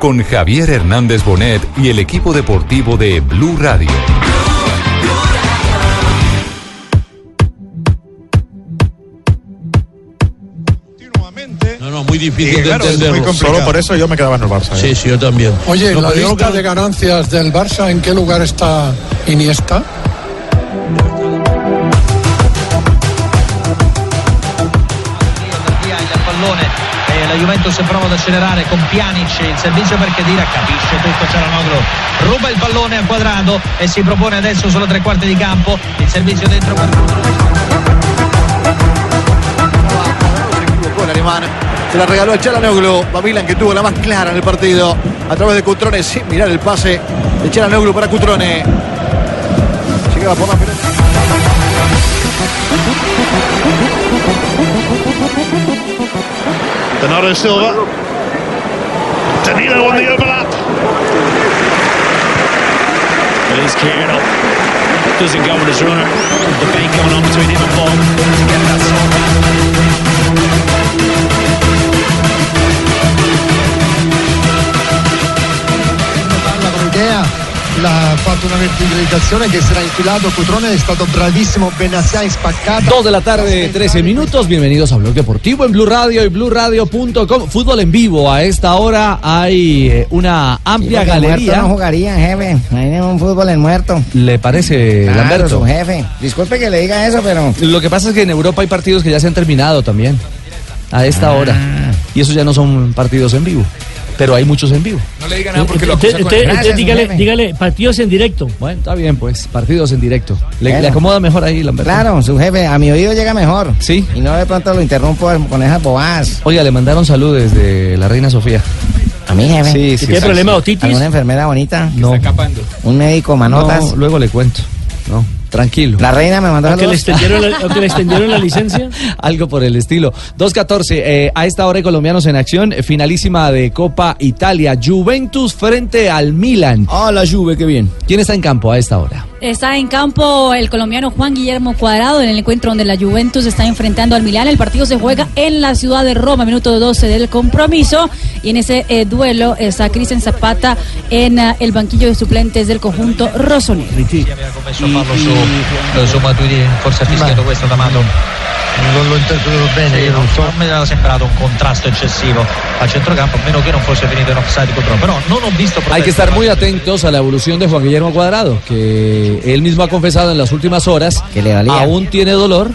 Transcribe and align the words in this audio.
con 0.00 0.24
Javier 0.24 0.70
Hernández 0.70 1.22
Bonet 1.24 1.60
y 1.76 1.90
el 1.90 1.98
equipo 1.98 2.32
deportivo 2.32 2.96
de 2.96 3.20
Blue 3.20 3.56
Radio. 3.60 3.86
No, 11.80 11.90
no, 11.90 12.04
muy 12.04 12.18
difícil 12.18 12.54
Eh, 12.56 12.56
de 12.58 12.62
claro, 12.64 12.84
entenderlo. 12.84 13.22
muy. 13.24 13.34
Solo 13.34 13.64
por 13.64 13.76
eso 13.76 13.96
yo 13.96 14.06
me 14.06 14.16
quedaba 14.16 14.36
en 14.36 14.42
el 14.42 14.48
Barça. 14.48 14.74
Sí, 14.78 14.94
sí, 14.94 15.08
yo 15.08 15.18
también. 15.18 15.52
Oye, 15.66 15.92
No, 15.94 16.00
la 16.02 16.10
lista 16.12 16.50
de 16.50 16.62
ganancias 16.62 17.30
del 17.30 17.52
Barça, 17.52 17.90
¿en 17.90 18.00
qué 18.00 18.12
lugar 18.12 18.42
está 18.42 18.92
Iniesta? 19.26 19.82
Juventus 27.40 27.74
prova 27.86 28.04
ad 28.04 28.12
accelerare 28.12 28.66
con 28.68 28.78
Pjanic 28.90 29.40
il 29.40 29.56
servizio 29.56 29.96
per 29.96 30.12
Khedira 30.14 30.44
capisce 30.52 30.96
tutto 31.00 31.26
Cialanoglu 31.30 31.82
ruba 32.28 32.50
il 32.50 32.58
pallone 32.58 32.98
a 32.98 33.02
quadrato 33.04 33.58
e 33.78 33.86
si 33.86 34.02
propone 34.02 34.36
adesso 34.36 34.68
sulla 34.68 34.86
tre 34.86 35.00
quarti 35.00 35.26
di 35.26 35.36
campo 35.36 35.78
il 35.96 36.08
servizio 36.08 36.46
dentro 36.46 36.74
el 41.02 41.10
alemán. 41.10 41.42
Se 41.90 41.98
la 41.98 42.06
regaló 42.06 42.32
a 42.32 42.38
Chalanoglu. 42.38 43.04
Bamilan 43.12 43.46
que 43.46 43.54
tuvo 43.54 43.74
la 43.74 43.82
más 43.82 43.94
clara 43.94 44.30
en 44.30 44.36
el 44.36 44.42
partido. 44.42 44.96
A 45.28 45.36
través 45.36 45.56
de 45.56 45.62
Cutrone 45.62 46.02
sin 46.02 46.26
mirar 46.28 46.48
el 46.48 46.58
pase 46.58 47.00
de 47.42 47.50
Chalanoglu 47.50 47.92
para 47.92 48.08
Cutrone. 48.08 48.62
Llegaba 50.14 50.34
por 50.34 50.48
la 50.48 50.54
pelota. 50.54 50.88
Bernardo 57.00 57.32
Silva. 57.32 57.72
Danilo 59.42 59.88
on 59.88 59.96
the 59.96 60.06
overlap. 60.12 60.46
There's 63.56 63.74
Kieran. 63.76 64.08
Doesn't 65.18 65.42
go 65.46 65.52
on 65.52 65.66
his 65.66 65.82
runner. 65.82 66.04
Debate 66.60 66.92
going 66.96 67.12
on 67.14 67.22
between 67.22 67.48
him 67.48 67.62
and 67.62 67.72
Paul. 67.72 67.96
Get 68.48 68.60
that 68.68 68.80
sorted. 68.84 69.89
L'ha 77.80 78.14
fatto 78.16 78.46
una 78.46 78.56
verticalizzazione 78.56 79.48
che 79.48 79.60
si 79.60 79.70
era 79.70 79.80
infilato, 79.80 80.28
Cutrone 80.34 80.72
è 80.72 80.76
stato 80.78 81.06
bravissimo, 81.10 81.70
Benassia 81.76 82.20
è 82.22 82.28
spaccata. 82.28 82.82
Dos 82.88 83.04
de 83.04 83.10
la 83.10 83.20
tarde, 83.20 83.68
13 83.70 84.02
minutos. 84.02 84.46
Bienvenidos 84.46 84.92
a 84.92 84.96
Blog 84.96 85.14
Deportivo 85.14 85.64
en 85.64 85.72
Blue 85.72 85.86
Radio 85.86 86.22
y 86.24 86.28
BlueRadio.com. 86.28 87.48
Fútbol 87.48 87.80
en 87.80 87.90
vivo. 87.90 88.30
A 88.30 88.42
esta 88.42 88.74
hora 88.74 89.18
hay 89.22 89.88
eh, 89.88 90.06
una 90.10 90.60
amplia 90.64 91.00
muerto 91.04 91.12
galería. 91.14 91.56
no 91.62 91.68
jugaría, 91.68 92.14
jefe. 92.16 92.58
Ahí 92.72 92.94
es 92.94 93.02
un 93.02 93.18
fútbol 93.18 93.48
en 93.48 93.60
muerto. 93.60 94.02
¿Le 94.14 94.38
parece, 94.38 95.04
Claro, 95.04 95.18
Lamberto? 95.20 95.48
su 95.60 95.64
jefe. 95.64 96.04
Disculpe 96.20 96.58
que 96.58 96.68
le 96.70 96.80
diga 96.80 97.06
eso, 97.06 97.20
pero... 97.22 97.54
Lo 97.60 97.80
que 97.80 97.88
pasa 97.88 98.08
es 98.08 98.14
que 98.14 98.22
en 98.22 98.30
Europa 98.30 98.62
hay 98.62 98.68
partidos 98.68 99.02
que 99.02 99.10
ya 99.10 99.20
se 99.20 99.26
han 99.26 99.34
terminado 99.34 99.82
también. 99.82 100.18
A 100.92 101.06
esta 101.06 101.28
Ah. 101.28 101.32
hora. 101.34 101.56
Y 102.14 102.20
esos 102.20 102.34
ya 102.34 102.44
no 102.44 102.52
son 102.52 102.92
partidos 102.94 103.32
en 103.34 103.44
vivo. 103.44 103.64
Pero 104.20 104.34
hay 104.34 104.44
muchos 104.44 104.70
en 104.70 104.82
vivo. 104.82 105.00
No 105.18 105.28
le 105.28 105.36
diga 105.38 105.50
nada 105.52 105.64
porque 105.64 105.86
lo 105.86 105.94
Usted, 105.94 106.08
acusa 106.10 106.18
con 106.18 106.26
usted- 106.26 106.42
Gracias, 106.44 106.66
usted 106.66 106.76
dígale, 106.76 107.08
dígale, 107.16 107.54
partidos 107.54 107.98
en 108.00 108.10
directo. 108.10 108.48
Bueno, 108.60 108.78
está 108.80 108.94
bien, 108.94 109.16
pues. 109.16 109.48
Partidos 109.50 109.92
en 109.92 110.00
directo. 110.02 110.36
¿Le, 110.60 110.68
Bueno. 110.72 110.82
le 110.82 110.88
acomoda 110.88 111.20
mejor 111.20 111.42
ahí, 111.42 111.62
Lamberto? 111.62 111.90
Claro, 111.90 112.20
su 112.22 112.38
jefe, 112.38 112.66
a 112.66 112.78
mi 112.78 112.90
oído 112.90 113.14
llega 113.14 113.32
mejor. 113.32 113.72
Sí. 113.78 114.04
Y 114.14 114.20
no 114.20 114.36
de 114.36 114.44
pronto 114.44 114.74
lo 114.74 114.82
interrumpo 114.82 115.26
con 115.48 115.62
esas 115.62 115.82
bobadas. 115.82 116.42
Oiga, 116.44 116.62
le 116.62 116.70
mandaron 116.70 117.06
saludos 117.06 117.50
desde 117.50 117.96
la 117.96 118.08
Reina 118.08 118.28
Sofía. 118.28 118.60
A 119.26 119.34
mi 119.34 119.48
jefe. 119.48 119.72
Sí, 119.72 119.90
Si 119.92 119.96
sí. 120.00 120.06
tiene 120.08 120.20
sí. 120.20 120.26
problema 120.26 120.52
de 120.52 120.58
otitis, 120.58 120.84
¿Alguna 120.84 121.06
enfermera 121.06 121.46
bonita? 121.46 121.90
No, 121.96 122.14
escapando. 122.14 122.60
Un 122.82 122.98
médico 122.98 123.38
manotas. 123.38 123.84
no, 123.86 123.96
luego 123.96 124.18
le 124.18 124.28
cuento. 124.28 124.60
No, 125.10 125.24
tranquilo. 125.50 125.98
La 126.00 126.12
reina 126.12 126.40
me 126.40 126.50
mandó 126.50 126.72
o 126.72 126.76
que, 126.76 126.86
le 126.86 126.94
extendieron 126.94 127.42
la, 127.42 127.58
que 127.58 127.80
le 127.80 127.86
extendieron 127.92 128.30
la 128.30 128.38
licencia. 128.38 128.88
Algo 129.18 129.48
por 129.48 129.62
el 129.62 129.76
estilo. 129.76 130.12
2.14, 130.38 130.86
eh, 130.90 131.32
a 131.34 131.46
esta 131.46 131.66
hora 131.66 131.78
hay 131.78 131.82
colombianos 131.82 132.26
en 132.26 132.36
acción, 132.36 132.72
eh, 132.72 132.82
finalísima 132.82 133.52
de 133.52 133.70
Copa 133.72 134.16
Italia, 134.18 134.78
Juventus 134.82 135.54
frente 135.54 136.08
al 136.08 136.32
Milan. 136.32 136.86
Oh, 136.88 137.12
la 137.12 137.26
Juve, 137.26 137.56
qué 137.56 137.66
bien. 137.66 137.90
¿Quién 138.06 138.20
está 138.20 138.34
en 138.34 138.40
campo 138.40 138.72
a 138.72 138.78
esta 138.78 138.98
hora? 138.98 139.29
Está 139.40 139.78
en 139.78 139.86
campo 139.86 140.52
el 140.52 140.68
colombiano 140.68 141.10
Juan 141.10 141.34
Guillermo 141.34 141.74
Cuadrado 141.74 142.20
en 142.20 142.28
el 142.28 142.38
encuentro 142.38 142.72
donde 142.72 142.84
la 142.84 142.98
Juventus 142.98 143.46
está 143.46 143.64
enfrentando 143.64 144.14
al 144.14 144.22
Milán. 144.22 144.48
El 144.48 144.58
partido 144.58 144.84
se 144.84 144.98
juega 144.98 145.28
en 145.34 145.62
la 145.62 145.74
ciudad 145.74 146.04
de 146.04 146.12
Roma, 146.12 146.44
minuto 146.44 146.78
12 146.78 147.06
del 147.08 147.30
compromiso. 147.30 148.10
Y 148.42 148.50
en 148.50 148.58
ese 148.58 148.84
eh, 148.88 149.06
duelo 149.06 149.56
está 149.58 149.88
Cristian 149.88 150.20
Zapata 150.20 150.76
en 151.08 151.38
eh, 151.38 151.56
el 151.58 151.72
banquillo 151.72 152.08
de 152.08 152.14
suplentes 152.14 152.68
del 152.68 152.80
conjunto 152.80 153.30
D'Amato 157.66 158.50
Non 158.94 159.08
l'ho 159.08 159.16
interpretato 159.16 159.68
bene, 159.74 160.00
Sì, 160.00 160.08
non, 160.10 160.26
so. 160.32 160.42
non 160.42 160.54
mi 160.56 160.64
era 160.64 160.84
sembrato 160.84 161.24
un 161.24 161.34
contrasto 161.34 161.88
eccessivo 161.88 162.44
a 162.78 162.86
centrocampo 162.86 163.36
a 163.36 163.40
meno 163.44 163.62
che 163.62 163.70
non 163.70 163.80
fosse 163.82 164.06
finito 164.06 164.30
in 164.30 164.36
offside 164.38 164.72
contro 164.72 164.94
però 164.96 165.18
non 165.26 165.42
ho 165.42 165.50
visto 165.50 165.82
Hay 165.90 166.02
que 166.02 166.10
estar 166.10 166.32
muy 166.32 166.48
atentos 166.48 167.04
a 167.04 167.10
la 167.10 167.18
evolución 167.18 167.58
de 167.58 167.66
Juan 167.66 167.82
Guillermo 167.82 168.10
Cuadrado, 168.10 168.58
que 168.66 169.29
él 169.44 169.62
mismo 169.62 169.82
ha 169.82 169.88
confesado 169.88 170.32
en 170.32 170.38
las 170.38 170.52
últimas 170.52 170.88
horas 170.88 171.22
Que 171.32 171.42
le 171.42 171.54
valía. 171.54 171.72
aún 171.82 172.06
tiene 172.08 172.32
dolor, 172.32 172.70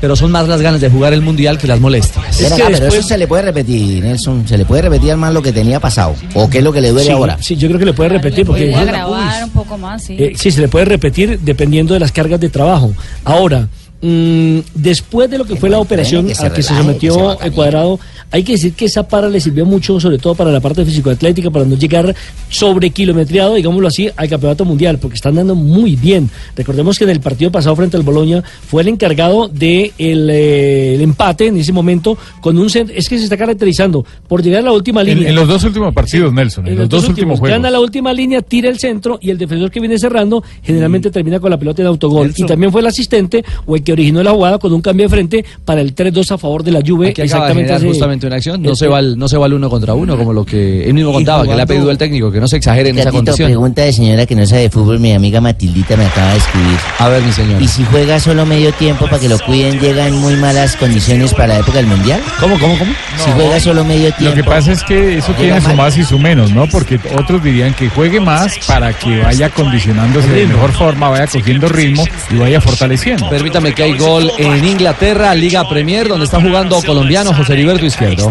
pero 0.00 0.16
son 0.16 0.30
más 0.32 0.48
las 0.48 0.60
ganas 0.60 0.80
de 0.80 0.88
jugar 0.90 1.12
el 1.12 1.20
Mundial 1.20 1.58
que 1.58 1.66
las 1.66 1.78
molestias. 1.80 2.40
Es 2.40 2.46
acá, 2.46 2.56
que 2.56 2.62
pero 2.64 2.78
después- 2.80 2.94
eso 3.00 3.08
se 3.08 3.18
le 3.18 3.26
puede 3.26 3.42
repetir, 3.42 4.02
Nelson. 4.02 4.46
Se 4.48 4.56
le 4.58 4.64
puede 4.64 4.82
repetir 4.82 5.12
al 5.12 5.18
man 5.18 5.34
lo 5.34 5.42
que 5.42 5.52
tenía 5.52 5.78
pasado. 5.80 6.14
¿O 6.34 6.48
qué 6.48 6.58
es 6.58 6.64
lo 6.64 6.72
que 6.72 6.80
le 6.80 6.90
duele 6.90 7.06
Sí, 7.06 7.12
ahora? 7.12 7.36
sí, 7.40 7.56
yo 7.56 7.68
creo 7.68 7.78
que 7.78 7.84
le 7.86 7.92
puede 7.92 8.10
repetir 8.10 8.46
porque 8.46 8.70
Puede 8.70 8.84
grabar 8.86 9.44
un 9.44 9.50
poco 9.50 9.76
más, 9.78 10.02
sí. 10.04 10.16
Eh, 10.18 10.32
sí, 10.36 10.50
se 10.50 10.60
le 10.60 10.68
puede 10.68 10.84
repetir 10.86 11.38
dependiendo 11.40 11.94
de 11.94 12.00
las 12.00 12.12
cargas 12.12 12.40
de 12.40 12.48
trabajo. 12.48 12.92
Ahora, 13.24 13.68
mm, 14.02 14.58
después 14.74 15.30
de 15.30 15.38
lo 15.38 15.44
que 15.44 15.56
fue 15.56 15.68
la 15.70 15.78
operación 15.78 16.26
que 16.26 16.32
a 16.32 16.34
que 16.34 16.36
se 16.36 16.42
relaje, 16.42 16.56
que 16.56 16.62
se 16.62 16.74
sometió 16.74 17.28
también. 17.34 17.52
cuadrado, 17.52 18.00
hay 18.32 18.42
que 18.44 18.52
decir 18.52 18.74
que 18.74 18.84
esa 18.84 19.08
para 19.08 19.28
le 19.28 19.40
sirvió 19.40 19.64
mucho, 19.66 19.98
sobre 19.98 20.18
todo 20.18 20.34
para 20.34 20.50
la 20.52 20.60
parte 20.60 20.84
físico-atlética, 20.84 21.50
para 21.50 21.64
no 21.64 21.76
llegar 21.76 22.14
sobre 22.48 22.90
kilometriado, 22.90 23.54
digámoslo 23.54 23.88
así, 23.88 24.08
al 24.16 24.28
campeonato 24.28 24.64
mundial, 24.64 24.98
porque 24.98 25.16
están 25.16 25.34
dando 25.34 25.54
muy 25.54 25.96
bien. 25.96 26.30
Recordemos 26.56 26.96
que 26.98 27.04
en 27.04 27.10
el 27.10 27.20
partido 27.20 27.50
pasado 27.50 27.74
frente 27.76 27.96
al 27.96 28.02
Boloña 28.04 28.42
fue 28.68 28.82
el 28.82 28.88
encargado 28.88 29.48
de 29.48 29.92
el, 29.98 30.30
eh, 30.30 30.94
el 30.94 31.00
empate 31.00 31.46
en 31.48 31.56
ese 31.56 31.72
momento 31.72 32.16
con 32.40 32.56
un 32.56 32.68
cent- 32.68 32.92
es 32.94 33.08
que 33.08 33.18
se 33.18 33.24
está 33.24 33.36
caracterizando 33.36 34.04
por 34.28 34.42
llegar 34.42 34.60
a 34.60 34.66
la 34.66 34.72
última 34.72 35.02
línea. 35.02 35.28
en 35.28 35.34
los 35.34 35.48
dos 35.48 35.64
últimos 35.64 35.92
partidos, 35.92 36.32
Nelson, 36.32 36.68
en, 36.68 36.76
los 36.78 36.88
dos 36.88 37.08
últimos 37.08 37.40
juegos. 37.40 37.56
Gana 37.56 37.70
la 37.70 37.80
última 37.80 38.12
línea, 38.12 38.42
tira 38.42 38.68
el 38.68 38.78
centro 38.78 39.18
y 39.20 39.30
el 39.30 39.38
defensor 39.38 39.70
que 39.70 39.80
viene 39.80 39.98
cerrando 39.98 40.42
generalmente 40.62 41.10
termina 41.10 41.40
con 41.40 41.50
la 41.50 41.58
pelota 41.58 41.82
en 41.82 41.88
autogol. 41.88 42.32
Y 42.36 42.44
también 42.46 42.70
fue 42.70 42.80
el 42.80 42.86
asistente 42.86 43.44
o 43.66 43.74
el 43.76 43.82
que 43.82 43.89
originó 43.92 44.22
la 44.22 44.30
jugada 44.32 44.58
con 44.58 44.72
un 44.72 44.80
cambio 44.80 45.06
de 45.06 45.10
frente 45.10 45.44
para 45.64 45.80
el 45.80 45.94
3-2 45.94 46.30
a 46.32 46.38
favor 46.38 46.62
de 46.62 46.72
la 46.72 46.80
Juve. 46.86 47.08
Aquí 47.10 47.22
acaba 47.22 47.48
de 47.48 47.54
generar 47.54 47.76
hace- 47.76 47.86
justamente 47.88 48.26
una 48.26 48.36
acción. 48.36 48.62
No 48.62 48.74
se, 48.74 48.86
va 48.86 48.98
al, 48.98 49.18
no 49.18 49.28
se 49.28 49.36
va 49.36 49.46
al 49.46 49.54
uno 49.54 49.68
contra 49.70 49.94
uno, 49.94 50.16
como 50.16 50.32
lo 50.32 50.44
que 50.44 50.86
él 50.86 50.94
mismo 50.94 51.12
contaba, 51.12 51.46
que 51.46 51.54
le 51.54 51.62
ha 51.62 51.66
pedido 51.66 51.90
el 51.90 51.98
técnico, 51.98 52.30
que 52.30 52.40
no 52.40 52.48
se 52.48 52.56
exagere 52.56 52.90
en 52.90 52.98
esa 52.98 53.10
condición. 53.10 53.48
pregunta 53.48 53.82
de 53.82 53.92
señora 53.92 54.26
que 54.26 54.34
no 54.34 54.46
sabe 54.46 54.62
de 54.62 54.70
fútbol, 54.70 54.98
mi 55.00 55.12
amiga 55.12 55.40
Matildita 55.40 55.96
me 55.96 56.04
acaba 56.06 56.32
de 56.32 56.38
escribir. 56.38 56.78
A 56.98 57.08
ver, 57.08 57.22
mi 57.22 57.32
señor. 57.32 57.62
¿Y 57.62 57.68
si 57.68 57.84
juega 57.84 58.20
solo 58.20 58.46
medio 58.46 58.72
tiempo 58.72 59.04
para 59.06 59.18
que 59.18 59.28
lo 59.28 59.38
cuiden, 59.38 59.78
llega 59.80 60.06
en 60.06 60.14
muy 60.16 60.34
malas 60.36 60.76
condiciones 60.76 61.32
para 61.34 61.48
la 61.48 61.58
época 61.60 61.78
del 61.78 61.86
Mundial? 61.86 62.20
¿Cómo, 62.40 62.58
cómo, 62.58 62.78
cómo? 62.78 62.92
Si 63.16 63.30
juega 63.32 63.60
solo 63.60 63.84
medio 63.84 64.12
tiempo. 64.12 64.36
Lo 64.36 64.42
que 64.42 64.44
pasa 64.48 64.72
es 64.72 64.82
que 64.84 65.18
eso 65.18 65.32
tiene 65.34 65.60
su 65.60 65.72
más 65.74 65.96
y 65.96 66.04
su 66.04 66.18
menos, 66.18 66.52
¿no? 66.52 66.66
Porque 66.68 66.98
otros 67.18 67.42
dirían 67.42 67.74
que 67.74 67.88
juegue 67.88 68.20
más 68.20 68.58
para 68.66 68.92
que 68.92 69.20
vaya 69.20 69.46
acondicionándose 69.46 70.28
de 70.28 70.46
mejor 70.46 70.72
forma, 70.72 71.08
vaya 71.08 71.26
cogiendo 71.26 71.68
ritmo 71.68 72.04
y 72.30 72.36
vaya 72.36 72.60
fortaleciendo. 72.60 73.28
Permítame 73.30 73.72
que 73.74 73.79
hay 73.82 73.96
gol 73.96 74.30
en 74.38 74.64
Inglaterra, 74.64 75.34
Liga 75.34 75.68
Premier, 75.68 76.08
donde 76.08 76.24
está 76.24 76.40
jugando 76.40 76.80
colombiano 76.82 77.32
José 77.34 77.54
Heriberto 77.54 77.86
Izquierdo. 77.86 78.30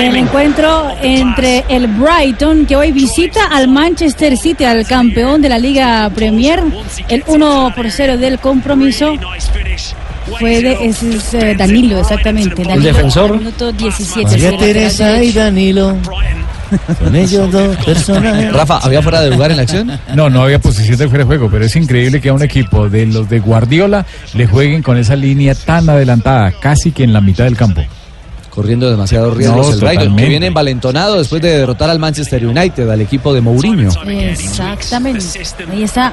El 0.00 0.16
encuentro 0.16 0.88
entre 1.02 1.64
el 1.68 1.86
Brighton, 1.86 2.66
que 2.66 2.76
hoy 2.76 2.92
visita 2.92 3.46
al 3.46 3.68
Manchester 3.68 4.36
City, 4.36 4.64
al 4.64 4.86
campeón 4.86 5.42
de 5.42 5.48
la 5.48 5.58
Liga 5.58 6.10
Premier. 6.14 6.62
El 7.08 7.24
1 7.26 7.72
por 7.74 7.90
0 7.90 8.16
del 8.18 8.38
compromiso 8.38 9.14
fue 10.38 10.62
de 10.62 10.72
ese 10.86 11.10
es, 11.10 11.34
eh, 11.34 11.54
Danilo, 11.56 11.98
exactamente. 11.98 12.62
Danilo, 12.62 12.82
defensor. 12.82 13.32
al 13.32 13.38
Minuto 13.38 13.72
17. 13.72 14.22
María 14.22 14.38
sí, 14.38 14.44
lateral 14.44 14.58
Teresa 14.58 15.22
y. 15.22 15.32
Danilo. 15.32 15.96
Son 16.98 17.14
ellos 17.16 17.50
dos 17.50 17.76
personas. 17.84 18.52
Rafa, 18.52 18.78
¿había 18.78 19.02
fuera 19.02 19.20
de 19.20 19.30
lugar 19.30 19.50
en 19.50 19.56
la 19.56 19.62
acción? 19.62 19.98
No, 20.14 20.30
no 20.30 20.42
había 20.42 20.58
posición 20.58 20.96
de 20.96 21.08
fuera 21.08 21.24
de 21.24 21.26
juego, 21.26 21.48
pero 21.50 21.64
es 21.64 21.74
increíble 21.76 22.20
que 22.20 22.28
a 22.28 22.32
un 22.32 22.42
equipo 22.42 22.88
de 22.88 23.06
los 23.06 23.28
de 23.28 23.40
Guardiola 23.40 24.06
le 24.34 24.46
jueguen 24.46 24.82
con 24.82 24.96
esa 24.96 25.16
línea 25.16 25.54
tan 25.54 25.88
adelantada, 25.88 26.52
casi 26.52 26.92
que 26.92 27.04
en 27.04 27.12
la 27.12 27.20
mitad 27.20 27.44
del 27.44 27.56
campo. 27.56 27.84
Corriendo 28.60 28.90
demasiados 28.90 29.34
riesgos 29.34 29.68
No, 29.68 29.72
el 29.72 29.80
Brighton, 29.80 30.16
que 30.16 30.26
viene 30.26 30.48
envalentonado 30.48 31.16
después 31.16 31.40
de 31.40 31.48
derrotar 31.48 31.88
al 31.88 31.98
Manchester 31.98 32.44
United, 32.46 32.90
al 32.90 33.00
equipo 33.00 33.32
de 33.32 33.40
Mourinho. 33.40 33.88
Exactamente. 34.06 35.24
Ahí 35.72 35.82
está 35.82 36.12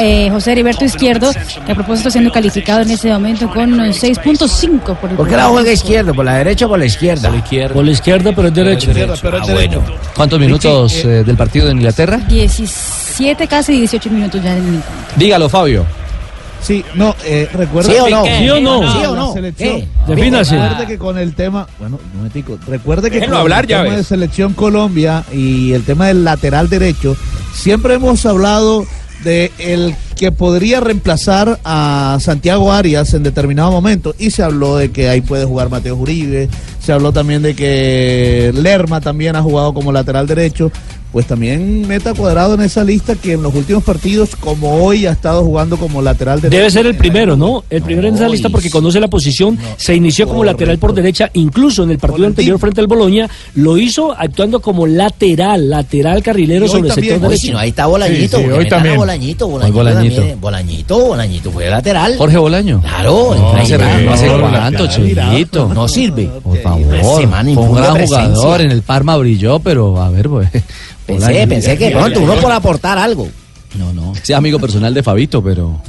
eh, 0.00 0.28
José 0.30 0.52
Heriberto 0.52 0.84
Izquierdo, 0.84 1.32
que 1.66 1.72
a 1.72 1.74
propósito 1.74 2.08
siendo 2.08 2.30
calificado 2.30 2.82
en 2.82 2.92
este 2.92 3.10
momento 3.10 3.50
con 3.50 3.80
eh, 3.80 3.90
6.5 3.90 4.96
por 4.98 5.10
el 5.10 5.16
¿Por 5.16 5.28
qué 5.28 5.36
la 5.36 5.46
juega 5.48 5.72
izquierdo? 5.72 6.14
¿Por 6.14 6.24
la 6.24 6.36
derecha 6.36 6.66
o 6.66 6.68
por 6.68 6.78
la 6.78 6.84
izquierda? 6.84 7.28
Por 7.72 7.84
la 7.84 7.90
izquierda, 7.90 8.32
pero 8.36 8.46
es 8.46 8.54
derecho. 8.54 8.92
Ah, 9.24 9.46
bueno. 9.52 9.82
¿Cuántos 10.14 10.38
minutos 10.38 10.94
eh, 11.04 11.24
del 11.24 11.36
partido 11.36 11.70
en 11.70 11.78
Inglaterra? 11.78 12.18
17, 12.18 13.48
casi 13.48 13.72
18 13.72 14.10
minutos 14.10 14.40
ya 14.40 14.56
en 14.56 14.74
el 14.74 14.82
Dígalo, 15.16 15.48
Fabio. 15.48 15.84
Sí, 16.62 16.84
no, 16.94 17.14
eh, 17.24 17.48
recuerda 17.52 17.90
¿Sí 17.90 17.98
o 17.98 18.08
no? 18.10 18.22
que- 18.24 18.38
¿Sí 18.38 18.50
o 18.50 18.60
no? 18.60 18.82
La 18.82 18.92
¿Sí 18.92 18.98
o 19.06 19.14
no? 19.16 19.32
selección- 19.32 19.80
¿Qué? 19.80 19.88
Defínase. 20.14 20.56
Recuerde 20.58 20.86
que 20.86 20.98
con 20.98 21.18
el 21.18 21.34
tema, 21.34 21.66
bueno, 21.78 21.98
un 22.12 22.16
momentico, 22.18 22.58
recuerde 22.66 23.10
que 23.10 23.20
con 23.20 23.34
hablar, 23.34 23.64
el 23.64 23.70
ya 23.70 23.76
tema 23.78 23.88
ves. 23.90 23.98
de 23.98 24.04
selección 24.04 24.52
Colombia 24.52 25.24
y 25.32 25.72
el 25.72 25.84
tema 25.84 26.08
del 26.08 26.22
lateral 26.24 26.68
derecho, 26.68 27.16
siempre 27.54 27.94
hemos 27.94 28.26
hablado 28.26 28.84
de 29.24 29.52
el 29.58 29.94
que 30.16 30.32
podría 30.32 30.80
reemplazar 30.80 31.58
a 31.64 32.16
Santiago 32.20 32.72
Arias 32.72 33.12
en 33.14 33.22
determinado 33.22 33.70
momento 33.70 34.14
y 34.18 34.30
se 34.30 34.42
habló 34.42 34.76
de 34.76 34.90
que 34.90 35.08
ahí 35.10 35.20
puede 35.22 35.44
jugar 35.44 35.68
Mateo 35.70 35.96
Uribe, 35.96 36.48
se 36.80 36.92
habló 36.92 37.12
también 37.12 37.42
de 37.42 37.54
que 37.54 38.50
Lerma 38.54 39.00
también 39.00 39.36
ha 39.36 39.42
jugado 39.42 39.74
como 39.74 39.92
lateral 39.92 40.26
derecho, 40.26 40.70
pues 41.12 41.26
también 41.26 41.86
meta 41.88 42.14
cuadrado 42.14 42.54
en 42.54 42.60
esa 42.62 42.84
lista 42.84 43.14
que 43.16 43.32
en 43.32 43.42
los 43.42 43.54
últimos 43.54 43.82
partidos 43.82 44.36
como 44.36 44.82
hoy 44.84 45.06
ha 45.06 45.12
estado 45.12 45.44
jugando 45.44 45.76
como 45.76 46.00
lateral 46.02 46.40
derecho. 46.40 46.56
Debe 46.58 46.70
ser 46.70 46.86
el 46.86 46.96
primero, 46.96 47.36
¿no? 47.36 47.64
El 47.70 47.82
primero 47.82 48.08
en 48.08 48.14
esa 48.14 48.28
lista 48.28 48.48
porque 48.48 48.70
conoce 48.70 49.00
la 49.00 49.08
posición, 49.08 49.58
se 49.76 49.94
inició 49.94 50.28
como 50.28 50.44
lateral 50.44 50.78
por 50.78 50.94
derecha, 50.94 51.30
incluso 51.34 51.82
en 51.84 51.90
el 51.90 51.98
partido 51.98 52.26
anterior 52.26 52.58
frente 52.58 52.80
al 52.80 52.86
Boloña, 52.86 53.28
lo 53.54 53.76
hizo 53.76 54.12
actuando 54.16 54.60
como 54.60 54.86
lateral, 54.86 55.68
lateral 55.68 56.22
carrilero 56.22 56.68
sobre 56.68 56.88
el 56.88 56.94
sector 56.94 57.20
derecho. 57.20 57.40
si 57.40 57.50
no, 57.50 57.58
ahí 57.58 57.70
está 57.70 57.86
Bolañito. 57.86 58.38
Sí, 58.38 58.44
sí, 58.44 58.50
hoy 58.50 58.68
también. 58.68 58.96
Bolañito, 58.96 59.46
Hoy 59.46 59.50
Bolañito, 59.52 59.74
Bolañito. 59.78 60.14
también. 60.16 60.40
Bolañito, 60.40 60.98
Bolañito 61.06 61.50
fue 61.50 61.68
lateral. 61.70 62.14
Jorge 62.16 62.38
Bolaño. 62.38 62.80
Claro, 62.80 63.34
No, 63.34 63.52
hace- 63.56 63.78
no 63.78 64.12
hace 64.12 64.26
No, 64.26 64.40
cuánto, 64.40 65.88
sirve. 65.88 66.26
Por 66.42 66.58
favor. 66.58 66.96
Fue 67.02 67.24
un 67.24 67.74
gran 67.74 68.06
jugador, 68.06 68.60
en 68.60 68.70
el 68.70 68.82
Parma 68.82 69.16
brilló, 69.16 69.58
pero 69.58 70.00
a 70.00 70.10
ver, 70.10 70.28
pues. 70.28 70.48
Pensé, 71.18 71.46
pensé 71.46 71.78
que 71.78 71.90
pronto, 71.90 72.20
uno 72.20 72.34
por 72.36 72.52
aportar 72.52 72.98
algo. 72.98 73.28
No, 73.74 73.92
no. 73.92 74.12
Sí, 74.22 74.32
amigo 74.32 74.58
personal 74.58 74.92
de 74.92 75.02
Fabito, 75.02 75.42
pero, 75.42 75.80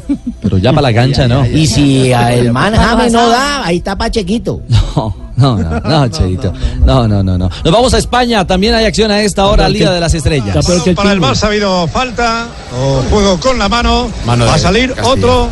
pero 0.41 0.57
ya 0.57 0.71
para 0.71 0.83
la 0.83 0.93
cancha 1.01 1.27
no. 1.27 1.45
Y 1.45 1.65
si 1.65 2.13
a 2.13 2.33
el 2.33 2.51
man 2.51 2.73
no 3.11 3.29
da, 3.29 3.65
ahí 3.65 3.77
está 3.77 3.97
Pachequito. 3.97 4.61
No, 5.37 5.57
no, 5.57 5.79
no, 5.79 5.79
no, 5.79 6.07
Cheito. 6.09 6.53
No, 6.85 7.07
no, 7.07 7.23
no, 7.23 7.37
no. 7.37 7.49
Nos 7.63 7.73
vamos 7.73 7.93
a 7.93 7.97
España. 7.97 8.45
También 8.45 8.75
hay 8.75 8.85
acción 8.85 9.09
a 9.09 9.21
esta 9.21 9.47
hora, 9.47 9.67
Liga 9.69 9.91
de 9.91 9.99
las 9.99 10.13
Estrellas. 10.13 10.53
Para 10.93 11.13
el 11.13 11.21
Barça 11.21 11.43
ha 11.43 11.47
habido 11.47 11.87
falta 11.87 12.47
o 12.77 13.01
juego 13.09 13.39
con 13.39 13.57
la 13.57 13.67
mano. 13.67 14.11
Va 14.27 14.53
a 14.53 14.57
salir 14.59 14.93
otro 15.03 15.49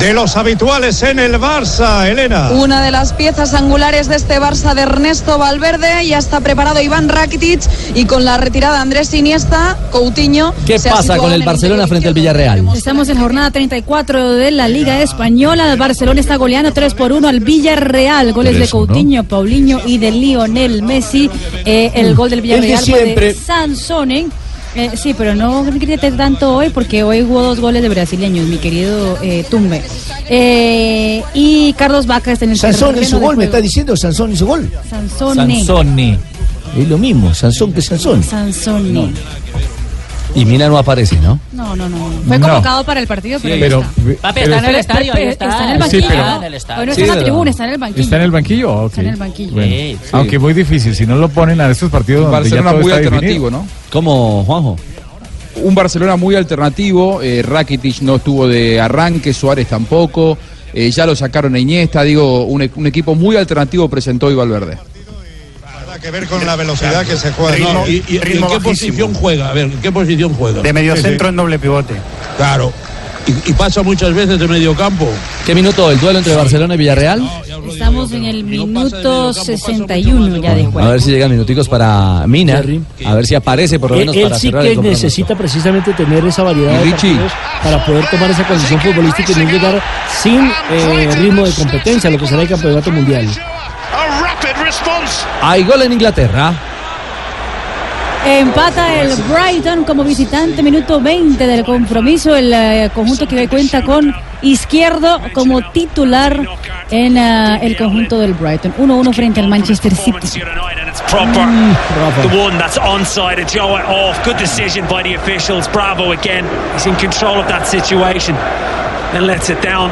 de 0.00 0.12
los 0.12 0.36
habituales 0.36 1.02
en 1.02 1.18
el 1.18 1.38
Barça, 1.40 2.08
Elena. 2.08 2.50
Una 2.50 2.82
de 2.82 2.90
las 2.90 3.12
piezas 3.12 3.54
angulares 3.54 4.08
de 4.08 4.16
este 4.16 4.40
Barça 4.40 4.74
de 4.74 4.82
Ernesto 4.82 5.38
Valverde. 5.38 6.06
Ya 6.06 6.18
está 6.18 6.40
preparado 6.40 6.80
Iván 6.80 7.08
Rakitic 7.08 7.60
y 7.94 8.04
con 8.04 8.24
la 8.24 8.36
retirada 8.36 8.74
de 8.74 8.82
Andrés 8.82 9.14
Iniesta, 9.14 9.76
Coutinho. 9.90 10.52
¿Qué 10.66 10.78
pasa 10.80 11.16
con 11.16 11.32
el 11.32 11.42
Barcelona 11.42 11.86
frente 11.86 12.08
al 12.08 12.14
Villarreal? 12.14 12.68
Estamos 12.74 13.08
en 13.08 13.18
jornada 13.18 13.50
34 13.50 14.32
de 14.32 14.50
la 14.50 14.68
Liga 14.68 15.00
Española. 15.00 15.70
El 15.72 15.78
Barcelona 15.78 16.20
está 16.20 16.36
goleando 16.36 16.72
3 16.72 16.94
por 16.94 17.12
1 17.12 17.28
al 17.28 17.40
Villarreal. 17.40 18.32
Goles 18.32 18.58
de. 18.58 18.68
Coutinho, 18.68 19.24
Paulinho 19.24 19.80
y 19.86 19.98
de 19.98 20.10
Lionel 20.10 20.82
Messi. 20.82 21.30
Eh, 21.64 21.92
el 21.94 22.14
gol 22.14 22.30
del 22.30 22.40
Villarreal 22.40 22.78
fue 22.78 22.84
siempre. 22.84 23.26
de 23.28 23.34
Sansone. 23.34 24.26
Eh, 24.74 24.90
sí, 24.96 25.14
pero 25.14 25.34
no 25.34 25.64
grites 25.64 26.16
tanto 26.16 26.56
hoy 26.56 26.70
porque 26.70 27.04
hoy 27.04 27.22
hubo 27.22 27.42
dos 27.42 27.60
goles 27.60 27.82
de 27.82 27.88
brasileños, 27.88 28.46
mi 28.46 28.56
querido 28.58 29.18
eh, 29.22 29.44
Tumbe. 29.48 29.82
Eh, 30.28 31.22
y 31.32 31.72
Carlos 31.74 32.06
Vaca 32.06 32.32
está 32.32 32.44
en 32.44 32.52
el 32.52 32.58
Sansón 32.58 33.00
y 33.00 33.04
su 33.04 33.20
gol, 33.20 33.36
me 33.36 33.44
está 33.44 33.60
diciendo 33.60 33.96
Sansón 33.96 34.32
y 34.32 34.36
su 34.36 34.46
gol. 34.46 34.70
Sansone. 34.90 36.18
Es 36.76 36.88
lo 36.88 36.98
mismo, 36.98 37.32
Sansón 37.32 37.72
que 37.72 37.80
Sansón. 37.80 38.22
Sansone. 38.22 39.12
Y 40.34 40.44
Mina 40.44 40.68
no 40.68 40.76
aparece, 40.78 41.16
¿no? 41.20 41.38
No, 41.52 41.76
no, 41.76 41.88
no. 41.88 42.08
Fue 42.26 42.38
No. 42.38 42.48
convocado 42.48 42.82
para 42.84 42.98
el 43.00 43.06
partido, 43.06 43.38
pero, 43.40 43.54
pero- 43.60 43.76
no 44.04 44.10
está. 44.10 44.22
Papi, 44.28 44.40
está 44.40 44.58
en 44.58 44.64
el 44.64 44.74
estadio, 44.76 45.12
está. 45.14 45.44
Está 45.48 45.64
en 45.64 45.70
el 45.70 45.74
Sí, 45.74 45.80
banquillo. 45.80 46.08
pero- 46.08 46.24
¿no? 46.26 46.36
en 46.36 46.44
el 46.44 46.54
estadio. 46.54 46.84
Sí, 46.84 46.90
está 46.90 47.00
en 47.02 47.06
la 47.08 47.14
pero- 47.14 47.24
tribuna, 47.24 47.50
está 47.50 47.64
en 47.64 47.70
el 47.70 47.78
banquillo. 47.78 48.02
¿Está 48.04 48.16
en 48.16 48.22
el 48.22 48.30
banquillo? 48.32 48.86
Está 48.86 49.00
en 49.00 49.06
el 49.08 49.16
banquillo. 49.16 49.52
Bueno, 49.52 49.72
Sí, 49.72 49.98
sí. 50.02 50.08
Aunque 50.12 50.38
muy 50.40 50.52
difícil, 50.54 50.94
si 50.96 51.06
no 51.06 51.16
lo 51.16 51.28
ponen 51.28 51.60
a 51.60 51.70
estos 51.70 51.88
partidos 51.90 52.22
donde 52.22 52.36
Barcelona 52.38 52.62
ya 52.62 52.70
todo 52.72 52.82
muy 52.82 52.90
está 52.90 52.96
alternativo, 52.96 53.44
definido. 53.46 53.50
¿no? 53.50 53.68
¿Cómo, 53.92 54.44
Juanjo? 54.44 54.76
Un 55.62 55.74
Barcelona 55.74 56.16
muy 56.16 56.34
alternativo. 56.34 57.22
eh, 57.22 57.40
Rakitic 57.42 58.00
no 58.02 58.16
estuvo 58.16 58.48
de 58.48 58.80
arranque, 58.80 59.32
Suárez 59.32 59.68
tampoco. 59.68 60.36
eh, 60.76 60.90
ya 60.90 61.06
lo 61.06 61.14
sacaron 61.14 61.54
a 61.54 61.58
Iniesta. 61.60 62.02
Digo, 62.02 62.46
un, 62.46 62.62
e- 62.62 62.70
un 62.74 62.88
equipo 62.88 63.14
muy 63.14 63.36
alternativo 63.36 63.88
presentó 63.88 64.26
hoy 64.26 64.34
Valverde. 64.34 64.76
Nada 65.94 66.02
que 66.02 66.10
ver 66.10 66.26
con 66.26 66.44
la 66.44 66.56
velocidad 66.56 67.06
que 67.06 67.16
se 67.16 67.30
juega. 67.30 67.56
Ritmo- 67.56 67.72
No, 67.72 67.86
y- 67.88 68.02
y- 68.08 68.16
¿En 68.16 68.46
qué 68.48 68.58
posición 68.60 69.14
juega? 69.14 69.50
A 69.50 69.52
ver, 69.52 69.66
¿en 69.66 69.80
qué 69.80 69.92
posición 69.92 70.34
juega? 70.34 70.60
De 70.60 70.72
mediocentro 70.72 71.28
en 71.28 71.36
doble 71.36 71.56
pivote. 71.60 71.94
Claro. 72.36 72.72
Y, 73.28 73.50
y 73.50 73.52
pasa 73.54 73.82
muchas 73.84 74.12
veces 74.12 74.38
de 74.40 74.48
medio 74.48 74.74
campo. 74.74 75.08
¿Qué 75.46 75.54
minuto 75.54 75.88
el 75.92 76.00
duelo 76.00 76.18
entre 76.18 76.34
Barcelona 76.34 76.74
y 76.74 76.78
Villarreal? 76.78 77.22
Estamos 77.70 78.10
en 78.10 78.24
el 78.24 78.42
minuto 78.42 79.32
61 79.32 80.36
ya 80.42 80.54
de 80.54 80.64
A 80.64 80.70
juego. 80.70 80.90
ver 80.90 81.00
si 81.00 81.10
llegan 81.12 81.30
minuticos 81.30 81.68
para 81.68 82.26
Mina. 82.26 82.60
A 83.06 83.14
ver 83.14 83.24
si 83.24 83.36
aparece 83.36 83.78
por 83.78 83.90
lo 83.92 83.96
Él, 83.96 84.00
menos 84.00 84.16
él 84.16 84.22
para 84.24 84.34
sí 84.38 84.48
cerrar 84.48 84.62
el 84.64 84.68
que 84.70 84.74
compromiso. 84.74 85.02
necesita 85.04 85.36
precisamente 85.36 85.92
tener 85.92 86.26
esa 86.26 86.42
variedad 86.42 86.72
de 86.82 86.90
partidos 86.90 87.32
para 87.62 87.86
poder 87.86 88.04
tomar 88.10 88.30
esa 88.32 88.46
condición 88.48 88.80
futbolística 88.80 89.32
y 89.32 89.44
no 89.44 89.50
llegar 89.50 89.82
sin 90.22 90.50
eh, 90.72 91.08
ritmo 91.18 91.44
de 91.46 91.52
competencia, 91.52 92.10
lo 92.10 92.18
que 92.18 92.26
será 92.26 92.42
el 92.42 92.48
campeonato 92.48 92.90
mundial. 92.90 93.26
Hay 95.42 95.64
gol 95.64 95.82
en 95.82 95.92
Inglaterra. 95.92 96.52
Empata 98.26 99.02
el 99.02 99.14
Brighton 99.24 99.84
como 99.84 100.02
visitante, 100.02 100.62
minuto 100.62 100.98
20 100.98 101.46
del 101.46 101.62
compromiso. 101.62 102.34
El 102.34 102.52
eh, 102.54 102.90
conjunto 102.94 103.28
que 103.28 103.48
cuenta 103.48 103.82
con 103.82 104.14
Izquierdo 104.40 105.20
como 105.34 105.60
titular 105.72 106.40
en 106.90 107.18
eh, 107.18 107.58
el 107.60 107.76
conjunto 107.76 108.18
del 108.18 108.32
Brighton. 108.32 108.74
1-1 108.78 109.14
frente 109.14 109.40
al 109.40 109.48
Manchester 109.48 109.94
City. 109.94 110.40
Proper. 111.08 111.46
the 112.22 112.36
one 112.36 112.56
that's 112.56 112.78
onside 112.78 113.38
of 113.38 113.46
Joe 113.46 113.74
off. 113.74 114.24
Good 114.24 114.38
decision 114.38 114.86
by 114.88 115.02
the 115.02 115.14
officials. 115.14 115.68
Bravo 115.68 116.12
again. 116.12 116.44
He's 116.72 116.86
in 116.86 116.96
control 116.96 117.38
of 117.38 117.46
that 117.48 117.66
situation. 117.66 118.34
Then 119.12 119.26
lets 119.26 119.50
it 119.50 119.60
down. 119.60 119.90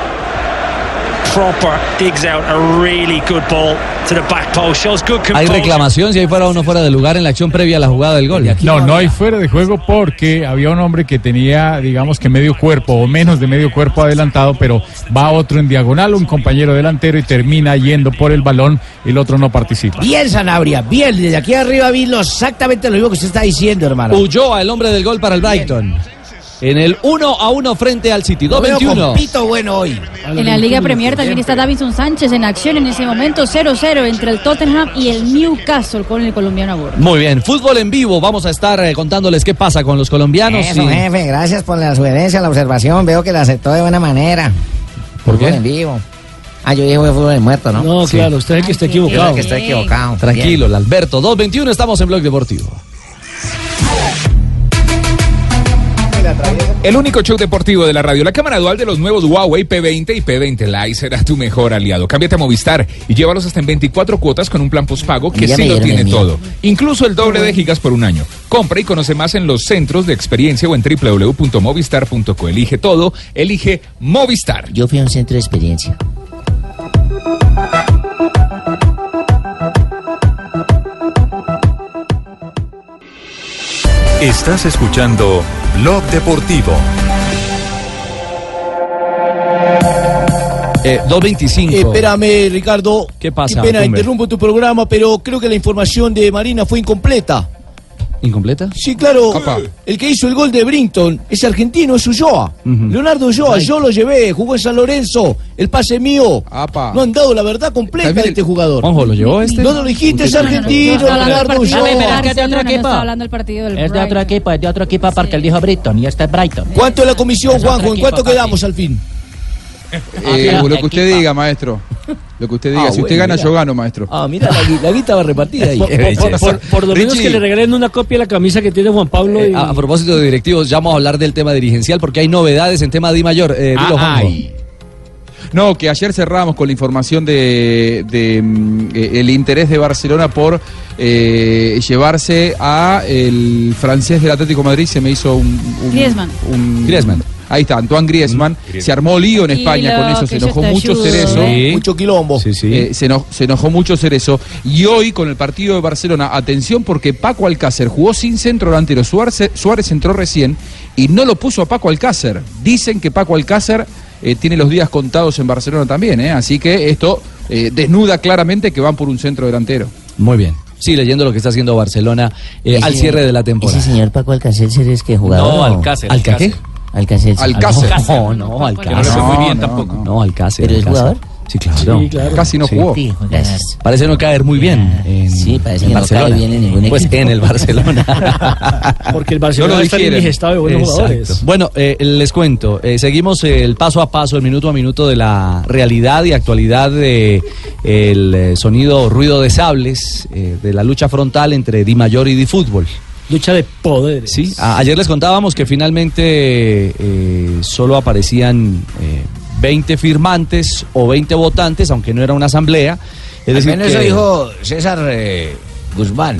Proper 1.32 1.80
digs 1.98 2.26
out 2.26 2.44
a 2.44 2.58
really 2.82 3.20
good 3.20 3.42
ball 3.48 3.74
to 4.06 4.14
the 4.14 4.20
back 4.28 4.52
post. 4.52 4.82
Shows 4.82 5.02
good 5.02 5.20
Hay 5.34 5.46
reclamación 5.46 6.12
si 6.12 6.18
hay 6.18 6.26
fuera 6.26 6.46
uno 6.46 6.62
fuera 6.62 6.82
de 6.82 6.90
lugar 6.90 7.16
en 7.16 7.22
la 7.22 7.30
acción 7.30 7.50
previa 7.50 7.78
a 7.78 7.80
la 7.80 7.88
jugada 7.88 8.16
del 8.16 8.28
gol. 8.28 8.54
No, 8.60 8.84
no 8.84 8.96
hay 8.96 9.08
fuera 9.08 9.38
de 9.38 9.48
juego 9.48 9.78
porque 9.78 10.44
había 10.46 10.68
un 10.68 10.78
hombre 10.80 11.06
que 11.06 11.18
tenía, 11.18 11.78
digamos 11.78 12.18
que 12.18 12.28
medio 12.28 12.54
cuerpo 12.54 12.92
o 12.92 13.06
menos 13.06 13.40
de 13.40 13.46
medio 13.46 13.72
cuerpo 13.72 14.02
adelantado, 14.02 14.52
pero 14.58 14.82
va 15.16 15.30
otro 15.30 15.58
en 15.58 15.68
diagonal, 15.68 16.12
un 16.12 16.26
compañero 16.26 16.74
delantero 16.74 17.16
y 17.16 17.22
termina 17.22 17.76
yendo 17.76 18.12
por 18.12 18.30
el 18.30 18.42
balón, 18.42 18.78
el 19.06 19.16
otro 19.16 19.38
no 19.38 19.50
participa. 19.50 20.00
Bien, 20.00 20.28
Sanabria, 20.28 20.82
bien. 20.82 21.16
Desde 21.16 21.38
aquí 21.38 21.54
arriba 21.54 21.90
vi 21.90 22.02
exactamente 22.12 22.88
lo 22.88 22.94
mismo 22.94 23.08
que 23.08 23.14
usted 23.14 23.28
está 23.28 23.40
diciendo, 23.40 23.86
hermano. 23.86 24.18
Ulloa, 24.18 24.60
el 24.60 24.68
hombre 24.68 24.90
del 24.90 25.02
gol 25.02 25.18
para 25.18 25.36
el 25.36 25.40
Brighton. 25.40 25.96
En 26.62 26.78
el 26.78 26.96
1 27.02 27.28
a 27.40 27.50
1 27.50 27.74
frente 27.74 28.12
al 28.12 28.22
City. 28.22 28.46
Lo 28.46 28.60
veo 28.60 28.78
2-21. 28.78 29.06
con 29.08 29.14
pito 29.16 29.46
bueno 29.46 29.78
hoy. 29.78 30.00
En 30.24 30.46
la 30.46 30.56
Liga 30.56 30.80
Premier 30.80 31.16
también 31.16 31.36
está 31.38 31.56
Davinson 31.56 31.92
Sánchez 31.92 32.30
en 32.30 32.44
acción 32.44 32.76
en 32.76 32.86
ese 32.86 33.04
momento 33.04 33.42
0-0 33.42 34.06
entre 34.08 34.30
el 34.30 34.40
Tottenham 34.44 34.88
y 34.94 35.08
el 35.08 35.34
Newcastle 35.34 36.04
con 36.04 36.22
el 36.22 36.32
colombiano 36.32 36.72
a 36.72 36.76
bordo. 36.76 36.96
Muy 36.98 37.18
bien, 37.18 37.42
fútbol 37.42 37.78
en 37.78 37.90
vivo. 37.90 38.20
Vamos 38.20 38.46
a 38.46 38.50
estar 38.50 38.78
eh, 38.84 38.92
contándoles 38.92 39.44
qué 39.44 39.54
pasa 39.54 39.82
con 39.82 39.98
los 39.98 40.08
colombianos. 40.08 40.64
Eso, 40.64 40.82
y- 40.84 40.88
jefe, 40.88 41.26
gracias 41.26 41.64
por 41.64 41.78
la 41.78 41.96
sugerencia, 41.96 42.40
la 42.40 42.48
observación. 42.48 43.04
Veo 43.04 43.24
que 43.24 43.32
la 43.32 43.40
aceptó 43.40 43.72
de 43.72 43.80
buena 43.82 43.98
manera. 43.98 44.52
¿Por 45.26 45.36
qué? 45.38 45.46
Fútbol 45.46 45.56
en 45.56 45.62
vivo. 45.64 46.00
Ah, 46.64 46.74
yo 46.74 46.84
dije 46.84 46.94
que 46.94 47.08
fútbol 47.10 47.32
de 47.32 47.40
muerto, 47.40 47.72
¿no? 47.72 47.82
No, 47.82 48.06
claro, 48.06 48.36
usted 48.36 48.54
es 48.54 48.60
el 48.60 48.66
que 48.66 48.72
está 48.72 48.86
equivocado. 48.86 49.36
Yo 49.36 49.42
el 49.42 49.46
que 49.48 49.56
equivocado. 49.56 50.16
Tranquilo, 50.16 50.66
Alberto. 50.66 51.20
2.21, 51.20 51.70
estamos 51.70 52.00
en 52.00 52.06
Blog 52.06 52.22
Deportivo. 52.22 52.70
El 56.82 56.96
único 56.96 57.22
show 57.22 57.36
deportivo 57.36 57.86
de 57.86 57.92
la 57.92 58.02
radio, 58.02 58.24
la 58.24 58.32
cámara 58.32 58.58
dual 58.58 58.76
de 58.76 58.84
los 58.84 58.98
nuevos 58.98 59.24
Huawei 59.24 59.64
P20 59.64 60.16
y 60.16 60.20
P20 60.20 60.66
Lite 60.66 60.94
será 60.94 61.24
tu 61.24 61.36
mejor 61.36 61.72
aliado. 61.72 62.08
Cámbiate 62.08 62.34
a 62.34 62.38
Movistar 62.38 62.86
y 63.08 63.14
llévalos 63.14 63.46
hasta 63.46 63.60
en 63.60 63.66
24 63.66 64.18
cuotas 64.18 64.50
con 64.50 64.60
un 64.60 64.68
plan 64.68 64.86
postpago 64.86 65.30
que 65.30 65.48
sí 65.48 65.68
lo 65.68 65.80
tiene 65.80 66.04
todo. 66.04 66.38
Incluso 66.62 67.06
el 67.06 67.14
doble 67.14 67.40
de 67.40 67.54
gigas 67.54 67.78
por 67.78 67.92
un 67.92 68.04
año. 68.04 68.24
Compra 68.48 68.80
y 68.80 68.84
conoce 68.84 69.14
más 69.14 69.34
en 69.34 69.46
los 69.46 69.64
centros 69.64 70.06
de 70.06 70.14
experiencia 70.14 70.68
o 70.68 70.74
en 70.74 70.82
www.movistar.co. 70.82 72.48
Elige 72.48 72.78
todo, 72.78 73.12
elige 73.34 73.80
Movistar. 74.00 74.72
Yo 74.72 74.88
fui 74.88 74.98
a 74.98 75.02
un 75.02 75.08
centro 75.08 75.34
de 75.34 75.40
experiencia. 75.40 75.96
Estás 84.20 84.66
escuchando 84.66 85.42
Blog 85.80 86.02
Deportivo. 86.10 86.72
Eh, 90.84 91.00
2.25. 91.08 91.72
Espérame, 91.74 92.50
Ricardo. 92.50 93.06
¿Qué 93.18 93.30
pasa, 93.30 93.62
Qué 93.62 93.68
pena, 93.68 93.84
interrumpo 93.84 94.26
tu 94.26 94.36
programa, 94.36 94.86
pero 94.86 95.18
creo 95.20 95.38
que 95.38 95.48
la 95.48 95.54
información 95.54 96.12
de 96.12 96.30
Marina 96.32 96.66
fue 96.66 96.80
incompleta. 96.80 97.48
¿Incompleta? 98.22 98.70
Sí, 98.74 98.94
claro. 98.94 99.32
El 99.84 99.98
que 99.98 100.10
hizo 100.10 100.28
el 100.28 100.34
gol 100.34 100.50
de 100.52 100.62
Brinton 100.64 101.20
es 101.28 101.42
argentino, 101.44 101.96
es 101.96 102.06
Ulloa. 102.06 102.52
Leonardo 102.64 103.26
Ulloa, 103.26 103.58
yo 103.58 103.80
lo 103.80 103.90
llevé, 103.90 104.32
jugó 104.32 104.54
en 104.54 104.60
San 104.60 104.76
Lorenzo, 104.76 105.36
el 105.56 105.68
pase 105.68 105.98
mío. 105.98 106.42
No 106.94 107.00
han 107.02 107.12
dado 107.12 107.34
la 107.34 107.42
verdad 107.42 107.72
completa 107.72 108.12
de 108.12 108.28
este 108.28 108.42
jugador. 108.42 108.82
Juanjo, 108.82 109.06
¿lo 109.06 109.14
llevó 109.14 109.42
este? 109.42 109.62
No, 109.62 109.72
no 109.72 109.82
lo 109.82 109.88
dijiste, 109.88 110.24
es 110.24 110.34
argentino, 110.34 110.98
del 110.98 111.14
Leonardo 111.14 111.46
partido 111.48 111.60
Ulloa. 111.62 111.88
del 111.88 111.98
es 111.98 112.36
de 112.36 112.44
otro 112.44 112.56
Barcelona, 112.56 112.62
no 112.62 112.70
equipo. 112.70 112.88
está 112.88 113.00
hablando 113.00 113.22
del 113.24 113.30
partido 113.30 113.68
del 113.68 113.78
Es 113.78 113.92
de 113.92 114.00
otro 114.00 114.20
equipo, 114.20 114.50
es 114.52 114.60
de 114.60 114.66
otro 114.68 114.84
equipo 114.84 115.12
porque 115.12 115.36
él 115.36 115.42
dijo 115.42 115.60
Brighton 115.60 115.98
y 115.98 116.06
este 116.06 116.24
es 116.24 116.30
Brighton. 116.30 116.68
¿Cuánto 116.74 117.02
es 117.02 117.08
la 117.08 117.14
comisión, 117.14 117.56
Es 117.56 117.62
Juanjo? 117.64 117.94
¿En 117.94 118.00
cuánto 118.00 118.22
quedamos 118.22 118.62
al 118.64 118.74
fin? 118.74 118.98
Eh, 120.24 120.58
lo 120.62 120.76
que 120.78 120.86
usted 120.86 121.16
diga, 121.16 121.34
maestro. 121.34 121.80
Lo 122.38 122.48
que 122.48 122.54
usted 122.54 122.70
diga. 122.70 122.84
Ah, 122.88 122.92
si 122.92 123.00
usted 123.00 123.16
bueno, 123.16 123.22
gana, 123.22 123.34
mira. 123.34 123.44
yo 123.44 123.52
gano, 123.52 123.74
maestro. 123.74 124.06
Ah, 124.10 124.26
mira, 124.28 124.48
la, 124.50 124.80
la 124.82 124.92
guita 124.92 125.14
va 125.14 125.22
repartida 125.22 125.66
ahí. 125.66 125.78
Por, 125.78 126.16
por- 126.16 126.40
por- 126.40 126.58
por 126.60 126.86
lo 126.86 126.94
menos 126.94 127.12
Richie. 127.14 127.24
que 127.28 127.30
le 127.30 127.38
regalen 127.40 127.72
una 127.74 127.88
copia 127.90 128.16
de 128.18 128.24
la 128.24 128.28
camisa 128.28 128.60
que 128.62 128.72
tiene 128.72 128.90
Juan 128.90 129.08
Pablo. 129.08 129.40
y- 129.44 129.52
Eh, 129.52 129.54
a, 129.54 129.70
a 129.70 129.74
propósito 129.74 130.16
de 130.16 130.24
directivos, 130.24 130.68
ya 130.68 130.78
vamos 130.78 130.94
a 130.94 130.96
hablar 130.96 131.18
del 131.18 131.32
tema 131.34 131.52
dirigencial 131.52 132.00
porque 132.00 132.20
hay 132.20 132.28
novedades 132.28 132.80
en 132.82 132.90
tema 132.90 133.12
Di 133.12 133.22
Mayor. 133.22 133.54
Eh, 133.56 133.76
dilo, 133.78 133.98
Juanjo. 133.98 134.28
No, 135.52 135.76
que 135.76 135.88
ayer 135.90 136.12
cerramos 136.12 136.54
con 136.54 136.66
la 136.68 136.72
información 136.72 137.24
de, 137.24 138.04
de, 138.08 138.40
mm, 138.42 138.88
eh, 138.94 139.10
el 139.14 139.30
interés 139.30 139.68
de 139.68 139.78
Barcelona 139.78 140.28
por 140.28 140.60
eh, 140.98 141.80
llevarse 141.86 142.54
a 142.58 143.02
el 143.06 143.74
francés 143.78 144.22
del 144.22 144.30
Atlético 144.30 144.62
de 144.62 144.68
Madrid. 144.68 144.86
Se 144.86 145.00
me 145.00 145.10
hizo 145.10 145.34
un, 145.36 145.60
un- 145.84 145.90
Griezmann. 145.90 146.30
un- 146.50 146.86
Griezmann. 146.86 147.22
Ahí 147.48 147.62
está, 147.62 147.76
Antoine 147.76 148.06
Griezmann. 148.08 148.56
Se 148.78 148.92
armó 148.92 149.18
lío 149.18 149.44
en 149.44 149.50
España 149.50 149.94
con 149.94 150.08
eso, 150.08 150.26
se 150.26 150.36
enojó 150.36 150.62
mucho 150.62 150.92
ayudo, 150.92 151.04
Cerezo. 151.04 151.42
Mucho 151.72 151.94
quilombo. 151.94 152.40
Sí, 152.40 152.54
sí. 152.54 152.72
Eh, 152.72 152.94
se, 152.94 153.06
eno- 153.10 153.26
se 153.30 153.44
enojó 153.44 153.68
mucho 153.68 153.94
Cerezo. 153.94 154.40
Y 154.64 154.86
hoy 154.86 155.12
con 155.12 155.28
el 155.28 155.36
partido 155.36 155.74
de 155.74 155.82
Barcelona, 155.82 156.30
atención 156.32 156.82
porque 156.82 157.12
Paco 157.12 157.46
Alcácer 157.46 157.88
jugó 157.88 158.14
sin 158.14 158.38
centro 158.38 158.70
delantero. 158.70 159.04
Suárez, 159.04 159.50
Suárez 159.52 159.90
entró 159.90 160.14
recién 160.14 160.56
y 160.96 161.08
no 161.08 161.26
lo 161.26 161.36
puso 161.36 161.60
a 161.60 161.66
Paco 161.66 161.90
Alcácer. 161.90 162.40
Dicen 162.64 163.00
que 163.00 163.10
Paco 163.10 163.34
Alcácer 163.36 163.84
eh, 164.22 164.34
tiene 164.36 164.56
los 164.56 164.70
días 164.70 164.88
contados 164.88 165.38
en 165.38 165.46
Barcelona 165.46 165.86
también. 165.86 166.20
¿eh? 166.20 166.30
Así 166.30 166.58
que 166.58 166.88
esto 166.90 167.20
eh, 167.48 167.70
desnuda 167.72 168.18
claramente 168.18 168.70
que 168.72 168.80
van 168.80 168.96
por 168.96 169.08
un 169.08 169.18
centro 169.18 169.46
delantero. 169.46 169.86
Muy 170.18 170.36
bien. 170.36 170.54
Sí, 170.78 170.96
leyendo 170.96 171.24
lo 171.24 171.30
que 171.30 171.38
está 171.38 171.50
haciendo 171.50 171.76
Barcelona 171.76 172.32
eh, 172.64 172.80
al 172.82 172.94
cierre 172.94 173.24
de 173.24 173.32
la 173.32 173.44
temporada. 173.44 173.78
Ese 173.78 173.90
señor 173.92 174.10
Paco 174.10 174.32
Alcácer 174.32 174.68
es 174.68 175.02
que 175.02 175.16
jugador. 175.16 175.54
No, 175.54 175.64
Alcácer, 175.64 176.10
¿Alca 176.10 176.36
qué? 176.36 176.52
Alcácer. 176.92 177.36
Alcácer. 177.38 177.90
No, 178.08 178.34
no, 178.34 178.66
Alcácer. 178.66 179.16
No 179.16 179.24
muy 179.26 179.44
bien 179.44 179.60
tampoco. 179.60 180.02
No, 180.04 180.22
Alcácer. 180.22 180.66
¿Pero 180.66 180.78
es 180.78 180.86
Alcácer. 180.86 181.16
jugador? 181.16 181.31
Sí, 181.52 181.58
claro. 181.58 182.00
Sí, 182.00 182.08
claro. 182.08 182.34
Casi 182.34 182.56
no 182.58 182.66
Sí. 182.66 182.76
jugó. 182.76 182.94
Sí, 182.94 183.12
gracias. 183.28 183.76
Parece 183.82 184.06
no 184.06 184.16
caer 184.16 184.42
muy 184.42 184.58
bien 184.58 185.02
en, 185.04 185.30
Sí, 185.30 185.58
parece 185.62 185.84
en 185.84 185.88
que 185.90 185.94
no 185.94 186.00
Barcelona. 186.00 186.28
cae 186.30 186.38
bien 186.38 186.52
en 186.54 186.62
ningún 186.62 186.88
Pues 186.88 187.02
equipo. 187.04 187.20
en 187.22 187.28
el 187.28 187.40
Barcelona. 187.40 188.96
Porque 189.12 189.34
el 189.34 189.40
Barcelona 189.40 189.74
No 189.74 189.80
está 189.80 190.00
indigestado 190.00 190.54
de 190.54 190.58
buenos 190.60 190.80
Exacto. 190.82 191.02
jugadores. 191.02 191.44
Bueno, 191.44 191.70
eh, 191.74 191.96
les 192.00 192.32
cuento, 192.32 192.80
eh, 192.82 192.98
seguimos 192.98 193.44
el 193.44 193.74
paso 193.76 194.00
a 194.00 194.10
paso, 194.10 194.36
el 194.36 194.42
minuto 194.42 194.68
a 194.68 194.72
minuto 194.72 195.06
de 195.06 195.16
la 195.16 195.62
realidad 195.68 196.24
y 196.24 196.32
actualidad 196.32 196.90
de 196.90 197.42
el 197.84 198.34
eh, 198.34 198.56
sonido 198.56 199.08
ruido 199.10 199.40
de 199.42 199.50
sables 199.50 200.26
eh, 200.32 200.56
de 200.62 200.72
la 200.72 200.82
lucha 200.84 201.08
frontal 201.08 201.52
entre 201.52 201.84
Di 201.84 201.94
Mayor 201.94 202.28
y 202.28 202.34
Di 202.34 202.46
Fútbol. 202.46 202.86
Lucha 203.30 203.52
de 203.52 203.64
poderes. 203.82 204.30
Sí, 204.32 204.52
a- 204.58 204.78
ayer 204.78 204.96
les 204.96 205.06
contábamos 205.08 205.54
que 205.54 205.64
finalmente 205.64 206.22
eh, 206.98 207.58
solo 207.62 207.96
aparecían 207.96 208.82
eh, 209.00 209.22
20 209.62 209.96
firmantes 209.96 210.84
o 210.92 211.06
20 211.08 211.34
votantes, 211.36 211.90
aunque 211.90 212.12
no 212.12 212.22
era 212.22 212.34
una 212.34 212.46
asamblea. 212.46 212.98
Es 213.46 213.54
decir, 213.54 213.70
menos 213.70 213.86
que- 213.86 213.92
eso 213.94 214.02
dijo 214.02 214.50
César 214.62 214.98
eh, 215.10 215.56
Guzmán. 215.96 216.38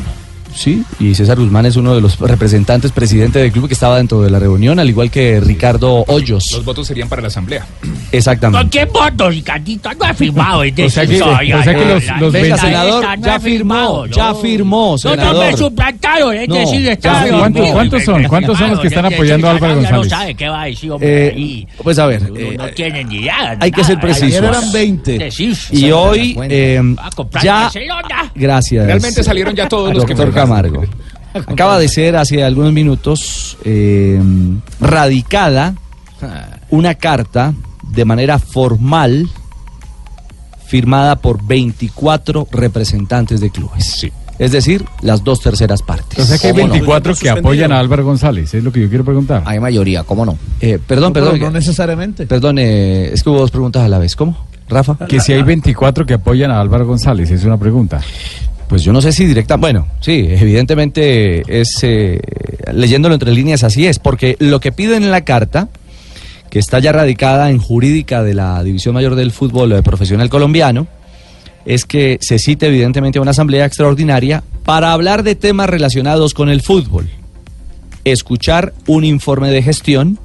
Sí, 0.54 0.82
y 1.00 1.14
César 1.14 1.38
Guzmán 1.38 1.66
es 1.66 1.76
uno 1.76 1.94
de 1.94 2.00
los 2.00 2.18
representantes, 2.18 2.92
presidente 2.92 3.38
del 3.38 3.52
club 3.52 3.68
que 3.68 3.74
estaba 3.74 3.96
dentro 3.96 4.20
de 4.22 4.30
la 4.30 4.38
reunión, 4.38 4.78
al 4.78 4.88
igual 4.88 5.10
que 5.10 5.40
Ricardo 5.40 6.04
Hoyos. 6.08 6.50
Los 6.52 6.64
votos 6.64 6.86
serían 6.86 7.08
para 7.08 7.22
la 7.22 7.28
asamblea. 7.28 7.64
Exactamente. 8.10 8.78
qué 8.78 8.84
votos, 8.84 9.34
Ricardito? 9.34 9.90
No 9.98 10.04
ha 10.04 10.14
firmado. 10.14 10.62
O 10.62 10.90
sea 10.90 11.06
que- 11.06 11.22
o 11.22 11.62
sea 11.62 11.74
que 11.74 11.84
los- 11.84 12.04
los 12.20 12.32
Venga, 12.32 12.56
20 12.56 12.58
senador, 12.60 13.04
ya 13.20 13.40
firmó, 13.40 14.06
ya 14.06 14.34
firmó, 14.34 14.98
senador. 14.98 15.56
suplantaron, 15.56 16.34
es 16.36 16.48
No, 16.48 16.54
decir, 16.56 16.88
está-. 16.88 17.26
¿Cuántos, 17.28 17.70
cuántos 17.70 18.04
son? 18.04 18.22
¿Cuántos 18.24 18.58
son 18.58 18.70
los 18.70 18.80
que 18.80 18.88
están 18.88 19.06
apoyando 19.06 19.48
a 19.48 19.50
Álvaro 19.52 19.80
Ya 19.80 19.90
no 19.90 19.96
González? 19.98 20.10
sabe 20.10 20.34
qué 20.34 20.48
va 20.48 20.62
a 20.62 20.64
decir, 20.66 20.90
hombre, 20.90 21.26
Eh, 21.28 21.32
ahí. 21.34 21.68
pues 21.82 21.98
a 21.98 22.06
ver, 22.06 22.30
No, 22.30 22.36
eh, 22.38 22.54
no 22.58 22.68
tienen 22.70 23.08
ni 23.08 23.16
idea. 23.20 23.56
hay 23.58 23.70
que 23.70 23.84
ser 23.84 23.98
precisos. 23.98 24.28
Ayer 24.28 24.44
eran 24.44 24.72
20. 24.72 25.18
Decir, 25.18 25.56
y 25.72 25.90
hoy 25.90 26.36
eh, 26.48 26.80
ya... 27.42 27.70
Gracias. 28.34 28.86
Realmente 28.86 29.22
salieron 29.22 29.54
ya 29.54 29.68
todos 29.68 29.94
los 29.94 30.04
que. 30.04 30.14
Camargo. 30.42 30.82
Acaba 31.34 31.78
de 31.78 31.88
ser 31.88 32.16
hace 32.16 32.44
algunos 32.44 32.72
minutos 32.72 33.56
eh, 33.64 34.20
radicada 34.80 35.74
una 36.70 36.94
carta 36.94 37.52
de 37.82 38.04
manera 38.04 38.38
formal 38.38 39.28
firmada 40.66 41.16
por 41.16 41.44
24 41.44 42.48
representantes 42.50 43.40
de 43.40 43.50
clubes. 43.50 44.06
Es 44.38 44.52
decir, 44.52 44.84
las 45.02 45.22
dos 45.22 45.40
terceras 45.40 45.82
partes. 45.82 46.18
O 46.18 46.24
sea 46.24 46.38
que 46.38 46.48
hay 46.48 46.52
¿Cómo 46.52 46.66
no? 46.68 46.72
24 46.72 47.14
que 47.14 47.28
apoyan 47.28 47.72
a 47.72 47.78
Álvaro 47.78 48.04
González, 48.04 48.54
es 48.54 48.64
lo 48.64 48.72
que 48.72 48.80
yo 48.80 48.88
quiero 48.88 49.04
preguntar. 49.04 49.42
Hay 49.44 49.60
mayoría, 49.60 50.02
¿cómo 50.04 50.24
no? 50.24 50.38
Eh, 50.60 50.78
perdón, 50.84 51.12
perdón. 51.12 51.38
no 51.38 51.50
necesariamente. 51.50 52.26
Perdón, 52.26 52.58
eh, 52.58 53.10
es 53.12 53.22
que 53.22 53.28
hubo 53.28 53.40
dos 53.40 53.50
preguntas 53.50 53.82
a 53.82 53.88
la 53.88 53.98
vez. 53.98 54.16
¿Cómo? 54.16 54.46
Rafa. 54.68 54.96
Que 55.06 55.20
si 55.20 55.32
hay 55.32 55.42
24 55.42 56.06
que 56.06 56.14
apoyan 56.14 56.50
a 56.50 56.60
Álvaro 56.60 56.86
González, 56.86 57.30
es 57.30 57.44
una 57.44 57.58
pregunta. 57.58 58.00
Pues 58.72 58.84
yo 58.84 58.92
no 58.94 59.02
sé 59.02 59.12
si 59.12 59.26
directa, 59.26 59.58
bueno, 59.58 59.86
sí, 60.00 60.28
evidentemente 60.30 61.42
es, 61.46 61.78
eh, 61.82 62.18
leyéndolo 62.72 63.12
entre 63.12 63.30
líneas 63.30 63.64
así 63.64 63.86
es, 63.86 63.98
porque 63.98 64.34
lo 64.38 64.60
que 64.60 64.72
piden 64.72 65.02
en 65.02 65.10
la 65.10 65.26
carta, 65.26 65.68
que 66.48 66.58
está 66.58 66.78
ya 66.78 66.90
radicada 66.90 67.50
en 67.50 67.58
jurídica 67.58 68.22
de 68.22 68.32
la 68.32 68.64
División 68.64 68.94
Mayor 68.94 69.14
del 69.14 69.30
Fútbol 69.30 69.72
eh, 69.72 69.82
Profesional 69.82 70.30
Colombiano, 70.30 70.86
es 71.66 71.84
que 71.84 72.16
se 72.22 72.38
cite 72.38 72.68
evidentemente 72.68 73.18
a 73.18 73.20
una 73.20 73.32
asamblea 73.32 73.66
extraordinaria 73.66 74.42
para 74.64 74.94
hablar 74.94 75.22
de 75.22 75.34
temas 75.34 75.68
relacionados 75.68 76.32
con 76.32 76.48
el 76.48 76.62
fútbol, 76.62 77.10
escuchar 78.06 78.72
un 78.86 79.04
informe 79.04 79.50
de 79.50 79.62
gestión 79.62 80.18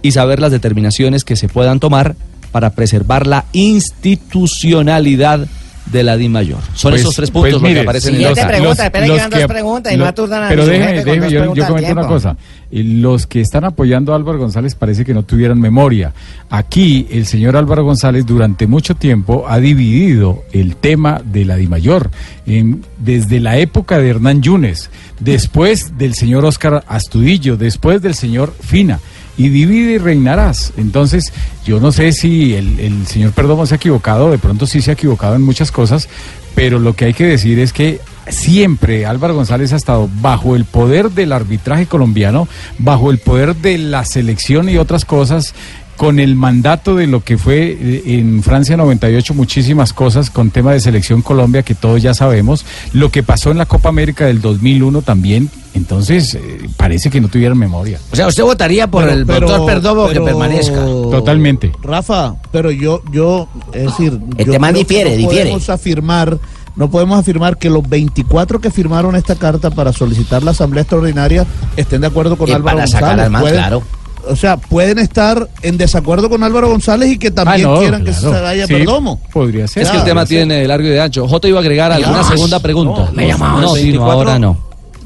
y 0.00 0.12
saber 0.12 0.40
las 0.40 0.50
determinaciones 0.50 1.24
que 1.24 1.36
se 1.36 1.48
puedan 1.48 1.78
tomar 1.78 2.16
para 2.52 2.70
preservar 2.70 3.26
la 3.26 3.44
institucionalidad 3.52 5.46
de 5.92 6.02
la 6.02 6.16
DIMAYOR. 6.16 6.60
Son 6.74 6.90
Pues- 6.92 7.02
esos 7.02 7.14
tres 7.14 7.30
puntos 7.30 7.42
pues 7.42 7.52
los 7.54 7.62
que 7.62 7.68
mire, 7.68 7.80
aparecen 7.80 8.14
en 8.14 8.22
la 8.22 8.32
pregunta, 8.32 8.84
espera 8.86 9.06
que 9.06 9.38
dos 9.38 9.46
preguntas 9.46 9.92
y 9.92 9.96
lo- 9.96 10.04
no 10.04 10.08
aturdan 10.10 10.44
a 10.44 10.48
Pero 10.48 10.66
déjeme, 10.66 11.04
déjeme, 11.04 11.30
yo, 11.30 11.54
yo 11.54 11.66
comento 11.66 11.92
una 11.92 12.06
cosa. 12.06 12.36
Los 12.70 13.26
que 13.26 13.40
están 13.40 13.64
apoyando 13.64 14.12
a 14.12 14.16
Álvaro 14.16 14.38
González 14.38 14.74
parece 14.76 15.04
que 15.04 15.12
no 15.12 15.24
tuvieran 15.24 15.60
memoria. 15.60 16.12
Aquí 16.48 17.06
el 17.10 17.26
señor 17.26 17.56
Álvaro 17.56 17.82
González 17.84 18.24
durante 18.26 18.66
mucho 18.68 18.94
tiempo 18.94 19.44
ha 19.48 19.58
dividido 19.58 20.44
el 20.52 20.76
tema 20.76 21.20
de 21.24 21.44
la 21.44 21.56
DIMAYOR. 21.56 22.10
En- 22.46 22.84
desde 22.98 23.40
la 23.40 23.56
época 23.58 23.98
de 23.98 24.08
Hernán 24.10 24.42
Yunes, 24.42 24.90
después 25.18 25.98
del 25.98 26.14
señor 26.14 26.44
Óscar 26.44 26.84
Astudillo, 26.86 27.56
después 27.56 28.02
del 28.02 28.14
señor 28.14 28.54
Fina. 28.60 29.00
Y 29.40 29.48
divide 29.48 29.92
y 29.92 29.98
reinarás. 29.98 30.74
Entonces, 30.76 31.32
yo 31.64 31.80
no 31.80 31.92
sé 31.92 32.12
si 32.12 32.54
el, 32.54 33.06
señor 33.06 33.32
Perdomo 33.32 33.64
se 33.64 33.74
ha 33.74 33.76
equivocado, 33.76 34.30
de 34.30 34.36
pronto 34.36 34.66
sí 34.66 34.82
se 34.82 34.90
ha 34.90 34.94
equivocado 34.94 35.34
en 35.34 35.40
muchas 35.40 35.72
cosas, 35.72 36.10
pero 36.54 36.78
lo 36.78 36.94
que 36.94 37.06
hay 37.06 37.14
que 37.14 37.24
decir 37.24 37.58
es 37.58 37.72
que 37.72 38.00
siempre 38.28 39.06
Álvaro 39.06 39.34
González 39.34 39.72
ha 39.72 39.76
estado 39.76 40.10
bajo 40.20 40.56
el 40.56 40.66
poder 40.66 41.10
del 41.10 41.32
arbitraje 41.32 41.86
colombiano, 41.86 42.48
bajo 42.76 43.10
el 43.10 43.16
poder 43.16 43.56
de 43.56 43.78
la 43.78 44.04
selección 44.04 44.68
y 44.68 44.76
otras 44.76 45.06
cosas 45.06 45.54
con 45.96 46.18
el 46.18 46.36
mandato 46.36 46.94
de 46.94 47.06
lo 47.06 47.24
que 47.24 47.38
fue 47.38 47.78
eh, 47.80 48.02
en 48.06 48.42
Francia 48.42 48.76
98 48.76 49.32
muchísimas 49.32 49.94
cosas 49.94 50.28
con 50.28 50.50
tema 50.50 50.72
de 50.72 50.80
selección 50.80 51.22
Colombia 51.22 51.62
que 51.62 51.74
todos 51.74 52.02
ya 52.02 52.12
sabemos, 52.12 52.66
lo 52.92 53.10
que 53.10 53.22
pasó 53.22 53.50
en 53.50 53.58
la 53.58 53.66
Copa 53.66 53.88
América 53.88 54.26
del 54.26 54.42
2001 54.42 55.00
también, 55.02 55.50
entonces 55.74 56.34
eh, 56.34 56.68
parece 56.76 57.10
que 57.10 57.20
no 57.20 57.28
tuvieran 57.28 57.56
memoria. 57.58 57.98
O 58.12 58.16
sea, 58.16 58.26
usted 58.28 58.42
votaría 58.42 58.86
por 58.90 59.04
Pero- 59.04 59.14
el 59.16 59.26
pero- 59.26 59.48
doctor 59.48 59.66
Perdomo 59.66 60.08
que 60.08 60.20
permanezca. 60.20 60.84
Totalmente. 60.84 61.72
Rafa, 61.82 62.34
pero 62.52 62.70
yo, 62.70 63.02
yo, 63.12 63.48
es 63.72 63.84
decir, 63.84 64.18
El 64.36 64.46
yo 64.46 64.52
tema 64.52 64.72
difiere, 64.72 65.10
no 65.10 65.16
difiere. 65.16 65.44
podemos 65.50 65.68
afirmar, 65.70 66.38
no 66.76 66.90
podemos 66.90 67.18
afirmar 67.18 67.56
que 67.58 67.70
los 67.70 67.88
24 67.88 68.60
que 68.60 68.70
firmaron 68.70 69.16
esta 69.16 69.34
carta 69.34 69.70
para 69.70 69.92
solicitar 69.92 70.42
la 70.42 70.52
asamblea 70.52 70.82
extraordinaria 70.82 71.46
estén 71.76 72.00
de 72.00 72.06
acuerdo 72.08 72.36
con 72.36 72.48
Es 72.48 72.54
Álvaro 72.54 72.76
para 72.78 72.86
sacar 72.86 73.20
al 73.20 73.30
más 73.30 73.42
claro. 73.44 73.82
O 74.28 74.36
sea, 74.36 74.58
pueden 74.58 74.98
estar 74.98 75.48
en 75.62 75.78
desacuerdo 75.78 76.28
con 76.28 76.44
Álvaro 76.44 76.68
González 76.68 77.10
y 77.10 77.18
que 77.18 77.30
también 77.30 77.66
Ah, 77.66 77.70
no, 77.72 77.78
quieran 77.78 78.04
que 78.04 78.12
se 78.12 78.28
vaya 78.28 78.66
Sí, 78.66 78.74
Perdomo. 78.74 79.18
Podría 79.32 79.66
ser. 79.66 79.82
Es 79.84 79.90
que 79.90 79.96
el 79.96 80.04
tema 80.04 80.26
tiene 80.26 80.66
largo 80.66 80.86
y 80.86 80.90
de 80.90 81.00
ancho. 81.00 81.26
J 81.26 81.48
iba 81.48 81.58
a 81.58 81.62
agregar 81.62 81.90
alguna 81.90 82.18
Dios. 82.18 82.28
segunda 82.28 82.60
pregunta. 82.60 83.06
No, 83.06 83.12
me. 83.12 83.28
No, 83.28 83.36
sí, 83.36 83.42
no, 83.62 83.72
24. 83.72 84.12
ahora 84.12 84.38
no. 84.38 84.58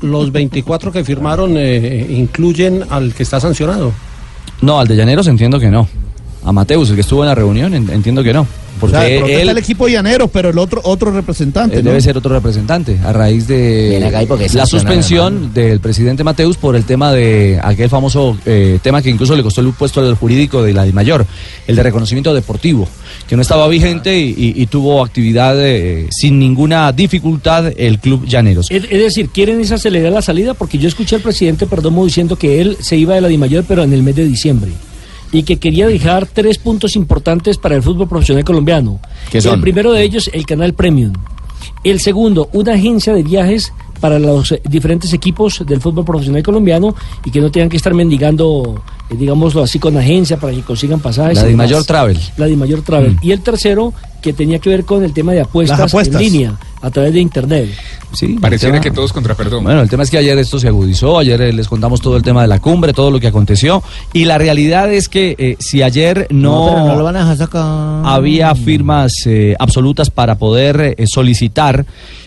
Los 0.03 0.33
24 0.33 0.93
que 0.93 1.05
firmaron 1.05 1.55
eh, 1.57 2.07
incluyen 2.11 2.85
al 2.91 3.15
que 3.15 3.23
está 3.23 3.41
sancionado. 3.41 3.93
No, 4.61 4.79
al 4.79 4.87
de 4.89 4.97
Llaneros 4.97 5.27
entiendo 5.27 5.59
que 5.59 5.71
no. 5.71 5.89
A 6.45 6.53
Mateus, 6.53 6.91
el 6.91 6.95
que 6.97 7.01
estuvo 7.01 7.23
en 7.23 7.29
la 7.29 7.35
reunión, 7.35 7.73
en- 7.75 7.91
entiendo 7.91 8.23
que 8.23 8.33
no. 8.33 8.47
O 8.77 8.81
Porque 8.81 8.97
sea, 8.97 9.07
él 9.09 9.25
está 9.31 9.53
el 9.53 9.59
equipo 9.59 9.89
Llaneros, 9.89 10.29
pero 10.33 10.51
el 10.51 10.59
otro 10.59 10.81
otro 10.85 11.11
representante. 11.11 11.79
eh, 11.79 11.83
¿no? 11.83 11.91
debe 11.91 12.01
ser 12.03 12.17
otro 12.19 12.33
representante 12.35 12.99
a 13.05 13.13
raíz 13.13 13.47
de 13.47 13.89
Ven 14.01 14.05
acá, 14.05 14.23
¿y 14.23 14.27
por 14.27 14.39
qué 14.39 14.49
la 14.53 14.67
suspensión 14.67 15.53
del 15.55 15.81
presidente 15.81 16.25
Mateus 16.25 16.57
por 16.57 16.75
el 16.77 16.85
tema 16.85 17.13
de 17.13 17.59
aquel 17.63 17.89
famoso 17.89 18.37
eh, 18.47 18.79
tema 18.83 19.01
que 19.01 19.11
incluso 19.11 19.35
le 19.37 19.43
costó 19.43 19.61
el 19.61 19.73
puesto 19.73 20.01
al 20.01 20.15
jurídico 20.15 20.63
de 20.63 20.73
la 20.73 20.85
DIMAYOR, 20.85 21.25
el 21.67 21.77
de 21.77 21.83
reconocimiento 21.83 22.35
deportivo, 22.35 22.89
que 23.29 23.37
no 23.37 23.43
estaba 23.43 23.67
vigente 23.69 24.19
y, 24.19 24.31
y- 24.37 24.63
y 24.63 24.67
tuvo 24.67 25.05
actividad 25.05 25.55
eh, 25.59 26.09
sin 26.11 26.39
ninguna 26.39 26.91
dificultad 26.93 27.73
el 27.77 27.99
club 28.01 28.27
Llaneros. 28.27 28.67
Es, 28.71 28.85
es 28.91 29.03
decir, 29.03 29.29
quieren 29.31 29.61
esa 29.61 29.77
acelerar 29.77 30.13
la 30.13 30.23
salida 30.23 30.55
porque 30.55 30.79
yo 30.79 30.89
escuché 30.89 31.17
al 31.17 31.23
presidente 31.23 31.67
Perdomo 31.67 32.05
diciendo 32.05 32.37
que 32.37 32.61
él 32.61 32.77
se 32.81 32.97
iba 32.97 33.15
de 33.15 33.21
la 33.21 33.29
Dimayor 33.29 33.65
pero 33.67 33.83
en 33.83 33.93
el 33.93 34.03
mes 34.03 34.17
de 34.17 34.25
diciembre 34.25 34.73
y 35.35 35.43
que 35.43 35.57
quería 35.57 35.89
dejar 35.89 36.27
tres 36.27 36.59
puntos 36.59 36.95
importantes 36.95 37.59
para 37.59 37.75
el 37.75 37.83
fútbol 37.83 38.09
profesional 38.09 38.45
colombiano. 38.45 39.01
¿Qué 39.31 39.41
son? 39.41 39.57
El 39.57 39.61
primero 39.61 39.93
de 39.93 40.03
ellos, 40.03 40.31
el 40.33 40.47
canal 40.47 40.75
Premium. 40.75 41.13
El 41.83 41.99
segundo, 41.99 42.49
una 42.53 42.75
agencia 42.75 43.13
de 43.13 43.25
viajes 43.25 43.73
para 44.01 44.19
los 44.19 44.53
eh, 44.53 44.63
diferentes 44.69 45.13
equipos 45.13 45.65
del 45.67 45.81
fútbol 45.81 46.05
profesional 46.05 46.43
colombiano 46.43 46.95
y 47.25 47.31
que 47.31 47.41
no 47.41 47.51
tengan 47.51 47.69
que 47.69 47.77
estar 47.77 47.95
mendigando, 47.95 48.81
eh, 49.11 49.17
digámoslo 49.17 49.63
así, 49.63 49.81
con 49.81 49.97
agencia 49.97 50.37
para 50.37 50.53
que 50.53 50.63
consigan 50.63 51.01
pasajes. 51.01 51.39
La 51.39 51.47
DIMAYOR 51.47 51.71
demás. 51.71 51.87
Travel. 51.87 52.21
La 52.37 52.47
Dimayor 52.47 52.83
Travel. 52.83 53.19
Y 53.21 53.33
el 53.33 53.41
tercero, 53.41 53.93
que 54.23 54.33
tenía 54.33 54.61
que 54.61 54.71
ver 54.71 54.85
con 54.85 55.03
el 55.03 55.13
tema 55.13 55.33
de 55.33 55.41
apuestas. 55.41 55.93
en 55.95 56.19
línea, 56.19 56.59
a 56.85 56.91
través 56.91 57.13
de 57.13 57.21
internet. 57.21 57.71
Sí, 58.13 58.37
Pareciera 58.41 58.75
tema- 58.75 58.83
que 58.83 58.91
todos 58.91 59.13
contra 59.13 59.35
perdón. 59.35 59.65
Bueno, 59.65 59.81
el 59.81 59.89
tema 59.89 60.03
es 60.03 60.11
que 60.11 60.19
ayer 60.19 60.39
esto 60.39 60.59
se 60.59 60.69
agudizó, 60.69 61.19
ayer 61.19 61.41
eh, 61.41 61.53
les 61.53 61.67
contamos 61.67 62.01
todo 62.01 62.17
el 62.17 62.23
tema 62.23 62.43
de 62.43 62.49
la 62.49 62.61
cumbre, 62.61 62.93
todo 62.93 63.11
lo 63.11 63.19
que 63.21 63.27
aconteció, 63.29 63.83
y 64.13 64.25
la 64.27 64.39
realidad 64.39 64.93
es 64.93 65.09
que 65.09 65.35
eh, 65.39 65.57
si 65.59 65.83
ayer 65.83 66.27
no, 66.31 66.67
pero 66.73 66.87
no 66.87 66.97
lo 66.97 67.05
van 67.05 67.17
a 67.17 67.21
dejar 67.21 67.37
sacar. 67.39 68.03
había 68.05 68.55
firmas 68.55 69.13
eh, 69.27 69.57
absolutas 69.59 70.11
para 70.11 70.37
poder 70.37 70.95
eh, 70.99 71.07
solicitar 71.07 71.85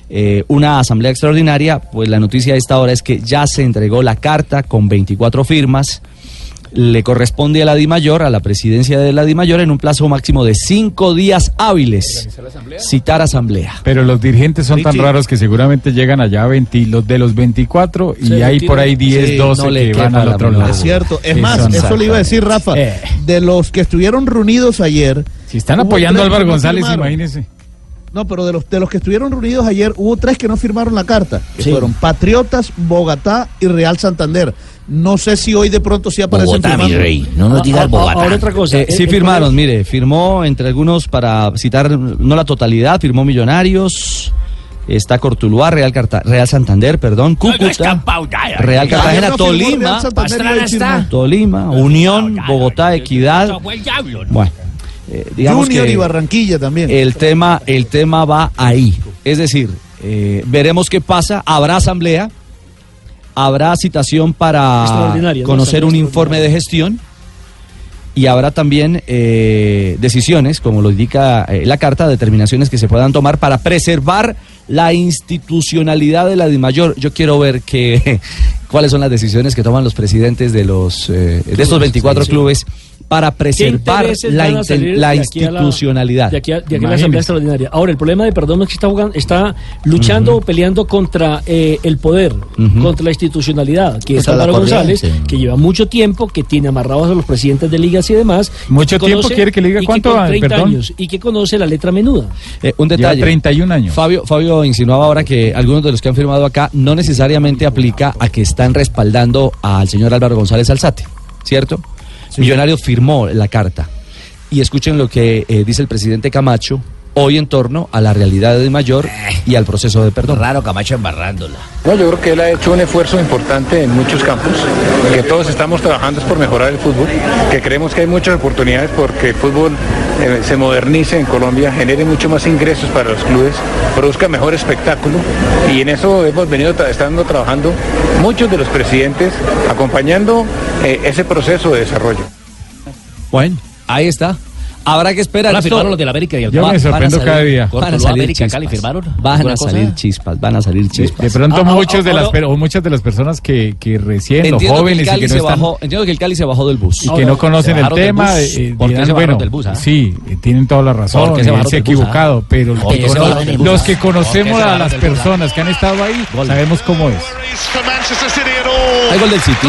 eh, 0.10 0.44
una 0.48 0.80
asamblea 0.80 1.12
extraordinaria, 1.12 1.80
pues 1.80 2.10
la 2.10 2.20
noticia 2.20 2.54
de 2.54 2.60
esta 2.60 2.80
hora 2.80 2.92
es 2.94 3.02
que 3.04 3.20
ya 3.20 3.46
se 3.46 3.64
entregó 3.64 4.02
la 4.02 4.16
carta 4.16 4.64
con 4.64 4.88
24 4.88 5.44
firmas. 5.44 6.02
Le 6.78 7.02
corresponde 7.02 7.64
a 7.64 7.66
la 7.66 7.74
DIMAYOR, 7.74 8.22
a 8.22 8.30
la 8.30 8.40
presidencia 8.40 9.00
de 9.00 9.12
la 9.12 9.26
DIMAYOR, 9.26 9.62
en 9.62 9.72
un 9.72 9.80
plazo 9.80 10.08
máximo 10.08 10.46
de 10.46 10.54
cinco 10.54 11.16
días 11.16 11.52
hábiles, 11.58 12.30
citar 12.78 13.20
asamblea. 13.20 13.82
Pero 13.84 14.04
los 14.04 14.22
dirigentes 14.22 14.68
son 14.68 14.84
tan 14.84 14.96
raros 14.96 15.26
que 15.26 15.38
seguramente 15.38 15.92
llegan 15.92 16.22
allá 16.22 16.44
a 16.44 16.48
20, 16.48 16.86
los 16.86 17.08
de 17.08 17.18
los 17.18 17.34
24 17.34 18.16
y 18.22 18.28
Sí, 18.28 18.42
hay 18.44 18.60
por 18.60 18.78
ahí 18.78 18.96
10, 18.96 19.28
sí, 19.28 19.38
12 19.38 19.64
no 19.64 19.70
le 19.72 19.92
que 19.92 19.98
van 19.98 20.16
al 20.16 20.28
otro 20.28 20.52
lado. 20.52 20.70
Es 20.70 20.78
cierto. 20.78 21.20
Es 21.24 21.34
Sí, 21.34 21.42
más, 21.42 21.68
eso 21.74 21.98
le 21.98 22.06
iba 22.06 22.14
a 22.14 22.20
decir 22.20 22.44
Rafa. 22.46 22.74
Eh. 22.78 23.02
De 23.26 23.42
los 23.42 23.72
que 23.72 23.82
estuvieron 23.82 24.28
reunidos 24.28 24.80
ayer. 24.80 25.26
Si 25.48 25.58
están 25.58 25.80
apoyando 25.80 26.22
a 26.22 26.26
Álvaro 26.26 26.46
González, 26.46 26.86
imagínese. 26.94 27.48
No, 28.14 28.26
pero 28.26 28.46
de 28.46 28.54
los, 28.54 28.70
de 28.70 28.80
los 28.80 28.90
que 28.90 28.98
estuvieron 28.98 29.32
reunidos 29.32 29.66
ayer, 29.66 29.94
hubo 29.98 30.16
tres 30.18 30.38
que 30.38 30.48
no 30.48 30.58
firmaron 30.58 30.96
la 30.96 31.04
carta. 31.04 31.42
Que 31.56 31.64
fueron 31.64 31.94
Patriotas, 31.94 32.72
Bogotá 32.78 33.48
y 33.60 33.68
Real 33.68 33.98
Santander. 33.98 34.54
No 34.90 35.18
sé 35.18 35.36
si 35.36 35.54
hoy 35.54 35.68
de 35.70 35.80
pronto 35.82 36.10
sí 36.10 36.22
aparecen 36.22 36.62
Bogotá, 36.62 36.70
mi 36.70 36.74
firmando. 36.84 36.98
rey. 37.00 37.28
No 37.36 37.50
nos 37.50 37.62
digas 37.64 37.90
Bogotá. 37.90 38.14
Ahora 38.14 38.36
otra 38.38 38.52
cosa. 38.54 38.78
Eh, 38.80 38.88
sí 38.90 39.06
firmaron, 39.08 39.54
mire, 39.54 39.84
firmó 39.84 40.46
entre 40.46 40.68
algunos 40.70 41.08
para 41.10 41.52
citar 41.58 41.90
no 41.92 42.36
la 42.36 42.46
totalidad, 42.46 43.00
firmó 43.02 43.26
Millonarios, 43.26 44.34
está 44.88 45.20
Cortuluá, 45.20 45.72
Real, 45.72 45.92
Carta- 45.92 46.22
Real 46.24 46.48
Santander, 46.48 47.00
perdón, 47.00 47.36
Cúcuta, 47.36 48.02
Real 48.60 48.88
Cartagena, 48.88 49.32
Tolima, 49.36 50.00
Santander, 50.00 50.40
iba 50.40 50.50
a 50.50 50.54
decir, 50.56 50.80
no. 50.80 51.08
Tolima, 51.10 51.70
Unión, 51.72 52.38
Bogotá, 52.48 52.96
Equidad. 52.96 53.60
Bueno, 54.30 54.52
eh, 55.12 55.28
digamos 55.36 55.66
Junior 55.68 55.86
que 55.86 55.92
y 55.92 55.96
Barranquilla 55.98 56.60
también. 56.60 56.90
el 56.90 57.16
tema, 57.16 57.62
el 57.66 57.88
tema 57.88 58.24
va 58.24 58.52
ahí. 58.56 58.94
Es 59.26 59.38
decir, 59.38 59.70
eh, 60.02 60.44
veremos 60.48 60.90
qué 60.90 61.02
pasa. 61.02 61.44
Habrá 61.46 61.76
asamblea, 61.76 62.30
habrá 63.40 63.76
citación 63.76 64.34
para 64.34 65.14
conocer 65.46 65.86
un 65.86 65.96
informe 65.96 66.40
de 66.40 66.50
gestión 66.50 67.00
y 68.16 68.26
habrá 68.26 68.50
también 68.50 69.04
eh, 69.06 69.96
decisiones, 70.00 70.60
como 70.60 70.82
lo 70.82 70.90
indica 70.90 71.44
eh, 71.44 71.64
la 71.68 71.78
carta, 71.78 72.08
determinaciones 72.08 72.72
que 72.72 72.80
se 72.80 72.88
puedan 72.88 73.14
tomar 73.14 73.38
para 73.38 73.60
preservar 73.60 74.36
la 74.68 74.92
institucionalidad 74.92 76.28
de 76.28 76.36
la 76.36 76.48
DIMAYOR. 76.48 76.96
Yo 76.98 77.14
quiero 77.14 77.38
ver 77.38 77.62
que, 77.62 78.20
cuáles 78.70 78.92
son 78.92 79.02
las 79.02 79.10
decisiones 79.10 79.56
que 79.56 79.64
toman 79.64 79.84
los 79.84 79.94
presidentes 79.94 80.54
de 80.54 80.66
los 80.66 81.10
eh, 81.10 81.42
de 81.46 81.64
estos 81.64 81.80
24 81.80 82.24
sí, 82.24 82.26
sí. 82.26 82.32
clubes 82.32 82.66
para 83.08 83.32
¿Qué 83.32 83.38
preservar 83.38 84.06
la, 84.30 85.12
de 85.12 85.16
institucionalidad. 85.16 86.32
De 86.32 86.38
aquí 86.38 86.52
a, 86.52 86.60
de 86.62 86.76
aquí 86.76 86.86
a 86.86 86.90
la. 86.90 86.96
Asamblea 86.96 87.20
Extraordinaria. 87.22 87.70
Ahora, 87.72 87.92
el 87.92 87.98
problema 87.98 88.26
de 88.26 88.34
Perdomo 88.34 88.64
es 88.64 88.70
que 88.70 88.74
está, 88.74 88.90
jugando, 88.90 89.14
está 89.14 89.56
luchando 89.86 90.38
o 90.38 90.42
peleando 90.42 90.86
contra 90.86 91.42
eh, 91.46 91.80
el 91.84 91.98
poder, 91.98 92.36
contra 92.82 93.04
la 93.04 93.12
institucionalidad, 93.12 94.04
que 94.04 94.18
es 94.18 94.28
Álvaro 94.28 94.54
González, 94.54 95.02
que 95.28 95.38
lleva 95.38 95.56
mucho 95.56 95.88
tiempo, 95.88 96.28
que 96.28 96.44
tiene 96.44 96.68
amarrados 96.68 97.10
a 97.10 97.14
los 97.14 97.26
presidentes 97.26 97.70
de 97.72 97.80
ligas 97.80 98.10
y 98.10 98.14
demás. 98.14 98.52
Mucho 98.68 98.96
y 98.96 99.00
que 99.00 99.06
tiempo, 99.06 99.28
¿quiere 99.30 99.52
que 99.52 99.62
le 99.62 99.68
diga 99.70 99.82
cuánto, 99.86 100.18
ah, 100.18 100.28
30 100.28 100.48
perdón? 100.48 100.70
años, 100.70 100.94
y 100.98 101.08
que 101.08 101.20
conoce 101.20 101.58
la 101.58 101.66
letra 101.66 101.92
menuda. 101.92 102.28
Eh, 102.62 102.74
un 102.78 102.90
Lleva 102.90 103.10
detalle. 103.12 103.22
31 103.22 103.74
años. 103.74 103.94
Fabio, 103.94 104.26
Fabio 104.26 104.66
insinuaba 104.66 105.06
ahora 105.06 105.24
que 105.24 105.54
algunos 105.54 105.84
de 105.84 105.92
los 105.92 106.02
que 106.02 106.10
han 106.10 106.16
firmado 106.16 106.46
acá 106.46 106.70
no 106.74 106.96
necesariamente 106.96 107.66
aplica 107.66 108.14
a 108.20 108.30
que 108.30 108.42
están 108.58 108.74
respaldando 108.74 109.54
al 109.62 109.88
señor 109.88 110.16
Álvaro 110.16 110.36
González 110.36 110.68
Alzate, 110.72 111.06
¿cierto? 111.44 111.80
Millonario 112.38 112.76
firmó 112.76 113.28
la 113.28 113.48
carta. 113.48 113.88
Y 114.50 114.62
escuchen 114.62 114.98
lo 114.98 115.08
que 115.08 115.46
eh, 115.48 115.64
dice 115.64 115.84
el 115.84 115.88
presidente 115.88 116.32
Camacho 116.32 116.82
hoy 117.20 117.40
en 117.40 117.48
torno 117.48 117.90
a 117.92 118.00
la 118.00 118.14
realidad 118.14 118.58
de 118.60 118.70
Mayor 118.70 119.10
y 119.48 119.56
al 119.56 119.66
proceso 119.66 120.04
de 120.04 120.12
perdón. 120.12 120.38
Raro 120.40 120.62
Camacho 120.62 120.94
embarrándola. 120.94 121.56
No, 121.84 121.96
yo 121.96 122.08
creo 122.10 122.22
que 122.22 122.32
él 122.34 122.40
ha 122.42 122.52
hecho 122.52 122.74
un 122.74 122.80
esfuerzo 122.80 123.20
importante 123.20 123.82
en 123.82 123.90
muchos 123.96 124.24
campos, 124.24 124.52
que 125.14 125.24
todos 125.24 125.50
estamos 125.50 125.82
trabajando 125.82 126.20
es 126.22 126.28
por 126.28 126.38
mejorar 126.38 126.70
el 126.74 126.78
fútbol, 126.78 127.08
que 127.50 127.60
creemos 127.62 127.96
que 127.96 128.02
hay 128.02 128.08
muchas 128.08 128.36
oportunidades 128.36 128.92
porque 128.96 129.30
el 129.30 129.36
fútbol 129.36 129.72
eh, 130.22 130.42
se 130.46 130.56
modernice 130.58 131.20
en 131.20 131.26
Colombia, 131.26 131.72
genere 131.72 132.06
mucho 132.06 132.30
más 132.30 132.46
ingresos 132.46 132.90
para 132.92 133.10
los 133.10 133.24
clubes, 133.24 133.56
produzca 133.96 134.28
mejor 134.28 134.54
espectáculo 134.54 135.16
y 135.74 135.82
en 135.82 135.90
eso 135.90 136.24
hemos 136.26 136.48
venido 136.50 136.76
tra- 136.76 136.90
estando 136.90 137.24
trabajando 137.24 137.74
muchos 138.22 138.52
de 138.52 138.58
los 138.58 138.68
presidentes 138.68 139.34
acompañando 139.70 140.46
eh, 140.84 141.00
ese 141.04 141.26
proceso 141.26 141.72
de 141.72 141.80
desarrollo. 141.80 142.20
Bueno, 143.32 143.58
ahí 143.88 144.08
está. 144.08 144.38
Habrá 144.88 145.14
que 145.14 145.22
esperar. 145.22 145.54
Ahora 145.54 145.62
firmaron 145.62 145.90
los 145.92 145.98
de 145.98 146.06
la 146.06 146.12
América 146.12 146.40
y 146.40 146.44
el 146.46 146.52
Yo 146.52 146.66
me 146.68 146.80
sorprendo 146.80 147.20
cada 147.24 147.42
día. 147.42 147.70
Van 147.72 147.94
a 147.94 148.00
salir 148.00 148.34
chispas. 148.34 148.82
Van 149.22 149.34
¿Alguna 149.38 149.54
a 149.54 149.58
salir 149.58 149.96
chispas, 149.96 150.40
van 150.40 150.56
a 150.56 150.62
salir 150.62 150.90
chispas. 150.90 151.22
De 151.22 151.32
pronto 151.32 151.58
Ah, 151.58 151.64
ah, 151.66 151.74
muchos 151.74 152.06
de 152.06 152.14
las 152.14 152.30
muchas 152.58 152.84
de 152.84 152.90
las 152.90 153.02
personas 153.02 153.42
que, 153.42 153.76
que 153.80 153.98
recién 153.98 154.52
los 154.52 154.64
jóvenes 154.64 155.08
y 155.08 155.10
que 155.10 155.22
no 155.22 155.28
se 155.28 155.38
están 155.38 155.60
bajó, 155.60 155.78
entiendo 155.82 156.06
que 156.06 156.12
el 156.12 156.20
Cali 156.20 156.36
se 156.36 156.46
bajó 156.46 156.68
del 156.68 156.78
bus. 156.78 157.06
y 157.06 157.10
que 157.10 157.26
no 157.26 157.38
conocen 157.38 157.78
el 157.78 157.90
tema, 157.90 158.32
bus. 158.32 158.58
eh, 158.58 158.76
¿Por 158.78 158.88
qué 158.88 158.94
dirán, 158.94 159.06
se 159.08 159.14
bajaron 159.14 159.14
bueno, 159.14 159.38
del 159.38 159.50
bus, 159.50 159.66
ah? 159.68 159.76
sí, 159.76 160.16
tienen 160.42 160.68
toda 160.68 160.82
la 160.84 160.94
razón, 160.94 161.30
¿Por 161.30 161.38
qué 161.38 161.44
se 161.44 161.50
ha 161.50 161.54
ah? 161.56 161.64
equivocado, 161.72 162.44
pero 162.48 162.76
¿Por 162.76 162.94
qué 162.94 163.02
los- 163.02 163.14
que 163.14 163.58
¿Por 163.58 163.84
qué 163.84 163.98
conocemos 163.98 164.62
a 164.62 164.78
las 164.78 164.94
personas 164.94 165.54
que 165.54 165.62
han 165.62 165.68
estado 165.70 166.04
ahí, 166.04 166.26
sabemos 166.46 166.82
cómo 166.84 167.10
es. 167.10 167.24
Hay 169.12 169.20
gol 169.20 169.30
del 169.30 169.42
City 169.42 169.68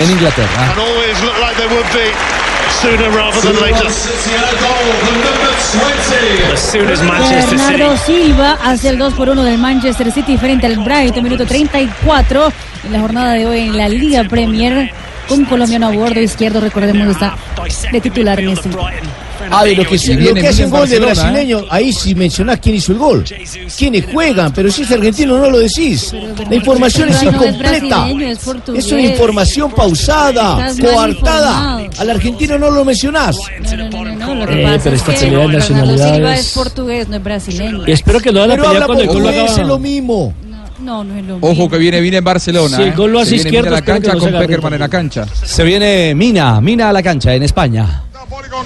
en 0.00 0.10
Inglaterra. 0.10 0.74
As 6.52 6.72
soon 6.72 6.88
as 6.88 7.02
Manchester 7.02 7.42
City. 7.42 7.56
Bernardo 7.56 7.96
Silva 7.98 8.58
hace 8.62 8.88
el 8.88 8.98
2 8.98 9.14
por 9.14 9.28
1 9.28 9.42
del 9.44 9.58
Manchester 9.58 10.10
City 10.10 10.36
frente 10.36 10.66
al 10.66 10.76
Brighton, 10.78 11.22
minuto 11.22 11.46
34. 11.46 12.52
En 12.84 12.92
la 12.92 13.00
jornada 13.00 13.32
de 13.34 13.46
hoy 13.46 13.60
en 13.60 13.76
la 13.76 13.88
Liga 13.88 14.24
Premier, 14.24 14.92
un 15.30 15.44
colombiano 15.44 15.86
a 15.88 15.90
bordo 15.90 16.20
izquierdo, 16.20 16.60
recordemos, 16.60 17.08
está 17.08 17.36
de 17.92 18.00
titular 18.00 18.38
en 18.40 18.50
este. 18.50 18.68
Ah, 19.50 19.64
de 19.64 19.74
lo 19.74 19.84
que, 19.86 19.98
Se 19.98 20.14
lo 20.14 20.34
que 20.34 20.48
hace 20.48 20.66
un 20.66 20.70
gol 20.70 20.86
de 20.88 20.96
¿eh? 20.96 21.00
brasileño, 21.00 21.62
ahí 21.70 21.92
sí 21.94 22.14
mencionás 22.14 22.60
quién 22.60 22.74
hizo 22.76 22.92
el 22.92 22.98
gol. 22.98 23.24
Quiénes 23.76 24.04
juegan, 24.12 24.52
pero 24.52 24.70
si 24.70 24.82
es 24.82 24.90
argentino 24.92 25.38
no 25.38 25.48
lo 25.50 25.58
decís. 25.58 26.12
La 26.48 26.54
información 26.56 27.08
es 27.08 27.16
Pero 27.18 27.32
no 27.32 27.42
es 27.42 27.46
incompleta. 27.52 28.10
es 28.10 28.38
portugués. 28.38 28.84
Es 28.84 28.92
una 28.92 29.00
información 29.02 29.72
pausada, 29.72 30.70
coartada. 30.80 31.88
Al 31.98 32.10
argentino 32.10 32.58
no 32.58 32.70
lo 32.70 32.84
mencionás. 32.84 33.38
Eh, 33.38 34.78
pero 34.84 34.96
es 34.96 35.02
esta 35.02 35.12
pelea 35.14 35.38
de 35.38 35.48
nacionalidades- 35.48 36.40
es 36.40 36.52
portugués, 36.52 37.08
no 37.08 37.16
es 37.16 37.22
brasileño. 37.22 37.86
Espero 37.86 38.20
que 38.20 38.32
no 38.32 38.42
haga 38.42 38.56
la 38.56 38.62
pelea 38.62 38.86
cuando 38.86 39.04
el 39.04 39.08
gol 39.08 39.22
lo 39.22 39.30
es 39.30 39.58
lo 39.58 39.78
mismo. 39.78 40.34
No, 40.80 41.04
no 41.04 41.16
es 41.16 41.24
lo 41.24 41.34
mismo. 41.34 41.48
Ojo 41.48 41.68
que 41.68 41.78
viene 41.78 42.00
bien 42.00 42.14
en 42.14 42.24
Barcelona. 42.24 42.76
Sí, 42.76 42.82
¿eh? 42.82 42.94
gol 42.96 43.12
lo 43.12 43.20
hace 43.20 43.30
Se 43.30 43.34
viene 43.36 43.48
izquierdo, 43.48 43.70
bien 43.70 43.74
a 43.74 43.80
la 43.80 43.84
cancha 43.84 44.16
con 44.16 44.32
Peckerman 44.32 44.74
en 44.74 44.80
la 44.80 44.88
cancha. 44.88 45.26
Se 45.26 45.64
viene 45.64 46.14
Mina, 46.14 46.60
Mina 46.60 46.88
a 46.88 46.92
la 46.92 47.02
cancha 47.02 47.34
en 47.34 47.42
España. 47.42 48.04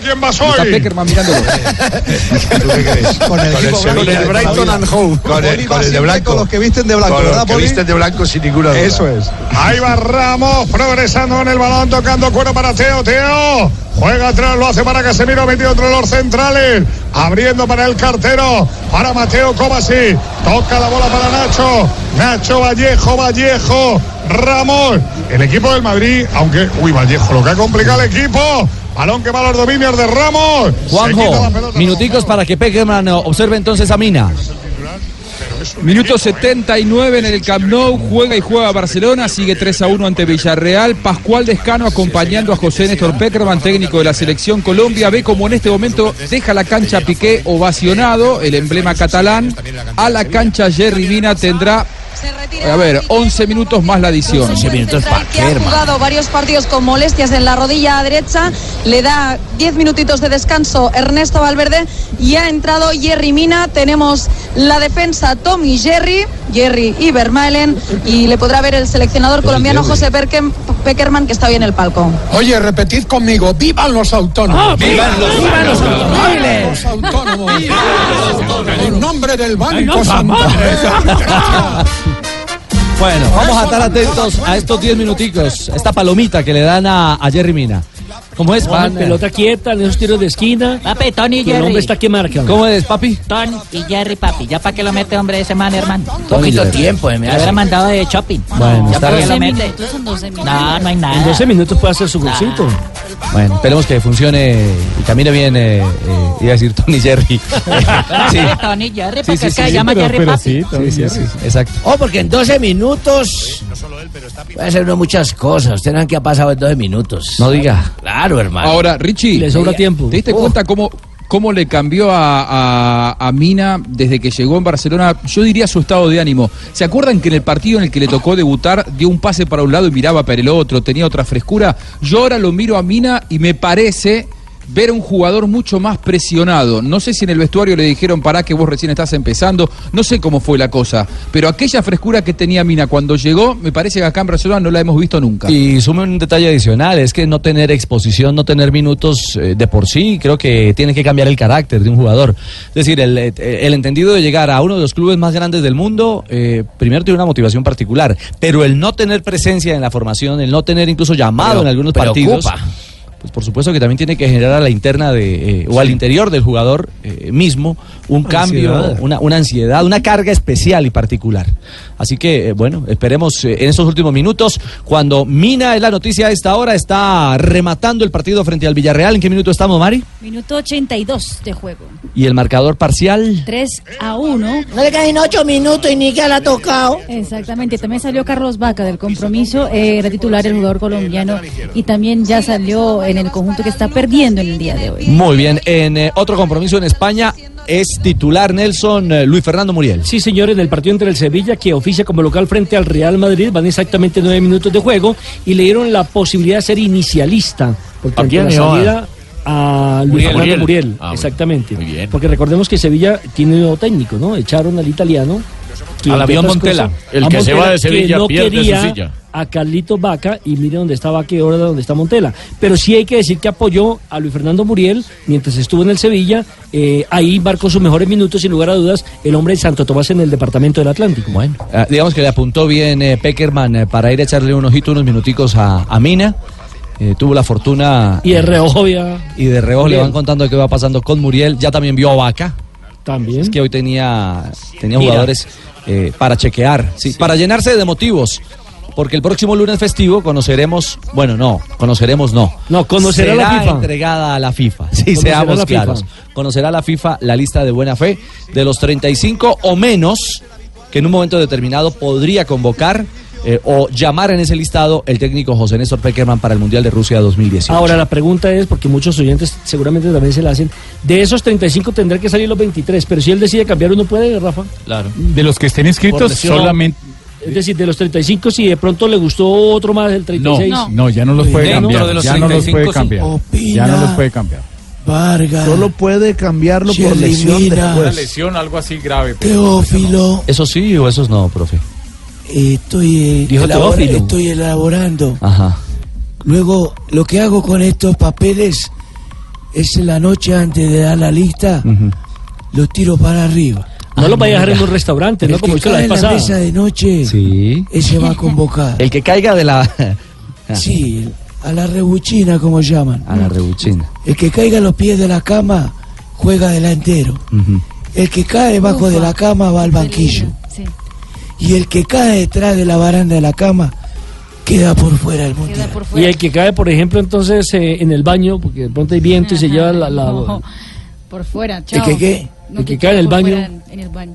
¿Quién 0.03 0.21
vas 0.21 0.41
Está 0.41 0.63
hoy? 0.63 0.71
Peckerman 0.73 1.07
mirándolo. 1.07 1.39
¿Tú 1.41 2.69
qué 2.69 2.85
crees? 2.85 3.19
Con 3.29 3.41
el 3.41 3.55
equipo 3.55 3.77
Sevilla, 3.77 3.95
Con 3.95 4.09
el 4.09 4.17
con 4.25 4.29
Brighton 4.29 4.71
and 4.71 4.85
Hove. 4.93 5.19
Con 5.21 5.45
el, 5.45 5.67
con 5.67 5.91
de 5.93 6.01
blanco. 6.01 6.25
con 6.31 6.37
los 6.41 6.49
que 6.49 6.59
visten 6.59 6.87
de 6.87 6.95
blanco, 6.95 7.15
Con 7.15 7.25
¿verdad, 7.25 7.37
los 7.39 7.47
que 7.47 7.53
Poli? 7.55 7.65
visten 7.65 7.87
de 7.87 7.95
blanco 7.95 8.27
sin 8.27 8.43
ninguna 8.43 8.71
duda. 8.71 8.81
Eso 8.81 9.09
es. 9.09 9.31
Ahí 9.57 9.79
va 9.79 9.97
Ramos 9.97 10.69
progresando 10.71 11.41
en 11.41 11.49
el 11.49 11.59
balón, 11.59 11.89
tocando 11.91 12.31
cuero 12.33 12.53
para 12.53 12.75
Teo. 12.75 13.03
Teo 13.03 13.71
juega 13.97 14.29
atrás, 14.29 14.57
lo 14.57 14.67
hace 14.67 14.83
para 14.83 15.03
Casemiro, 15.03 15.47
metido 15.47 15.71
entre 15.71 15.91
los 15.91 16.09
centrales. 16.09 16.83
Abriendo 17.13 17.67
para 17.67 17.87
el 17.87 17.95
cartero, 17.97 18.69
para 18.91 19.13
Mateo 19.13 19.55
Kovacic. 19.55 20.19
Toca 20.45 20.81
la 20.81 20.89
bola 20.89 21.07
para 21.07 21.29
Nacho. 21.31 21.89
Nacho 22.19 22.61
Vallejo, 22.61 23.17
Vallejo. 23.17 24.01
Ramos. 24.29 24.99
El 25.31 25.43
equipo 25.43 25.73
del 25.73 25.83
Madrid, 25.83 26.27
aunque. 26.35 26.69
Uy, 26.81 26.93
Vallejo, 26.93 27.33
lo 27.35 27.45
que 27.45 27.51
ha 27.51 27.55
complicado 27.55 28.03
el 28.03 28.11
equipo. 28.11 28.69
Balón 28.95 29.23
que 29.23 29.31
va 29.31 29.41
a 29.41 29.43
los 29.45 29.57
dominios 29.57 29.97
de 29.97 30.07
Ramos. 30.07 30.73
Juanjo, 30.91 31.73
minuticos 31.75 32.25
para 32.25 32.45
que 32.45 32.57
Peckerman 32.57 33.09
eh, 33.09 33.13
observe 33.13 33.57
entonces 33.57 33.91
a 33.91 33.97
Mina. 33.97 34.31
Minuto 35.83 36.19
79 36.19 37.19
en 37.19 37.25
el 37.25 37.41
Camp 37.41 37.65
Nou, 37.65 37.99
juega 37.99 38.37
y 38.37 38.41
juega 38.41 38.71
Barcelona, 38.73 39.29
sigue 39.29 39.57
3 39.57 39.83
a 39.83 39.87
1 39.87 40.07
ante 40.07 40.25
Villarreal. 40.25 40.95
Pascual 40.97 41.47
Descano 41.47 41.87
acompañando 41.87 42.53
a 42.53 42.57
José 42.57 42.87
Néstor 42.87 43.17
Peckerman, 43.17 43.61
técnico 43.61 43.99
de 43.99 44.05
la 44.05 44.15
selección 44.15 44.61
Colombia. 44.61 45.11
Ve 45.11 45.23
como 45.23 45.47
en 45.47 45.55
este 45.55 45.71
momento 45.71 46.15
deja 46.31 46.53
la 46.55 46.65
cancha 46.65 47.01
Piqué 47.01 47.43
ovacionado, 47.45 48.43
el 48.43 48.55
emblema 48.55 48.95
catalán. 48.95 49.55
A 49.97 50.11
la 50.11 50.27
cancha 50.27 50.71
Jerry 50.71 51.09
Mina 51.09 51.35
tendrá, 51.35 51.87
a 52.73 52.77
ver, 52.77 53.03
11 53.09 53.47
minutos 53.47 53.83
más 53.83 54.01
la 54.01 54.09
adición. 54.09 54.49
que 55.33 55.41
ha 55.43 55.47
jugado 55.65 55.99
varios 55.99 56.27
partidos 56.27 56.67
con 56.67 56.85
molestias 56.85 57.31
en 57.33 57.45
la 57.45 57.57
rodilla 57.57 58.03
derecha, 58.03 58.51
le 58.85 59.03
da 59.03 59.39
10 59.59 59.75
minutitos 59.75 60.21
de 60.21 60.29
descanso 60.29 60.91
Ernesto 60.95 61.41
Valverde 61.41 61.85
y 62.19 62.37
ha 62.37 62.49
entrado 62.49 62.91
Jerry 62.91 63.33
Mina. 63.33 63.69
Tenemos 63.69 64.29
la 64.57 64.79
defensa 64.79 65.37
Tommy 65.37 65.79
Jerry, 65.79 66.25
Jerry 66.53 66.95
y 66.99 67.11
Vermaelen 67.11 67.77
y 68.07 68.27
le 68.27 68.39
podrá 68.39 68.61
ver 68.61 68.75
el 68.75 68.87
seleccionador 68.89 69.43
colombiano 69.43 69.83
José 69.83 70.11
Perkem- 70.13 70.53
Peckerman 70.85 71.27
que 71.27 71.33
está 71.33 71.49
hoy 71.49 71.55
en 71.55 71.63
el 71.63 71.73
palco. 71.73 72.11
Oye, 72.33 72.59
repetid 72.61 73.05
conmigo, 73.05 73.55
¡vivan 73.55 73.93
los 73.95 74.13
autónomos! 74.13 74.79
¡Vivan 74.79 75.19
los- 75.19 75.37
vivan 75.41 75.67
los 75.67 75.81
automóviles! 75.81 76.67
¡Los 76.69 76.85
autónomos! 76.85 77.53
En 78.87 79.01
nombre 79.01 79.37
del 79.37 79.57
Banco 79.57 80.05
Santander. 80.05 80.79
Bueno, 83.05 83.31
vamos 83.37 83.57
a 83.59 83.65
estar 83.65 83.83
atentos 83.83 84.39
a 84.47 84.57
estos 84.57 84.81
10 84.81 84.97
minuticos, 84.97 85.69
esta 85.69 85.93
palomita 85.93 86.43
que 86.43 86.55
le 86.55 86.63
dan 86.63 86.87
a, 86.87 87.17
a 87.17 87.31
Jerry 87.31 87.53
Mina. 87.53 87.83
¿Cómo 88.37 88.55
es, 88.55 88.67
Van 88.67 88.85
Pan? 88.93 88.95
pelota 88.95 89.31
quieta, 89.31 89.73
en 89.73 89.83
esos 89.83 89.97
tiros 89.97 90.19
de 90.21 90.27
esquina. 90.27 90.81
Papi, 90.83 91.13
Tony 91.13 91.37
y 91.37 91.39
Y 91.39 91.41
el 91.43 91.47
Jerry. 91.47 91.67
hombre 91.67 91.81
está 91.81 91.97
que 91.97 92.09
marca. 92.09 92.43
¿Cómo 92.45 92.67
es, 92.67 92.85
papi? 92.85 93.17
Tony 93.29 93.57
y 93.73 93.83
Jerry, 93.83 94.17
papi. 94.17 94.47
¿Ya 94.47 94.59
para 94.59 94.75
qué 94.75 94.83
lo 94.83 94.93
mete, 94.93 95.17
hombre, 95.17 95.41
ese 95.41 95.55
man, 95.55 95.75
hermano? 95.75 96.05
Poquito 96.29 96.63
Jerry. 96.65 96.77
tiempo, 96.77 97.11
eh, 97.11 97.19
me 97.19 97.29
hubiera 97.29 97.53
mandado 97.53 97.87
de 97.89 98.05
shopping. 98.07 98.41
Bueno, 98.57 98.89
¿Ya 98.91 98.95
está 98.95 99.11
bien. 99.11 99.21
lo 99.29 99.35
12 99.35 99.41
mete? 99.41 99.63
minutos, 99.65 99.91
son 99.91 100.05
12 100.05 100.31
minutos. 100.31 100.53
No, 100.53 100.79
no 100.81 100.89
hay 100.89 100.97
nada. 100.97 101.15
En 101.17 101.25
12 101.25 101.47
minutos 101.47 101.79
puede 101.79 101.91
hacer 101.93 102.09
su 102.09 102.21
golcito. 102.21 102.67
Bueno, 103.33 103.55
esperemos 103.55 103.87
que 103.87 104.01
funcione 104.01 104.57
y 105.01 105.03
camine 105.05 105.31
bien, 105.31 105.57
eh, 105.57 105.79
eh, 105.79 105.85
iba 106.41 106.51
a 106.51 106.53
decir 106.53 106.73
Tony 106.75 107.01
Jerry. 107.01 107.25
sí, 108.31 108.39
Tony 108.61 108.87
y 108.87 108.91
Jerry, 108.95 109.23
porque 109.25 109.25
sí, 109.25 109.33
es 109.33 109.41
que 109.41 109.51
sí, 109.51 109.63
se 109.69 109.73
llama 109.73 109.93
pero, 109.95 110.07
Jerry, 110.07 110.19
pero 110.19 110.33
papi. 110.33 110.43
sí, 110.43 110.63
Tony 110.71 110.91
sí, 110.91 110.93
sí, 110.93 111.03
Jerry. 111.15 111.27
sí, 111.27 111.39
exacto. 111.45 111.73
Oh, 111.85 111.97
porque 111.97 112.21
en 112.21 112.29
12 112.29 112.59
minutos 112.59 113.63
puede 114.55 114.69
hacer 114.69 114.83
uno 114.83 114.97
muchas 114.97 115.33
cosas. 115.35 115.75
Ustedes 115.75 115.95
saben 115.95 116.09
qué 116.09 116.17
ha 116.17 116.23
pasado 116.23 116.53
en 116.53 116.59
12 116.59 116.77
minutos. 116.77 117.37
No 117.39 117.51
diga. 117.51 117.93
Claro, 118.01 118.24
hermano. 118.41 118.69
Ahora, 118.69 118.99
Richie, 118.99 119.39
Le 119.39 119.51
sobra 119.51 119.73
tiempo. 119.75 120.09
¿te 120.09 120.17
diste 120.17 120.33
cuenta 120.33 120.65
cómo, 120.65 120.91
cómo 121.29 121.53
le 121.53 121.67
cambió 121.67 122.11
a, 122.11 122.43
a- 123.11 123.17
a 123.29 123.33
Mina 123.33 123.81
desde 123.89 124.19
que 124.21 124.31
llegó 124.31 124.57
en 124.59 124.65
Barcelona? 124.65 125.17
Yo 125.27 125.43
diría 125.43 125.67
su 125.67 125.81
estado 125.81 126.09
de 126.09 126.21
ánimo. 126.21 126.51
¿Se 126.73 126.85
acuerdan 126.85 127.21
que 127.21 127.29
en 127.29 127.35
el 127.37 127.43
partido 127.43 127.79
en 127.79 127.85
el 127.85 127.91
que 127.91 128.01
le 128.01 128.09
tocó 128.09 128.37
debutar 128.37 128.87
dio 128.97 129.09
un 129.09 129.19
pase 129.19 129.47
para 129.47 129.63
un 129.63 129.73
lado 129.73 129.87
y 129.87 129.91
miraba 129.91 130.23
para 130.25 130.41
el 130.41 130.49
otro, 130.49 130.83
tenía 130.83 131.07
otra 131.07 131.25
frescura? 131.25 131.77
Yo 132.01 132.19
ahora 132.21 132.39
lo 132.39 132.53
miro 132.53 132.77
a 132.77 132.83
Mina 132.83 133.23
y 133.29 133.39
me 133.39 133.55
parece 133.55 134.29
ver 134.69 134.91
a 134.91 134.93
un 134.93 135.01
jugador 135.01 135.47
mucho 135.47 135.81
más 135.81 135.99
presionado. 135.99 136.83
No 136.83 137.01
sé 137.01 137.15
si 137.15 137.25
en 137.25 137.31
el 137.31 137.39
vestuario 137.39 137.77
le 137.77 137.85
dijeron 137.85 138.23
para 138.23 138.43
que 138.43 138.55
vos 138.55 138.69
recién 138.69 138.91
estás 138.91 139.13
empezando, 139.13 139.71
no 139.93 140.03
sé 140.03 140.21
cómo 140.21 140.41
fue 140.41 140.59
la 140.59 140.71
cosa, 140.71 141.07
pero 141.31 141.49
aquella 141.49 141.83
frescura 141.83 142.23
que 142.23 142.35
tenía 142.35 142.65
Mina 142.65 142.87
cuando 142.87 143.17
llegó, 143.17 143.55
me 143.55 143.73
parece 143.73 144.01
que 144.01 144.05
acá 144.05 144.21
en 144.21 144.27
Barcelona 144.27 144.61
no 144.61 144.71
la 144.71 144.81
hemos 144.81 144.99
visto 144.99 145.21
nunca. 145.21 145.51
Y 145.51 145.81
sume 145.81 146.03
un 146.03 146.19
detalle 146.19 146.49
adicional, 146.49 146.99
es 146.99 147.13
que 147.13 147.27
no 147.27 147.41
tener 147.41 147.71
exposición, 147.71 148.35
no 148.35 148.45
tener 148.45 148.73
minutos 148.73 149.37
eh, 149.37 149.55
de 149.57 149.67
por 149.67 149.87
sí, 149.87 150.19
creo 150.21 150.39
que 150.39 150.75
tiene 150.75 150.95
que 150.95 151.05
cambiar 151.05 151.29
el 151.29 151.37
carácter 151.37 151.83
de 151.83 151.91
un 151.91 151.97
jugador. 151.97 152.35
Es 152.69 152.75
decir, 152.75 153.01
el, 153.01 153.17
eh, 153.19 153.33
el 153.37 153.75
entendido 153.75 154.13
de 154.15 154.23
llegar 154.23 154.51
a 154.51 154.61
uno 154.63 154.77
de 154.77 154.81
los 154.81 154.95
clubes 154.95 155.19
más 155.19 155.33
grandes 155.33 155.63
del 155.63 155.75
mundo, 155.75 156.25
eh, 156.29 156.65
primero 156.79 157.05
tiene 157.05 157.17
una 157.17 157.27
motivación 157.27 157.65
particular, 157.65 158.17
pero 158.39 158.65
el 158.65 158.79
no 158.79 158.95
tener 158.95 159.23
presencia 159.23 159.75
en 159.75 159.81
la 159.81 159.91
formación, 159.91 160.41
el 160.41 160.51
no 160.51 160.63
tener 160.63 160.89
incluso 160.89 161.15
llamado 161.15 161.51
Pero 161.51 161.63
en 161.63 161.69
algunos 161.69 161.93
partidos. 161.93 162.47
Pues 163.25 163.33
por 163.33 163.43
supuesto 163.43 163.73
que 163.73 163.81
también 163.81 163.97
tiene 163.97 164.19
que 164.19 164.29
generar 164.29 164.53
a 164.53 164.61
la 164.61 164.69
interna 164.69 165.11
de, 165.11 165.63
eh, 165.63 165.67
o 165.71 165.81
al 165.81 165.89
interior 165.89 166.29
del 166.29 166.43
jugador 166.43 166.91
eh, 167.03 167.33
mismo 167.33 167.75
un 168.07 168.23
cambio, 168.23 168.97
una, 169.01 169.19
una 169.19 169.37
ansiedad, 169.37 169.83
una 169.83 170.03
carga 170.03 170.31
especial 170.31 170.85
y 170.85 170.91
particular. 170.91 171.47
Así 171.99 172.17
que, 172.17 172.49
eh, 172.49 172.53
bueno, 172.53 172.85
esperemos 172.89 173.45
eh, 173.45 173.57
en 173.61 173.71
estos 173.71 173.87
últimos 173.87 174.13
minutos, 174.13 174.61
cuando 174.85 175.25
Mina 175.25 175.75
es 175.77 175.83
la 175.83 175.91
noticia 175.91 176.29
a 176.29 176.31
esta 176.31 176.57
hora, 176.57 176.75
está 176.75 177.37
rematando 177.39 178.05
el 178.05 178.11
partido 178.11 178.45
frente 178.45 178.67
al 178.67 178.75
Villarreal. 178.75 179.15
¿En 179.15 179.21
qué 179.21 179.31
minuto 179.31 179.51
estamos, 179.51 179.79
Mari? 179.79 180.03
Minuto 180.21 180.57
82 180.57 181.41
de 181.45 181.53
juego. 181.53 181.85
Y 182.15 182.27
el 182.27 182.35
marcador 182.35 182.77
parcial. 182.77 183.43
3 183.45 183.83
a 184.01 184.17
1. 184.17 184.65
No 184.75 184.83
le 184.83 184.93
caen 184.93 185.19
8 185.19 185.45
minutos 185.45 185.91
y 185.91 185.97
ni 185.97 186.13
que 186.13 186.27
la 186.29 186.37
ha 186.37 186.41
tocado. 186.41 186.99
Exactamente, 187.09 187.79
también 187.79 188.01
salió 188.01 188.25
Carlos 188.25 188.59
Vaca 188.59 188.85
del 188.85 188.99
compromiso, 188.99 189.69
eh, 189.69 189.99
era 189.99 190.11
titular 190.11 190.47
el 190.47 190.55
jugador 190.55 190.79
colombiano 190.79 191.41
y 191.75 191.83
también 191.83 192.25
ya 192.25 192.43
salió 192.43 193.03
en 193.03 193.19
el 193.19 193.31
conjunto 193.31 193.63
que 193.63 193.69
está 193.69 193.89
perdiendo 193.89 194.41
en 194.41 194.49
el 194.49 194.59
día 194.59 194.75
de 194.75 194.91
hoy. 194.91 195.07
Muy 195.07 195.37
bien, 195.37 195.61
en 195.65 195.97
eh, 195.97 196.13
otro 196.15 196.37
compromiso 196.37 196.79
en 196.79 196.85
España 196.85 197.35
es 197.67 197.99
titular 198.03 198.53
Nelson 198.55 199.13
eh, 199.13 199.27
Luis 199.27 199.43
Fernando 199.45 199.73
Muriel. 199.73 200.05
Sí, 200.05 200.21
señor, 200.21 200.51
en 200.51 200.61
el 200.61 200.69
partido 200.69 200.93
entre 200.93 201.09
el 201.09 201.17
Sevilla, 201.17 201.57
que 201.57 201.73
oficia 201.75 202.05
como 202.05 202.23
local 202.23 202.47
frente 202.47 202.77
al 202.77 202.85
Real 202.85 203.19
Madrid, 203.19 203.51
van 203.53 203.67
exactamente 203.67 204.21
nueve 204.23 204.41
minutos 204.41 204.73
de 204.73 204.79
juego 204.81 205.17
y 205.47 205.55
le 205.55 205.65
dieron 205.65 205.93
la 205.93 206.05
posibilidad 206.05 206.59
de 206.59 206.63
ser 206.63 206.79
inicialista. 206.79 207.75
Porque 208.03 208.39
¿A 208.39 208.43
ante 208.43 208.55
la 208.57 208.61
salida 208.61 209.09
a 209.45 210.05
Luis 210.07 210.13
Muriel. 210.13 210.29
Fernando 210.31 210.59
Muriel. 210.59 210.87
Muriel, 210.87 210.97
Ah, 211.01 211.11
exactamente. 211.15 211.75
Muy 211.75 211.85
bien. 211.85 212.09
Porque 212.11 212.29
recordemos 212.29 212.69
que 212.69 212.79
Sevilla 212.79 213.21
tiene 213.35 213.55
un 213.55 213.61
nuevo 213.61 213.77
técnico, 213.77 214.17
¿no? 214.17 214.37
Echaron 214.37 214.79
al 214.79 214.89
italiano. 214.89 215.41
Al 216.13 216.23
avión 216.23 216.47
Montela. 216.47 216.85
cosas, 216.89 217.01
El 217.13 217.29
que 217.29 217.41
se 217.43 217.53
va 217.55 217.67
de 217.67 217.73
que 217.73 217.79
Sevilla 217.79 218.19
no 218.19 218.27
pierde 218.27 218.49
su 218.51 218.55
quería 218.57 218.83
silla. 218.83 219.13
A 219.33 219.47
Carlitos 219.47 220.01
Vaca 220.01 220.39
y 220.45 220.55
mire 220.57 220.77
dónde 220.79 220.95
está 220.95 221.11
Vaca 221.11 221.35
y 221.35 221.39
ahora 221.41 221.57
dónde 221.57 221.81
está 221.81 221.95
Montela. 221.95 222.33
Pero 222.61 222.77
sí 222.77 222.95
hay 222.95 223.05
que 223.05 223.17
decir 223.17 223.39
que 223.39 223.49
apoyó 223.49 223.99
a 224.09 224.21
Luis 224.21 224.33
Fernando 224.33 224.65
Muriel 224.65 225.05
mientras 225.27 225.57
estuvo 225.57 225.83
en 225.83 225.91
el 225.91 225.99
Sevilla. 225.99 226.45
eh, 226.73 227.05
ahí 227.11 227.41
marcó 227.41 227.69
sus 227.69 227.83
mejores 227.83 228.07
minutos, 228.07 228.43
sin 228.43 228.53
lugar 228.53 228.71
a 228.71 228.75
dudas, 228.75 229.05
el 229.25 229.35
hombre 229.35 229.55
de 229.55 229.61
Santo 229.61 229.85
Tomás 229.85 230.09
en 230.11 230.21
el 230.21 230.31
departamento 230.31 230.81
del 230.81 230.89
Atlántico. 230.89 231.33
Bueno, 231.33 231.55
ah, 231.73 231.85
digamos 231.91 232.15
que 232.15 232.21
le 232.23 232.29
apuntó 232.29 232.67
bien 232.69 233.03
eh, 233.03 233.19
Peckerman 233.21 233.75
eh, 233.75 233.87
para 233.89 234.13
ir 234.13 234.21
a 234.21 234.23
echarle 234.23 234.55
un 234.55 234.65
ojito, 234.67 234.93
unos 234.93 235.05
minuticos 235.05 235.57
a, 235.57 235.83
a 235.83 235.99
Mina. 235.99 236.37
Eh, 237.01 237.17
tuvo 237.19 237.35
la 237.35 237.43
fortuna. 237.43 238.21
Y 238.23 238.31
de 238.31 238.43
reojo 238.43 238.87
ya. 238.87 239.19
Y 239.37 239.47
de 239.47 239.61
reojo 239.61 239.89
le 239.89 239.97
van 239.97 240.13
contando 240.13 240.49
qué 240.49 240.55
va 240.55 240.69
pasando 240.69 241.03
con 241.03 241.19
Muriel. 241.21 241.59
Ya 241.59 241.73
también 241.73 241.97
vio 241.97 242.09
a 242.11 242.15
Vaca. 242.15 242.55
También. 243.03 243.41
Es 243.41 243.51
que 243.51 243.61
hoy 243.61 243.69
tenía, 243.69 244.45
tenía 244.81 244.99
Mira. 244.99 245.11
jugadores 245.11 245.47
eh, 245.87 246.13
para 246.17 246.37
chequear, 246.37 246.93
sí, 246.97 247.13
para 247.15 247.37
llenarse 247.37 247.77
de 247.77 247.85
motivos. 247.85 248.41
Porque 248.97 249.17
el 249.17 249.23
próximo 249.23 249.57
lunes 249.57 249.77
festivo 249.81 250.23
conoceremos, 250.23 251.01
bueno, 251.15 251.37
no, 251.37 251.61
conoceremos 251.79 252.33
no. 252.33 252.55
No, 252.69 252.85
conocerá 252.87 253.35
la 253.35 253.59
FIFA. 253.61 253.71
entregada 253.73 254.35
a 254.37 254.39
la 254.39 254.53
FIFA. 254.53 254.85
Sí, 254.93 255.05
Conocerá 255.05 255.37
seamos 255.39 255.59
la 255.59 255.67
FIFA. 255.67 255.83
claros. 255.83 256.05
Conocerá 256.33 256.71
la 256.71 256.83
FIFA 256.83 257.19
la 257.21 257.35
lista 257.35 257.65
de 257.65 257.73
buena 257.73 257.97
fe 257.97 258.19
de 258.53 258.65
los 258.65 258.79
35 258.79 259.59
o 259.63 259.75
menos 259.75 260.43
que 260.93 261.01
en 261.01 261.07
un 261.07 261.13
momento 261.13 261.41
determinado 261.41 261.91
podría 261.91 262.45
convocar 262.45 263.05
eh, 263.45 263.61
o 263.65 263.89
llamar 263.89 264.31
en 264.31 264.41
ese 264.41 264.57
listado 264.57 265.03
el 265.07 265.19
técnico 265.19 265.55
José 265.55 265.77
Néstor 265.77 265.99
Peckerman 265.99 266.39
para 266.39 266.55
el 266.55 266.61
Mundial 266.61 266.83
de 266.83 266.91
Rusia 266.91 267.21
2018. 267.21 267.73
Ahora 267.73 267.97
la 267.97 268.07
pregunta 268.07 268.53
es, 268.53 268.67
porque 268.67 268.89
muchos 268.89 269.19
oyentes 269.19 269.57
seguramente 269.65 270.11
también 270.11 270.33
se 270.33 270.43
la 270.43 270.51
hacen, 270.51 270.71
de 271.03 271.21
esos 271.21 271.43
35 271.43 271.93
tendrá 271.93 272.19
que 272.19 272.29
salir 272.29 272.49
los 272.49 272.57
23, 272.57 273.05
pero 273.07 273.21
si 273.21 273.33
él 273.33 273.41
decide 273.41 273.65
cambiar 273.65 273.93
uno 273.93 274.05
puede, 274.05 274.39
Rafa. 274.41 274.65
Claro. 274.85 275.11
De 275.15 275.43
los 275.43 275.59
que 275.59 275.67
estén 275.67 275.87
inscritos, 275.87 276.33
solamente. 276.33 276.99
Es 277.47 277.55
decir, 277.55 277.77
de 277.77 277.85
los 277.85 277.97
35, 277.99 278.51
si 278.51 278.67
de 278.67 278.77
pronto 278.79 279.07
le 279.07 279.19
gustó 279.19 279.47
otro 279.47 279.93
más, 279.93 280.11
el 280.13 280.25
36. 280.25 280.71
No, 280.71 280.89
no, 280.89 281.11
ya 281.11 281.27
no 281.27 281.35
los 281.35 281.47
puede 281.49 281.73
cambiar. 281.73 282.07
de 282.07 282.15
los 282.15 282.25
ya 282.25 282.39
no 282.39 282.49
los 282.49 282.65
35, 282.65 282.79
puede 282.79 282.93
cambiar. 282.93 283.41
Ya 283.53 283.87
no 283.87 284.01
los 284.01 284.11
puede 284.13 284.31
cambiar. 284.31 284.63
Vargas. 285.07 285.67
Solo 285.67 285.91
puede 285.91 286.35
cambiarlo 286.35 286.95
por 286.95 287.15
lesión 287.15 287.63
Una 287.67 288.11
lesión, 288.11 288.57
algo 288.57 288.79
así 288.79 288.97
grave. 288.97 289.35
Teófilo, 289.35 290.43
¿Eso 290.47 290.65
sí 290.65 290.97
o 290.97 291.07
esos 291.07 291.29
no, 291.29 291.51
profe? 291.51 291.79
Estoy, 292.55 293.17
eh, 293.19 293.49
estoy 294.17 294.49
elaborando. 294.49 295.37
Ajá. 295.41 295.77
Luego, 296.45 296.95
lo 297.11 297.25
que 297.25 297.41
hago 297.41 297.63
con 297.63 297.83
estos 297.83 298.17
papeles 298.17 298.91
es 299.73 299.97
en 299.97 300.07
la 300.07 300.21
noche 300.21 300.55
antes 300.55 300.91
de 300.91 301.01
dar 301.01 301.19
la 301.19 301.31
lista, 301.31 301.83
los 302.73 302.89
tiro 302.91 303.17
para 303.17 303.45
arriba. 303.45 303.87
No 304.17 304.29
lo 304.29 304.37
vaya 304.37 304.59
a 304.59 304.61
dejar 304.61 304.77
en 304.77 304.83
un 304.85 304.91
restaurante, 304.91 305.47
El 305.47 305.53
¿no? 305.53 305.59
Como 305.59 305.73
que 305.75 305.79
hizo 305.81 305.89
la 305.91 305.97
vez 305.97 306.05
en 306.05 306.09
la 306.11 306.15
pasada. 306.15 306.35
mesa 306.35 306.57
de 306.57 306.71
noche, 306.73 307.27
Sí. 307.27 307.85
ese 307.91 308.19
va 308.19 308.31
a 308.31 308.35
convocar. 308.37 308.95
El 309.01 309.11
que 309.11 309.23
caiga 309.23 309.55
de 309.55 309.65
la. 309.65 309.91
Sí, 310.75 311.29
a 311.63 311.73
la 311.73 311.87
rebuchina, 311.87 312.59
como 312.59 312.81
llaman. 312.81 313.23
A 313.29 313.37
la 313.37 313.49
rebuchina. 313.51 314.09
El 314.25 314.35
que 314.37 314.51
caiga 314.51 314.79
a 314.79 314.81
los 314.81 314.95
pies 314.95 315.19
de 315.19 315.29
la 315.29 315.41
cama, 315.43 315.93
juega 316.35 316.71
delantero. 316.71 317.35
El 318.15 318.31
que 318.31 318.45
cae 318.45 318.73
debajo 318.75 319.11
de 319.11 319.21
la 319.21 319.35
cama 319.35 319.71
va 319.73 319.83
al 319.83 319.91
banquillo. 319.91 320.47
Sí. 320.75 320.85
Y 321.59 321.75
el 321.75 321.89
que 321.89 322.05
cae 322.05 322.41
detrás 322.41 322.77
de 322.77 322.85
la 322.85 322.97
baranda 322.97 323.35
de 323.35 323.41
la 323.41 323.53
cama 323.53 323.93
queda 324.65 324.95
por 324.95 325.17
fuera 325.19 325.45
del 325.45 325.55
mundial. 325.55 325.89
Y 326.17 326.25
el 326.25 326.37
que 326.37 326.51
cae, 326.51 326.73
por 326.73 326.89
ejemplo, 326.89 327.21
entonces 327.21 327.73
eh, 327.75 327.99
en 328.03 328.13
el 328.13 328.23
baño, 328.23 328.59
porque 328.59 328.83
de 328.83 328.91
pronto 328.91 329.15
hay 329.15 329.21
viento 329.21 329.55
y 329.55 329.59
se 329.59 329.69
lleva 329.69 329.93
la... 329.93 330.11
la- 330.11 330.25
No, 330.33 330.63
por 331.29 331.45
fuera, 331.45 331.85
chao. 331.85 332.05
que 332.05 332.17
qué? 332.17 332.49
No, 332.71 332.81
El 332.81 332.87
que 332.87 332.97
cae 332.99 333.19
el 333.19 333.29
baño. 333.29 333.57
En 333.91 334.01
el 334.01 334.09
baño. 334.09 334.35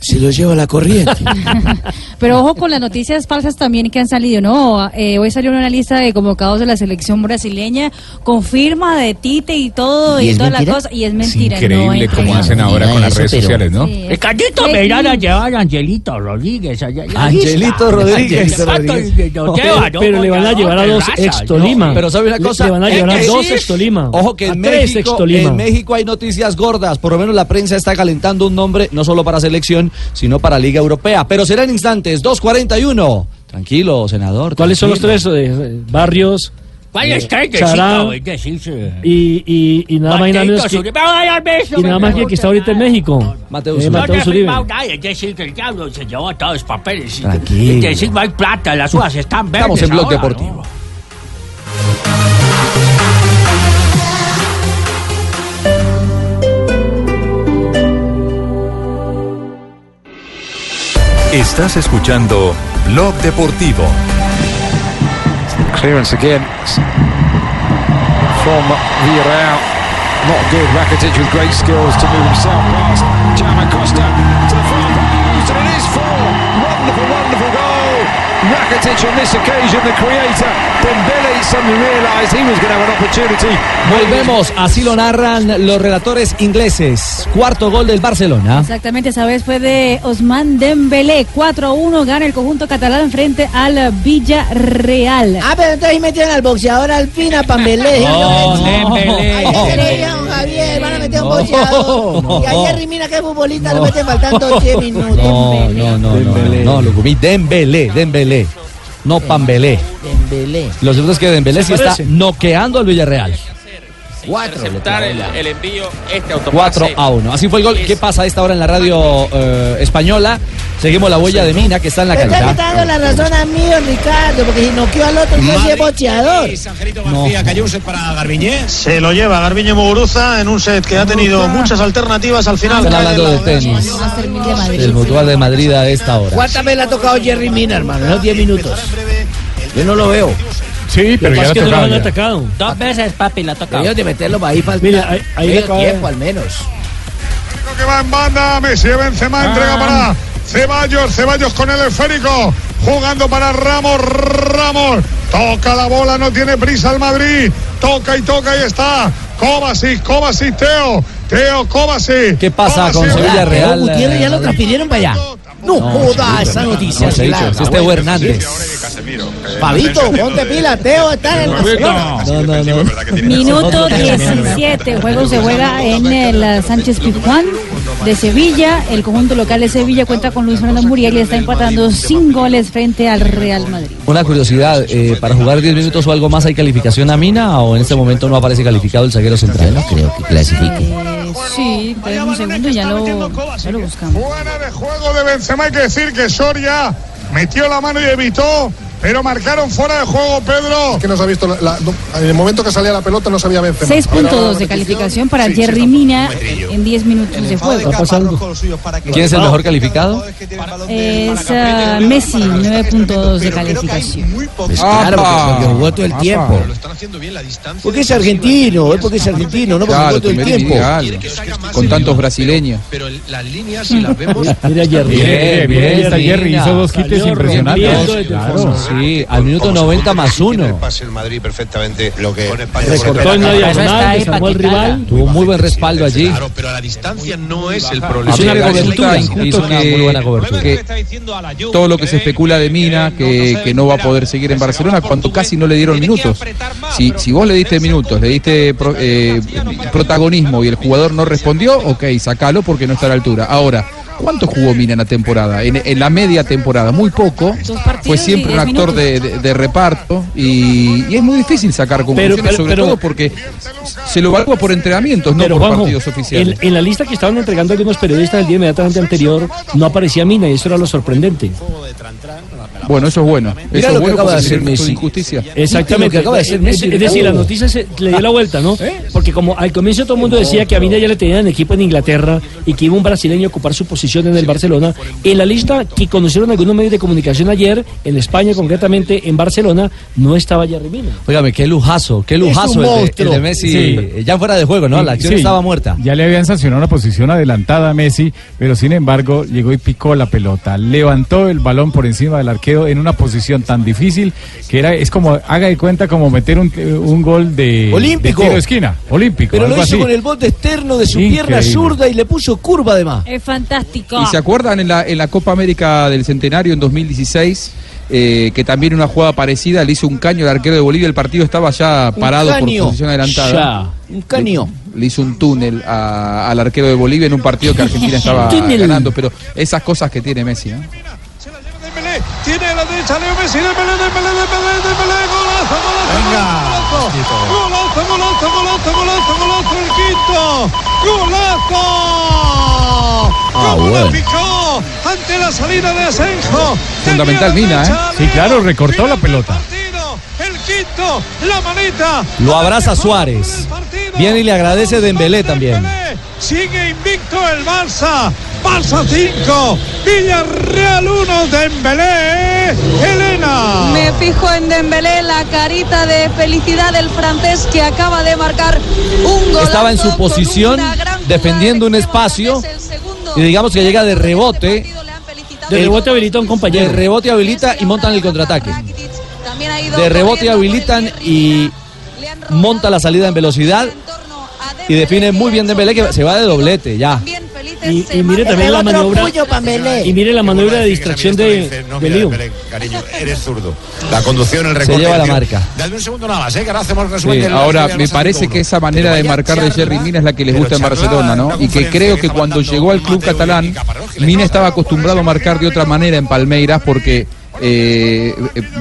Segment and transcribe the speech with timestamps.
[0.00, 1.12] Se lo lleva la corriente.
[2.18, 4.90] Pero ojo con las noticias falsas también que han salido, ¿no?
[4.94, 7.90] Eh, hoy salió una lista de convocados de la selección brasileña
[8.22, 10.74] con firma de Tite y todo ¿Y y, es toda la mentira?
[10.74, 10.88] cosa.
[10.92, 11.56] Y es Es mentira.
[11.56, 13.86] increíble no hacen ahora con las eso, redes pero- sociales, ¿no?
[13.86, 14.06] Sí.
[14.08, 15.22] Ricardito Fake me irán a news.
[15.22, 17.02] llevar a Angelito Rodríguez allá.
[17.02, 17.90] allá Angelito.
[17.90, 18.60] Rodríguez.
[18.60, 19.32] Angelito Rodríguez.
[19.32, 21.92] Pero, pero le van a llevar a dos ex Tolima.
[21.94, 24.10] Pero sabe una cosa, Le van a Es llevar a dos ex Tolima.
[24.12, 27.94] Ojo que en México, en México hay noticias gordas, por lo menos la prensa está
[27.96, 32.22] calentando un nombre no solo para selección, sino para Liga Europea, pero será en instantes,
[32.22, 33.26] 2.41.
[33.46, 34.54] Tranquilo, senador.
[34.56, 35.24] ¿Cuáles son los tres?
[35.26, 36.52] eh, barrios.
[36.92, 38.94] ¿Cuál eh, Chará, decirse?
[39.02, 40.76] y, y, y nada más y nada menos que,
[41.76, 43.36] y nada más que está ahorita en México.
[43.50, 47.18] Mateo Eh, No es decir, que el diablo se llevó todos los papeles.
[47.18, 47.74] y- Tranquilo.
[47.74, 49.82] Es decir, no hay plata, las uvas están verdes.
[49.82, 50.62] Estamos en Blog ahora, Deportivo.
[50.62, 52.37] ¿no?
[61.58, 62.54] Estás escuchando
[62.86, 63.82] Blog Deportivo.
[65.80, 66.40] Clearance again
[68.44, 68.62] from
[69.02, 69.58] Villarreal.
[70.28, 70.68] Not good.
[70.70, 73.02] Rakitic with great skills to move himself past
[73.36, 74.06] Jam Costa
[74.48, 76.18] to the far post, and it is four.
[76.62, 77.87] Wonderful, wonderful goal.
[78.38, 80.52] Rakitic on this occasion, the creator.
[80.80, 83.48] Dembele suddenly realized he was going to have an opportunity.
[83.90, 87.26] Volvemos, así lo narran los relatores ingleses.
[87.34, 88.60] Cuarto gol del Barcelona.
[88.60, 91.26] Exactamente, esa vez fue de Osman Dembélé.
[91.34, 95.40] 4-1 gana el conjunto catalán frente al Villarreal.
[95.42, 98.06] Ah, pero entonces metieron al boxeador al fin a Pambelé.
[98.06, 100.06] Oh, no, Dembélé
[100.80, 102.22] van a meter un bocheado.
[102.22, 103.78] No, y ayer, mira qué futbolista, no.
[103.78, 105.16] lo mete faltando 10 minutos.
[105.16, 106.64] No, no, no, Dembélé.
[106.64, 107.14] no, no, lo comí.
[107.14, 108.46] Dembélé, Dembélé.
[109.04, 109.78] No Pambelé.
[110.02, 110.68] Dembélé.
[110.82, 113.34] Lo cierto es que Dembélé sí está noqueando al Villarreal.
[114.28, 114.60] Cuatro.
[114.60, 116.52] aceptar el, el envío, este 4
[116.86, 116.94] autopase.
[116.96, 117.32] a 1.
[117.32, 117.78] Así fue el gol.
[117.86, 120.38] ¿Qué pasa a esta hora en la radio eh, española?
[120.80, 122.52] Seguimos la huella de Mina, que está en la Me está cancha.
[122.52, 126.48] quitando la razón a mí, Ricardo, porque si noqueó al otro, no es boxeador.
[127.06, 127.24] No.
[127.44, 128.68] Cayó un set para Garbiñé.
[128.68, 132.84] Se lo lleva Garbiñe Muguruza en un set que ha tenido muchas alternativas al final.
[132.84, 133.92] Están hablando del de tenis.
[133.98, 134.80] Master 1000 de Madrid.
[134.80, 136.34] Del Mutual de Madrid a esta hora.
[136.36, 138.04] ¿Cuántas veces le ha tocado Jerry Mina, hermano?
[138.04, 138.78] En los 10 minutos.
[139.74, 140.32] Yo no lo veo.
[140.88, 142.44] Sí, pero ya lo que no lo han atacado.
[142.58, 143.80] Dos veces, papi, la toca.
[143.80, 146.44] Ellos de meterlo para ahí falta Mira, ahí- ahí medio tiempo al menos.
[147.76, 150.14] que va en banda, Messi Benzema entrega para
[150.46, 152.52] Ceballos, Ceballos con el esférico,
[152.84, 158.56] jugando para Ramos, Ramos, toca la bola, no tiene prisa el Madrid, toca y toca
[158.56, 162.38] y está, Kovacic, Kovacic, Teo, Teo, Kovacic.
[162.38, 163.78] ¿Qué pasa con Kovacic, Sevilla Teo Real?
[163.80, 165.20] Gutiérrez ya lo transfirieron para allá.
[165.68, 167.06] No, joda esa noticia.
[167.06, 168.00] No se dicho, la- es este buena.
[168.00, 168.46] Hernández.
[169.60, 172.24] Pavito, ponte pila, Teo está en el Barcelona.
[172.26, 173.22] No, no, no.
[173.22, 174.90] Minuto 17.
[174.92, 177.44] El juego se juega en el eh, Sánchez Pizjuán
[178.04, 178.84] de Sevilla.
[178.90, 182.70] El conjunto local de Sevilla cuenta con Luis Fernando Muriel y está empatando sin goles
[182.70, 183.88] frente al Real Madrid.
[184.06, 187.76] Una curiosidad, eh, para jugar 10 minutos o algo más hay calificación a Mina o
[187.76, 189.74] en este momento no aparece calificado el zaguero central.
[189.74, 190.94] No creo que clasifique.
[191.30, 193.06] Eh, sí, pero un segundo ya lo,
[193.56, 194.22] ya lo buscamos.
[194.22, 196.94] Fuera de juego de Benzema, hay que decir que Soria
[197.32, 200.98] metió la mano y evitó pero marcaron fuera de juego, Pedro.
[201.00, 203.38] que nos ha visto la- la- no, en el momento que salía la pelota no
[203.38, 203.88] sabía Benzema.
[203.94, 206.30] 6.2 de calificación para Jerry Mina
[206.70, 207.90] en 10 minutos de juego.
[209.12, 210.24] ¿Quién es el mejor calificado?
[210.88, 214.28] Es ah, Messi, 9.2 de calificación.
[214.56, 216.60] Pues claro, porque, jugó todo el tiempo.
[217.82, 220.74] Porque es argentino, es porque es argentino, no porque Claro, jugó todo el tiempo.
[221.72, 222.80] Con tantos brasileños.
[222.90, 224.46] Pero las líneas, si las vemos.
[224.62, 225.16] Mira Jerry.
[225.16, 227.88] Bien, bien, está Jerry, hizo dos quites impresionantes.
[228.90, 229.00] El.
[229.00, 230.76] Sí, al minuto 90 más uno.
[230.78, 232.12] Pase el Madrid perfectamente.
[232.18, 235.04] Lo que Recortó en la diagonal, desarmó al rival.
[235.08, 236.28] Tuvo muy buen respaldo allí.
[236.28, 238.36] Claro, pero a la distancia no es el problema.
[238.36, 240.60] injusto injusto una que- muy buena cobertura.
[240.62, 240.84] que
[241.72, 244.58] todo lo que se especula de Mina, que, que no va a poder seguir en
[244.58, 246.38] Barcelona, cuando casi no le dieron minutos.
[246.96, 249.40] Si, si vos le diste minutos, le diste pro- eh,
[249.92, 253.44] protagonismo y el jugador no respondió, ok, sacalo porque no está a la altura.
[253.44, 253.84] Ahora,
[254.18, 255.62] ¿cuánto jugó Mina en la temporada?
[255.62, 257.56] En, en la media temporada, muy poco.
[258.04, 262.42] Fue siempre un actor de, de- de reparto y, y es muy difícil sacar conclusiones,
[262.42, 263.32] pero- sobre pero- todo porque
[264.06, 266.58] se lo evalúa por entrenamientos, no Pero por Juanjo, partidos oficiales.
[266.60, 270.24] en, en la lista que estaban entregando algunos periodistas el día inmediatamente anterior, no aparecía
[270.24, 271.50] Mina y eso era lo sorprendente.
[272.88, 273.54] Bueno, eso es bueno.
[273.70, 274.92] Mira eso lo es bueno que acaba de hacer es Messi.
[274.92, 275.44] injusticia.
[275.54, 276.04] Exactamente.
[276.06, 276.88] Lo que acaba de hacer Es- Messi.
[276.92, 278.76] Es, decir, la noticia se, le dio la vuelta, ¿no?
[279.12, 281.74] Porque como al comienzo todo el mundo decía que a Mina ya le tenían equipo
[281.74, 285.38] en Inglaterra y que iba un brasileño a ocupar su posición en el Barcelona, en
[285.38, 290.36] la lista que conocieron algunos medios de comunicación ayer, en España concretamente, en Barcelona, no
[290.36, 291.10] estaba Jerry Mina.
[291.26, 293.68] Óigame, qué lujazo, qué lujazo el de, el de Messi.
[293.70, 293.78] Sí.
[293.98, 295.02] eh, Ya fuera de juego, ¿no?
[295.02, 295.96] La acción Sí, estaba muerta.
[296.02, 300.14] Ya le habían sancionado una posición adelantada a Messi, pero sin embargo llegó y picó
[300.14, 300.78] la pelota.
[300.78, 304.32] Levantó el balón por encima del arquero en una posición tan difícil
[304.68, 308.40] que era es como, haga de cuenta, como meter un, un gol de, Olímpico.
[308.42, 308.94] de tiro de esquina.
[309.10, 309.52] Olímpico.
[309.52, 309.98] Pero lo hizo así.
[309.98, 311.44] con el bote externo de su Increíble.
[311.48, 313.24] pierna zurda y le puso curva además.
[313.26, 314.20] Es fantástico.
[314.22, 317.72] ¿Y se acuerdan en la, en la Copa América del Centenario en 2016?
[318.10, 321.12] eh, que también una jugada parecida le hizo un caño al arquero de Bolivia, el
[321.12, 323.90] partido estaba ya parado por posición adelantada.
[324.08, 324.66] Un caño.
[324.94, 328.16] Le, le hizo un túnel a- al arquero de Bolivia en un partido que Argentina
[328.16, 330.78] estaba ganando, pero esas cosas que tiene Messi, ¿no?
[332.48, 336.16] Tiene a la derecha Leo Messi, Dembélé, Dembélé, Dembélé, Dembélé, golazo, golazo,
[337.52, 340.42] golazo, golazo, golazo, golazo, golazo, el quinto,
[341.04, 341.82] golazo,
[343.54, 344.10] Ah, cómo la bueno.
[344.12, 347.92] picó ante la salida de Asenjo, Fundamental Mina, ¿eh?
[348.16, 349.58] Sí, claro, recortó la pelota.
[350.38, 353.68] el quinto, la manita, Lo abraza Suárez.
[354.16, 355.86] Viene y le agradece Dembélé también.
[356.40, 358.30] Sigue invicto el Barça,
[358.62, 362.70] Barça 5, Villarreal 1, Dembélé,
[363.02, 363.90] Elena.
[363.92, 368.78] Me fijo en Dembélé, la carita de felicidad del francés que acaba de marcar
[369.24, 369.62] un gol.
[369.62, 370.80] Estaba en su posición
[371.26, 372.62] defendiendo un espacio
[373.36, 374.94] y digamos que llega de rebote.
[375.70, 376.92] De rebote habilita un De compañero.
[376.92, 378.70] rebote habilita y montan el contraataque.
[379.96, 381.70] De rebote habilitan y
[382.50, 383.86] monta la salida en velocidad
[384.88, 387.20] y define muy bien Dembélé que se va de doblete ya.
[387.84, 389.24] Y, y mire también la maniobra.
[390.04, 392.30] Y mire la maniobra de distracción de, de Leo.
[392.70, 393.74] Cariño, eres zurdo.
[394.10, 395.00] La conducción, el Se recorte.
[395.02, 395.62] lleva la marca.
[395.76, 396.62] Dame un segundo nada más, ¿eh?
[396.64, 399.98] que ahora hacemos el Sí, ahora me parece que esa manera de marcar de Jerry
[399.98, 401.52] Mina es la que les gusta en Barcelona, ¿no?
[401.60, 403.74] Y que creo que cuando llegó al club catalán,
[404.18, 407.26] Mina estaba acostumbrado a marcar de otra manera en Palmeiras porque
[407.60, 408.34] eh,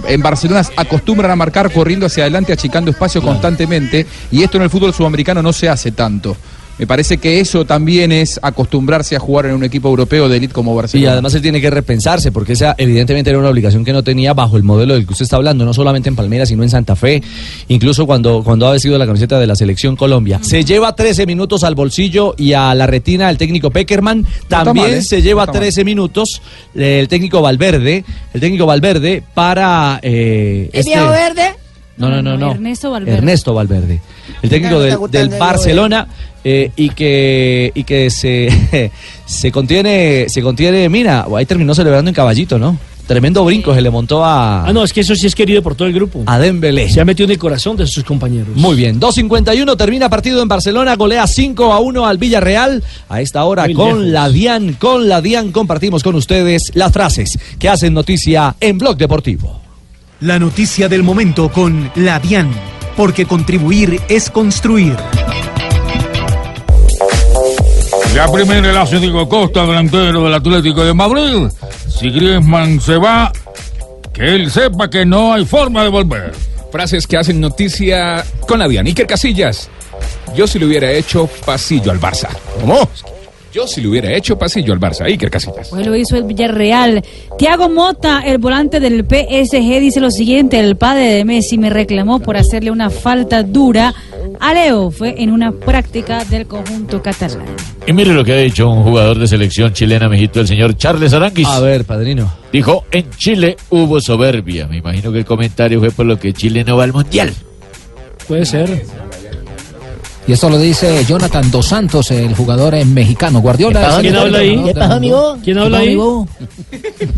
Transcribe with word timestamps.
en 0.07 0.21
Barcelona 0.21 0.63
acostumbran 0.75 1.31
a 1.31 1.35
marcar 1.35 1.71
corriendo 1.71 2.05
hacia 2.05 2.23
adelante, 2.23 2.53
achicando 2.53 2.91
espacio 2.91 3.21
constantemente, 3.21 4.05
y 4.31 4.43
esto 4.43 4.57
en 4.57 4.63
el 4.63 4.69
fútbol 4.69 4.93
sudamericano 4.93 5.41
no 5.41 5.53
se 5.53 5.69
hace 5.69 5.91
tanto. 5.91 6.35
Me 6.79 6.85
parece 6.85 7.17
que 7.17 7.39
eso 7.39 7.65
también 7.65 8.11
es 8.11 8.39
acostumbrarse 8.43 9.15
a 9.15 9.19
jugar 9.19 9.47
en 9.47 9.55
un 9.55 9.63
equipo 9.63 9.89
europeo 9.89 10.29
de 10.29 10.37
élite 10.37 10.53
como 10.53 10.73
Y 10.73 10.75
Barcelona. 10.75 11.11
además 11.13 11.33
él 11.33 11.41
tiene 11.41 11.59
que 11.59 11.69
repensarse, 11.71 12.31
porque 12.31 12.53
esa 12.53 12.75
evidentemente 12.77 13.29
era 13.31 13.39
una 13.39 13.49
obligación 13.49 13.83
que 13.83 13.93
no 13.93 14.03
tenía 14.03 14.33
bajo 14.35 14.57
el 14.57 14.63
modelo 14.63 14.93
del 14.93 15.05
que 15.07 15.13
usted 15.13 15.23
está 15.23 15.37
hablando, 15.37 15.65
no 15.65 15.73
solamente 15.73 16.07
en 16.09 16.15
Palmeiras, 16.15 16.49
sino 16.49 16.61
en 16.61 16.69
Santa 16.69 16.95
Fe, 16.95 17.23
incluso 17.67 18.05
cuando, 18.05 18.43
cuando 18.43 18.67
ha 18.67 18.71
vestido 18.73 18.97
la 18.99 19.07
camiseta 19.07 19.39
de 19.39 19.47
la 19.47 19.55
selección 19.55 19.95
Colombia. 19.95 20.39
Se 20.43 20.63
lleva 20.63 20.95
13 20.95 21.25
minutos 21.25 21.63
al 21.63 21.73
bolsillo 21.73 22.35
y 22.37 22.53
a 22.53 22.75
la 22.75 22.85
retina 22.85 23.29
el 23.29 23.37
técnico 23.39 23.71
Peckerman, 23.71 24.25
también 24.47 24.85
mal, 24.87 24.93
¿eh? 24.95 25.01
se 25.01 25.17
No 25.17 25.23
lleva 25.23 25.45
mal. 25.47 25.55
13 25.55 25.83
minutos 25.83 26.41
eh, 26.75 26.99
el 26.99 27.07
técnico 27.07 27.41
Valverde, 27.41 28.03
el 28.33 28.39
técnico 28.41 28.67
Valverde 28.67 29.23
para... 29.33 29.99
eh, 30.03 30.69
¿El 30.71 30.79
este- 30.79 30.95
verde? 30.99 31.55
No, 31.97 32.09
no, 32.11 32.21
no, 32.21 32.37
no. 32.37 32.51
Ernesto 32.51 32.91
Valverde. 32.91 33.17
Ernesto 33.17 33.53
Valverde, 33.55 33.99
el 34.43 34.49
técnico 34.51 34.75
No 34.75 34.81
del, 34.81 35.29
del 35.29 35.39
Barcelona 35.39 36.07
eh, 36.49 36.71
y 36.77 36.89
que 36.91 37.71
y 37.75 37.83
que 37.83 38.09
se 38.09 38.91
se 39.25 39.51
contiene 39.51 40.27
se 40.29 40.41
contiene, 40.41 40.87
mira, 40.87 41.25
ahí 41.35 41.45
terminó 41.45 41.75
celebrando 41.75 42.07
en 42.09 42.15
caballito, 42.15 42.57
¿no? 42.57 42.77
Tremendo 43.05 43.43
brinco 43.45 43.73
se 43.73 43.81
le 43.81 43.89
montó 43.89 44.23
a 44.23 44.65
Ah, 44.65 44.71
no, 44.73 44.83
es 44.83 44.91
que 44.93 45.01
eso 45.01 45.13
sí 45.15 45.27
es 45.27 45.35
querido 45.35 45.61
por 45.61 45.75
todo 45.75 45.87
el 45.89 45.93
grupo. 45.93 46.23
a 46.25 46.39
Dembélé. 46.39 46.89
Se 46.89 47.01
ha 47.01 47.05
metido 47.05 47.25
en 47.25 47.31
el 47.31 47.37
corazón 47.37 47.75
de 47.75 47.85
sus 47.87 48.03
compañeros. 48.05 48.55
Muy 48.55 48.75
bien, 48.77 48.97
2.51 48.99 49.75
termina 49.77 50.09
partido 50.09 50.41
en 50.41 50.47
Barcelona, 50.47 50.95
golea 50.95 51.25
5 51.27 51.73
a 51.73 51.79
1 51.79 52.05
al 52.05 52.17
Villarreal. 52.17 52.81
A 53.09 53.19
esta 53.21 53.43
hora 53.45 53.63
Muy 53.65 53.73
con 53.73 53.99
lejos. 53.99 54.05
la 54.07 54.29
DIAN, 54.29 54.73
con 54.73 55.07
la 55.09 55.21
DIAN 55.21 55.51
compartimos 55.51 56.01
con 56.03 56.15
ustedes 56.15 56.71
las 56.75 56.91
frases 56.93 57.37
que 57.59 57.67
hacen 57.69 57.93
noticia 57.93 58.55
en 58.59 58.77
Blog 58.77 58.97
Deportivo. 58.97 59.61
La 60.21 60.39
noticia 60.39 60.89
del 60.89 61.03
momento 61.03 61.49
con 61.49 61.89
la 61.95 62.19
DIAN, 62.19 62.49
porque 62.97 63.25
contribuir 63.25 64.01
es 64.09 64.29
construir. 64.29 64.95
La 68.15 68.31
primera 68.31 68.69
el 68.69 68.77
hace 68.77 68.99
Diego 68.99 69.27
Costa, 69.29 69.65
delantero 69.65 70.23
del 70.23 70.33
Atlético 70.33 70.83
de 70.83 70.93
Madrid. 70.93 71.47
Si 71.87 72.09
Griezmann 72.09 72.81
se 72.81 72.97
va, 72.97 73.31
que 74.13 74.35
él 74.35 74.49
sepa 74.49 74.89
que 74.89 75.05
no 75.05 75.33
hay 75.33 75.45
forma 75.45 75.83
de 75.83 75.89
volver. 75.89 76.33
Frases 76.71 77.05
que 77.07 77.17
hacen 77.17 77.39
noticia 77.39 78.23
con 78.47 78.59
la 78.59 78.67
Diana. 78.67 78.89
Iker 78.89 79.07
Casillas. 79.07 79.69
Yo 80.35 80.47
si 80.47 80.59
le 80.59 80.65
hubiera 80.65 80.91
hecho 80.91 81.27
pasillo 81.45 81.91
al 81.91 81.99
Barça. 81.99 82.29
¿Cómo? 82.59 82.89
Yo 83.57 83.65
si 83.65 83.81
lo 83.81 83.89
hubiera 83.89 84.13
hecho, 84.13 84.37
pasillo 84.37 84.71
al 84.71 84.79
Barça. 84.79 85.05
Iker 85.05 85.31
Casillas. 85.31 85.69
Pues 85.69 85.83
lo 85.83 85.95
hizo 85.95 86.15
el 86.15 86.25
Villarreal. 86.25 87.03
Tiago 87.39 87.69
Mota, 87.69 88.21
el 88.23 88.37
volante 88.37 88.79
del 88.79 89.03
PSG, 89.03 89.79
dice 89.79 89.99
lo 89.99 90.11
siguiente: 90.11 90.59
el 90.59 90.75
padre 90.75 91.05
de 91.05 91.25
Messi 91.25 91.57
me 91.57 91.71
reclamó 91.71 92.19
por 92.19 92.37
hacerle 92.37 92.69
una 92.69 92.91
falta 92.91 93.41
dura 93.41 93.95
a 94.39 94.53
Leo. 94.53 94.91
Fue 94.91 95.15
en 95.23 95.31
una 95.31 95.53
práctica 95.53 96.23
del 96.25 96.45
conjunto 96.45 97.01
catalán. 97.01 97.47
Y 97.87 97.93
mire 97.93 98.13
lo 98.13 98.23
que 98.23 98.33
ha 98.33 98.37
dicho 98.37 98.69
un 98.69 98.83
jugador 98.83 99.17
de 99.17 99.27
selección 99.27 99.73
chilena, 99.73 100.07
mijito, 100.07 100.39
el 100.39 100.47
señor 100.47 100.77
Charles 100.77 101.13
Aranguis. 101.13 101.47
A 101.47 101.59
ver, 101.59 101.83
padrino. 101.83 102.31
Dijo, 102.53 102.85
en 102.91 103.09
Chile 103.17 103.57
hubo 103.71 103.99
soberbia. 103.99 104.67
Me 104.67 104.77
imagino 104.77 105.11
que 105.11 105.17
el 105.17 105.25
comentario 105.25 105.79
fue 105.79 105.89
por 105.89 106.05
lo 106.05 106.19
que 106.19 106.31
Chile 106.31 106.63
no 106.63 106.77
va 106.77 106.83
al 106.83 106.93
Mundial. 106.93 107.33
Puede 108.27 108.45
ser. 108.45 108.83
Y 110.27 110.33
esto 110.33 110.49
lo 110.49 110.59
dice 110.59 111.05
Jonathan 111.05 111.49
Dos 111.49 111.67
Santos, 111.67 112.11
el 112.11 112.35
jugador 112.35 112.75
mexicano. 112.85 113.39
Guardiola. 113.39 113.97
¿Quién 114.01 114.15
habla 114.15 114.39
ahí? 114.39 114.61
¿Qué 114.65 114.73
pasó, 114.73 114.93
amigo? 114.95 115.37
¿Quién 115.43 115.57
habla 115.57 115.77
ahí? 115.77 115.97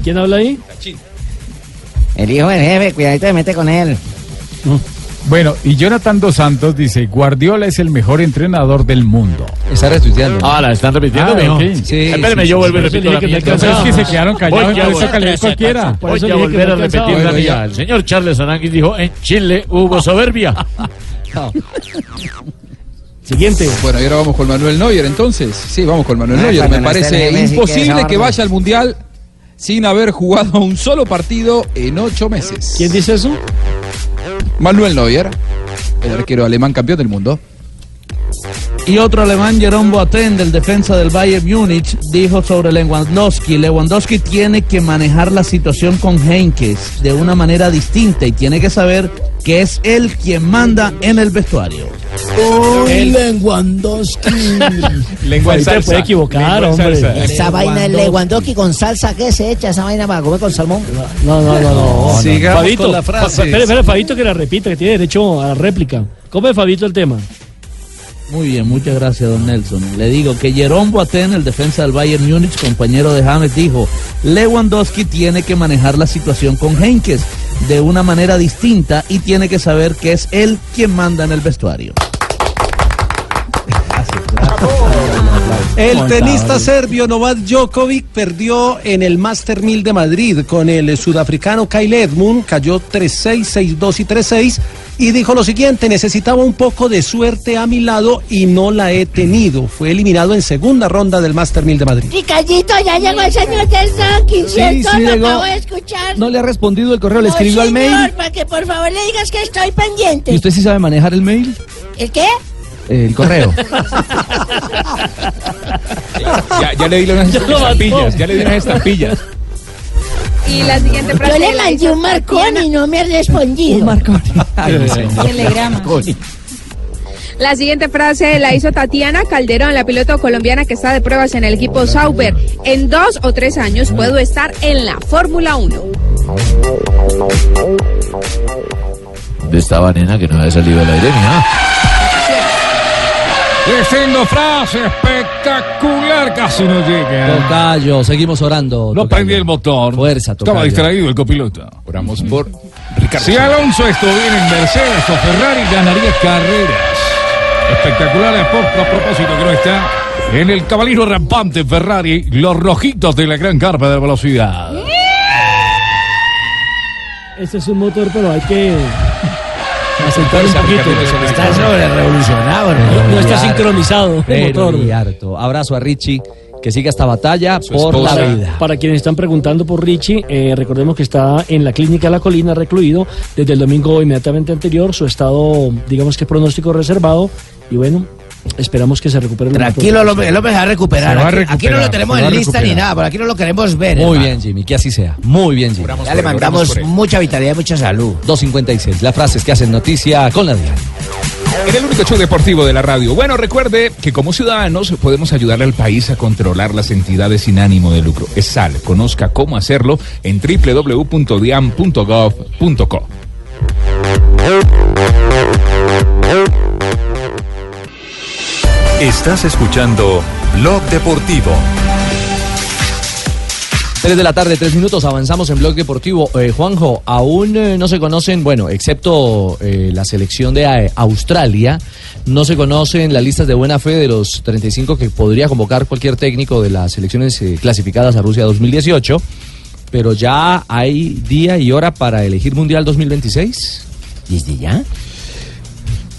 ¿Quién 0.04 0.18
habla 0.18 0.36
ahí? 0.38 0.60
El 2.16 2.32
hijo 2.32 2.48
del 2.50 2.62
jefe, 2.62 2.94
cuidadito 2.94 3.26
de 3.26 3.34
mete 3.34 3.54
con 3.56 3.68
él. 3.68 3.98
Bueno, 5.28 5.56
y 5.64 5.76
Jonathan 5.76 6.20
Dos 6.20 6.36
Santos 6.36 6.76
dice, 6.76 7.08
Guardiola 7.08 7.66
es 7.66 7.80
el 7.80 7.90
mejor 7.90 8.22
entrenador 8.22 8.86
del 8.86 9.04
mundo. 9.04 9.46
Está 9.72 9.90
retuiteando. 9.90 10.46
Ah, 10.46 10.62
la 10.62 10.72
están 10.72 10.94
repitiendo, 10.94 11.34
Ah, 11.34 11.36
mijo. 11.36 11.56
ok. 11.56 11.62
Sí, 11.84 11.98
Espéreme, 12.08 12.48
yo 12.48 12.58
vuelvo 12.60 12.78
y 12.78 12.82
repito 12.82 13.12
la 13.12 13.22
mía. 13.22 13.38
Es 13.38 13.44
que 13.44 13.94
se 13.94 14.04
quedaron 14.06 14.36
callados, 14.36 14.74
Voy 14.94 15.04
a 15.04 15.38
cualquiera. 15.38 15.98
Voy 16.00 16.32
a 16.32 16.36
volver 16.36 16.72
a 16.72 16.76
repetir 16.76 17.18
la 17.24 17.32
mía. 17.32 17.66
El 17.66 17.74
señor 17.76 18.06
Charles 18.06 18.40
Aranguis 18.40 18.72
dijo, 18.72 18.98
en 18.98 19.12
Chile 19.24 19.66
hubo 19.70 20.00
soberbia. 20.00 20.54
Siguiente. 23.30 23.70
Bueno, 23.84 24.00
y 24.02 24.06
ahora 24.06 24.16
vamos 24.16 24.36
con 24.36 24.48
Manuel 24.48 24.80
Neuer, 24.80 25.06
entonces. 25.06 25.56
Sí, 25.56 25.86
vamos 25.86 26.04
con 26.08 26.18
Manuel 26.18 26.40
Ah, 26.40 26.52
Neuer. 26.52 26.68
Me 26.68 26.82
parece 26.82 27.30
imposible 27.46 28.08
que 28.08 28.18
vaya 28.18 28.44
al 28.44 28.50
Mundial 28.50 28.98
sin 29.56 29.86
haber 29.86 30.10
jugado 30.10 30.60
un 30.60 30.76
solo 30.76 31.06
partido 31.06 31.64
en 31.76 32.00
ocho 32.00 32.28
meses. 32.28 32.74
¿Quién 32.76 32.92
dice 32.92 33.14
eso? 33.14 33.32
Manuel 34.58 34.96
Neuer, 34.96 35.30
el 36.02 36.12
arquero 36.12 36.44
alemán 36.44 36.74
campeón 36.74 36.98
del 36.98 37.08
mundo. 37.08 37.40
Y 38.88 38.98
otro 38.98 39.22
alemán, 39.22 39.60
Jerome 39.60 39.92
Boateng, 39.92 40.36
del 40.36 40.52
defensa 40.52 40.98
del 40.98 41.12
Bayern 41.12 41.48
Múnich, 41.48 41.96
dijo 42.12 42.42
sobre 42.42 42.72
Lewandowski, 42.72 43.58
Lewandowski 43.60 44.18
tiene 44.18 44.64
que 44.64 44.82
manejar 44.82 45.32
la 45.32 45.44
situación 45.44 45.98
con 45.98 46.18
Henkes 46.20 47.04
de 47.04 47.14
una 47.14 47.36
manera 47.36 47.70
distinta 47.70 48.26
y 48.26 48.32
tiene 48.32 48.60
que 48.60 48.72
saber 48.72 49.12
que 49.44 49.62
es 49.62 49.80
él 49.84 50.12
quien 50.18 50.44
manda 50.50 50.92
en 51.02 51.20
el 51.20 51.30
vestuario. 51.30 51.88
Uy, 52.86 53.06
Lewandowski. 53.12 54.30
Lengua 55.28 55.56
en 55.56 55.64
salsa. 55.64 55.86
puede 55.86 56.00
equivocar, 56.00 56.62
Lengua 56.62 56.68
en 56.68 56.74
hombre. 56.74 57.00
salsa. 57.00 57.24
Esa 57.26 57.50
vaina 57.52 57.82
de 57.82 57.90
Lewandowski 57.90 58.56
con 58.56 58.74
salsa, 58.74 59.14
¿qué 59.14 59.32
se 59.32 59.52
echa 59.52 59.70
esa 59.70 59.84
vaina 59.84 60.08
para 60.08 60.24
comer 60.24 60.40
con 60.40 60.52
salmón? 60.52 60.82
No, 61.24 61.42
no, 61.42 61.60
no, 61.60 61.74
no. 62.14 62.22
Sigamos 62.22 62.64
Fabito, 62.64 62.84
con 62.84 62.92
la 62.92 63.04
frase. 63.04 63.44
Espera, 63.44 63.64
espera, 63.64 63.84
Fabito 63.84 64.16
que 64.16 64.24
la 64.24 64.34
repita, 64.34 64.72
que 64.72 64.78
tiene 64.78 64.94
derecho 64.94 65.40
a 65.42 65.50
la 65.50 65.54
réplica. 65.54 66.04
¿Cómo 66.32 66.48
es 66.48 66.56
Fabito 66.56 66.88
el 66.88 66.94
tema? 66.94 67.18
Muy 68.32 68.50
bien, 68.50 68.68
muchas 68.68 68.96
gracias, 68.96 69.28
don 69.28 69.46
Nelson. 69.48 69.82
Le 69.98 70.08
digo 70.10 70.38
que 70.38 70.54
Jerome 70.54 70.92
Boateng, 70.92 71.34
el 71.34 71.44
defensa 71.44 71.82
del 71.82 71.92
Bayern 71.92 72.30
Múnich, 72.30 72.60
compañero 72.62 73.12
de 73.12 73.24
James, 73.24 73.56
dijo, 73.56 73.90
Lewandowski 74.24 75.06
tiene 75.06 75.42
que 75.42 75.56
manejar 75.56 75.98
la 75.98 76.06
situación 76.06 76.56
con 76.56 76.82
Henkes 76.82 77.22
de 77.68 77.82
una 77.82 78.04
manera 78.04 78.38
distinta 78.38 79.04
y 79.10 79.20
tiene 79.20 79.50
que 79.50 79.58
saber 79.58 79.96
que 79.96 80.14
es 80.14 80.28
él 80.32 80.60
quien 80.76 80.96
manda 80.96 81.24
en 81.24 81.32
el 81.32 81.42
vestuario. 81.42 81.94
El 85.76 86.06
tenista 86.08 86.60
serbio 86.60 87.08
Novak 87.08 87.38
Djokovic 87.38 88.06
perdió 88.08 88.80
en 88.84 89.02
el 89.02 89.18
Master 89.18 89.64
1000 89.64 89.82
de 89.82 89.94
Madrid 89.94 90.40
con 90.46 90.70
el 90.70 90.96
sudafricano 90.98 91.68
Kyle 91.68 91.94
Edmund, 91.94 92.46
cayó 92.46 92.80
3-6, 92.80 93.78
6-2 93.80 94.00
y 94.02 94.06
3-6 94.06 94.60
y 95.00 95.12
dijo 95.12 95.34
lo 95.34 95.44
siguiente, 95.44 95.88
necesitaba 95.90 96.44
un 96.44 96.54
poco 96.54 96.90
de 96.90 97.02
suerte 97.02 97.58
a 97.58 97.66
mi 97.66 97.80
lado 97.80 98.22
y 98.30 98.46
no 98.46 98.70
la 98.70 98.92
he 98.92 99.06
tenido. 99.06 99.68
Fue 99.68 99.92
eliminado 99.92 100.36
en 100.36 100.42
segunda 100.42 100.88
ronda 100.90 101.22
del 101.22 101.34
Master 101.34 101.64
1000 101.64 101.78
de 101.80 101.86
Madrid. 101.86 102.10
Ricardito, 102.12 102.74
ya 102.86 103.00
llegó 103.00 103.22
el 103.22 103.32
señor 103.32 103.68
del 103.68 103.90
ranking, 103.98 104.44
Sí, 104.46 104.54
¿cierto? 104.56 104.90
sí 104.92 105.02
Lo 105.04 105.12
llegó. 105.14 105.28
acabo 105.28 105.44
de 105.46 105.54
escuchar. 105.56 106.18
No 106.20 106.30
le 106.30 106.38
ha 106.40 106.42
respondido 106.42 106.94
el 106.94 107.00
correo, 107.00 107.22
le 107.22 107.30
No, 107.30 107.34
escribió 107.34 107.62
al 107.62 107.72
mail. 107.72 107.92
señor, 107.92 108.12
para 108.12 108.32
que 108.32 108.46
por 108.46 108.66
favor 108.66 108.92
le 108.92 109.06
digas 109.06 109.32
que 109.32 109.42
estoy 109.42 109.72
pendiente. 109.72 110.32
¿Y 110.32 110.36
usted 110.36 110.52
sí 110.52 110.62
sabe 110.62 110.80
manejar 110.80 111.14
el 111.14 111.22
mail? 111.22 111.56
¿El 111.98 112.12
qué? 112.12 112.26
El 112.90 113.16
correo. 113.16 113.54
Ya, 116.62 116.74
ya 116.74 116.88
le 116.88 116.98
di 117.06 117.12
unas 117.12 117.34
estampillas, 117.34 118.18
ya 118.18 118.28
le 118.28 118.36
di 118.36 118.42
unas 118.42 118.54
estampillas. 118.56 119.20
Y 120.50 120.64
la 120.64 120.80
siguiente 120.80 121.16
frase 121.16 121.34
Yo 121.34 121.40
le 121.40 121.52
la 121.56 121.64
mandé 121.64 121.74
hizo 121.74 121.94
un 121.94 122.02
marcón 122.02 122.58
y 122.64 122.70
no 122.70 122.88
me 122.88 123.00
ha 123.00 123.04
respondido. 123.04 123.86
Un. 123.86 124.22
Telegrama. 125.24 125.82
La 127.40 127.56
siguiente 127.56 127.88
frase 127.88 128.38
la 128.40 128.54
hizo 128.54 128.72
Tatiana 128.72 129.24
Calderón, 129.24 129.74
la 129.74 129.86
piloto 129.86 130.18
colombiana 130.18 130.66
que 130.66 130.74
está 130.74 130.92
de 130.94 131.00
pruebas 131.00 131.36
en 131.36 131.46
el 131.46 131.54
equipo 131.54 131.88
Sauber. 131.88 132.36
En 132.66 132.90
dos 132.90 133.20
o 133.24 133.34
tres 133.34 133.58
años 133.58 133.92
puedo 133.94 134.18
estar 134.18 134.52
en 134.62 134.86
la 134.86 134.98
Fórmula 135.00 135.56
1. 135.56 135.76
¿Dónde 139.42 139.58
estaba, 139.58 139.94
nena, 139.94 140.20
que 140.20 140.28
no 140.28 140.38
había 140.38 140.52
salido 140.52 140.82
al 140.82 140.90
aire? 140.90 141.08
Mira. 141.08 141.46
Diciendo 143.78 144.26
frase 144.26 144.80
espectacular, 144.86 146.34
casi 146.34 146.64
no 146.64 146.86
llega. 146.88 147.36
Tocayo, 147.38 148.04
seguimos 148.04 148.42
orando. 148.42 148.94
No 148.96 149.08
prendí 149.08 149.34
el 149.36 149.46
motor. 149.46 149.94
Fuerza, 149.96 150.32
Estaba 150.32 150.52
Tocayo. 150.54 150.66
distraído 150.66 151.10
el 151.10 151.16
copiloto. 151.16 151.70
Oramos 151.86 152.22
por 152.24 152.48
Ricardo. 152.98 153.26
Si 153.26 153.38
Alonso 153.38 153.88
estuviera 153.88 154.44
en 154.46 154.52
Mercedes 154.52 155.04
o 155.10 155.14
Ferrari, 155.14 155.62
ganaría 155.72 156.12
carreras. 156.22 156.98
Espectaculares 157.74 158.46
por 158.48 158.66
a 158.66 158.90
propósito 158.90 159.38
que 159.38 159.44
no 159.46 159.52
está 159.52 159.88
en 160.34 160.50
el 160.50 160.66
caballero 160.66 161.06
rampante 161.06 161.64
Ferrari, 161.64 162.24
los 162.32 162.56
rojitos 162.58 163.16
de 163.16 163.28
la 163.28 163.38
gran 163.38 163.60
carpa 163.60 163.90
de 163.90 164.00
velocidad. 164.00 164.72
Este 167.38 167.60
es 167.60 167.68
un 167.68 167.78
motor, 167.80 168.08
pero 168.12 168.32
hay 168.32 168.42
que 168.42 168.76
asentar 170.08 170.46
un 170.46 170.54
poquito. 170.54 171.26
Está 171.26 171.54
sobre 171.54 171.88
revolucionado, 171.88 172.74
No, 172.74 173.08
no 173.16 173.20
está 173.20 173.38
sincronizado 173.38 174.24
el 174.28 174.48
motor. 174.48 174.76
y 174.76 174.92
harto. 174.92 175.38
Abrazo 175.38 175.76
a 175.76 175.80
Richie, 175.80 176.22
que 176.62 176.72
siga 176.72 176.90
esta 176.90 177.06
batalla 177.06 177.60
por 177.72 177.96
la 177.98 178.10
Para- 178.12 178.28
vida. 178.28 178.56
Para 178.60 178.78
quienes 178.78 178.98
están 178.98 179.16
preguntando 179.16 179.66
por 179.66 179.84
Richie, 179.84 180.26
eh, 180.28 180.54
recordemos 180.56 180.96
que 180.96 181.04
está 181.04 181.44
en 181.48 181.64
la 181.64 181.72
clínica 181.74 182.10
La 182.10 182.20
Colina 182.20 182.54
recluido 182.54 183.08
desde 183.36 183.54
el 183.54 183.60
domingo 183.60 184.02
inmediatamente 184.02 184.52
anterior. 184.52 184.94
Su 184.94 185.06
estado, 185.06 185.70
digamos 185.88 186.18
que 186.18 186.26
pronóstico 186.26 186.74
reservado. 186.74 187.30
Y 187.72 187.78
bueno, 187.78 188.06
esperamos 188.58 189.02
que 189.02 189.10
se 189.10 189.20
recupere. 189.20 189.52
Tranquilo, 189.52 190.02
hombre 190.02 190.28
se 190.28 190.32
va 190.32 190.62
a 190.62 190.66
recuperar. 190.66 191.10
Se 191.10 191.16
va 191.16 191.24
a 191.24 191.28
Aquí- 191.28 191.38
Aquí, 191.38 191.48
no 191.68 191.78
recuperar, 191.78 191.82
lo 191.82 191.90
tenemos 191.92 192.20
en 192.20 192.30
lista 192.32 192.52
ni 192.60 192.64
recuperar. 192.70 192.78
nada, 192.84 192.96
por 192.96 193.06
aquí 193.06 193.18
no 193.18 193.26
lo 193.26 193.36
queremos 193.36 193.78
ver. 193.78 193.98
Muy 193.98 194.06
hermano. 194.06 194.22
bien, 194.26 194.42
Jimmy, 194.42 194.64
que 194.64 194.76
así 194.76 194.92
sea. 194.92 195.18
Muy 195.24 195.56
bien, 195.56 195.76
Jimmy. 195.76 195.88
Ya 196.06 196.16
le 196.16 196.22
mandamos 196.24 196.78
mucha 196.84 197.20
vitalidad 197.20 197.54
y 197.54 197.56
mucha 197.56 197.78
salud. 197.78 198.16
256, 198.26 199.02
las 199.02 199.14
frases 199.16 199.44
que 199.44 199.52
hacen 199.52 199.72
noticia 199.72 200.30
con 200.32 200.46
la 200.46 200.56
Diana. 200.56 200.76
En 201.68 201.76
el 201.76 201.84
único 201.86 202.04
show 202.04 202.18
deportivo 202.18 202.66
de 202.66 202.74
la 202.74 202.82
radio. 202.82 203.14
Bueno, 203.16 203.36
recuerde 203.38 203.92
que 204.02 204.12
como 204.14 204.32
ciudadanos 204.34 204.92
podemos 205.02 205.34
ayudarle 205.34 205.66
al 205.66 205.74
país 205.74 206.10
a 206.10 206.16
controlar 206.16 206.74
las 206.74 206.90
entidades 206.90 207.42
sin 207.42 207.60
ánimo 207.60 207.92
de 207.92 208.02
lucro. 208.02 208.26
Es 208.36 208.46
SAL. 208.48 208.82
Conozca 208.82 209.30
cómo 209.30 209.58
hacerlo 209.58 210.00
en 210.24 210.40
www.diam.gov.co. 210.40 213.08
Estás 219.00 219.46
escuchando 219.46 220.22
Blog 220.60 220.84
Deportivo. 220.90 221.54
3 224.02 224.18
de 224.18 224.24
la 224.24 224.34
tarde, 224.34 224.58
3 224.58 224.76
minutos, 224.76 225.06
avanzamos 225.06 225.50
en 225.50 225.58
Blog 225.58 225.74
Deportivo. 225.74 226.30
Eh, 226.38 226.52
Juanjo, 226.52 227.02
aún 227.06 227.56
eh, 227.56 227.78
no 227.78 227.88
se 227.88 227.98
conocen, 227.98 228.44
bueno, 228.44 228.68
excepto 228.68 229.58
eh, 229.62 229.92
la 229.94 230.04
selección 230.04 230.54
de 230.54 230.92
Australia, 230.96 231.80
no 232.26 232.44
se 232.44 232.58
conocen 232.58 233.14
las 233.14 233.24
listas 233.24 233.48
de 233.48 233.54
buena 233.54 233.80
fe 233.80 233.92
de 233.92 234.10
los 234.10 234.42
35 234.44 234.98
que 234.98 235.10
podría 235.10 235.48
convocar 235.48 235.86
cualquier 235.86 236.18
técnico 236.18 236.62
de 236.62 236.70
las 236.70 236.92
selecciones 236.92 237.42
eh, 237.42 237.58
clasificadas 237.62 238.18
a 238.18 238.22
Rusia 238.22 238.44
2018, 238.44 239.22
pero 239.92 240.12
ya 240.12 240.66
hay 240.68 241.22
día 241.26 241.58
y 241.58 241.72
hora 241.72 241.94
para 241.94 242.26
elegir 242.26 242.54
Mundial 242.54 242.84
2026. 242.84 243.86
¿Desde 244.28 244.58
ya? 244.58 244.84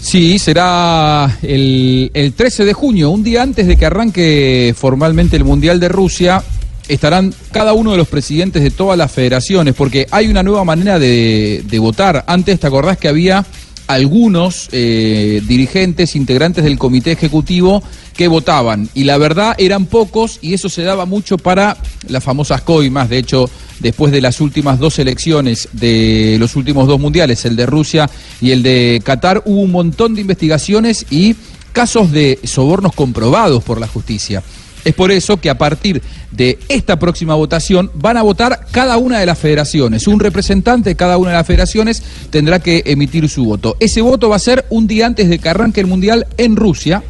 Sí, 0.01 0.39
será 0.39 1.37
el, 1.43 2.09
el 2.13 2.33
13 2.33 2.65
de 2.65 2.73
junio, 2.73 3.11
un 3.11 3.23
día 3.23 3.43
antes 3.43 3.67
de 3.67 3.77
que 3.77 3.85
arranque 3.85 4.73
formalmente 4.75 5.37
el 5.37 5.43
Mundial 5.43 5.79
de 5.79 5.89
Rusia. 5.89 6.43
Estarán 6.87 7.33
cada 7.51 7.73
uno 7.73 7.91
de 7.91 7.97
los 7.97 8.07
presidentes 8.07 8.63
de 8.63 8.71
todas 8.71 8.97
las 8.97 9.11
federaciones, 9.11 9.75
porque 9.75 10.07
hay 10.11 10.27
una 10.27 10.41
nueva 10.43 10.63
manera 10.63 10.97
de, 10.97 11.63
de 11.65 11.79
votar. 11.79 12.25
Antes, 12.27 12.59
¿te 12.59 12.67
acordás 12.67 12.97
que 12.97 13.07
había 13.07 13.45
algunos 13.93 14.69
eh, 14.71 15.41
dirigentes, 15.47 16.15
integrantes 16.15 16.63
del 16.63 16.77
comité 16.77 17.11
ejecutivo 17.11 17.83
que 18.15 18.27
votaban. 18.27 18.89
Y 18.93 19.03
la 19.05 19.17
verdad 19.17 19.55
eran 19.57 19.85
pocos 19.85 20.39
y 20.41 20.53
eso 20.53 20.69
se 20.69 20.83
daba 20.83 21.05
mucho 21.05 21.37
para 21.37 21.77
las 22.07 22.23
famosas 22.23 22.61
coimas. 22.61 23.09
De 23.09 23.17
hecho, 23.17 23.49
después 23.79 24.11
de 24.11 24.21
las 24.21 24.41
últimas 24.41 24.79
dos 24.79 24.99
elecciones 24.99 25.69
de 25.73 26.37
los 26.39 26.55
últimos 26.55 26.87
dos 26.87 26.99
mundiales, 26.99 27.45
el 27.45 27.55
de 27.55 27.65
Rusia 27.65 28.09
y 28.41 28.51
el 28.51 28.63
de 28.63 29.01
Qatar, 29.03 29.43
hubo 29.45 29.61
un 29.61 29.71
montón 29.71 30.15
de 30.15 30.21
investigaciones 30.21 31.05
y 31.09 31.35
casos 31.71 32.11
de 32.11 32.39
sobornos 32.43 32.93
comprobados 32.93 33.63
por 33.63 33.79
la 33.79 33.87
justicia. 33.87 34.43
Es 34.83 34.95
por 34.95 35.11
eso 35.11 35.37
que 35.37 35.49
a 35.49 35.57
partir 35.57 36.01
de 36.31 36.57
esta 36.69 36.97
próxima 36.97 37.35
votación 37.35 37.91
van 37.93 38.17
a 38.17 38.23
votar 38.23 38.65
cada 38.71 38.97
una 38.97 39.19
de 39.19 39.25
las 39.25 39.37
federaciones. 39.37 40.07
Un 40.07 40.19
representante 40.19 40.91
de 40.91 40.95
cada 40.95 41.17
una 41.17 41.31
de 41.31 41.37
las 41.37 41.47
federaciones 41.47 42.01
tendrá 42.29 42.59
que 42.59 42.83
emitir 42.85 43.29
su 43.29 43.45
voto. 43.45 43.77
Ese 43.79 44.01
voto 44.01 44.29
va 44.29 44.37
a 44.37 44.39
ser 44.39 44.65
un 44.69 44.87
día 44.87 45.05
antes 45.05 45.29
de 45.29 45.39
que 45.39 45.49
arranque 45.49 45.81
el 45.81 45.87
Mundial 45.87 46.27
en 46.37 46.55
Rusia. 46.55 47.03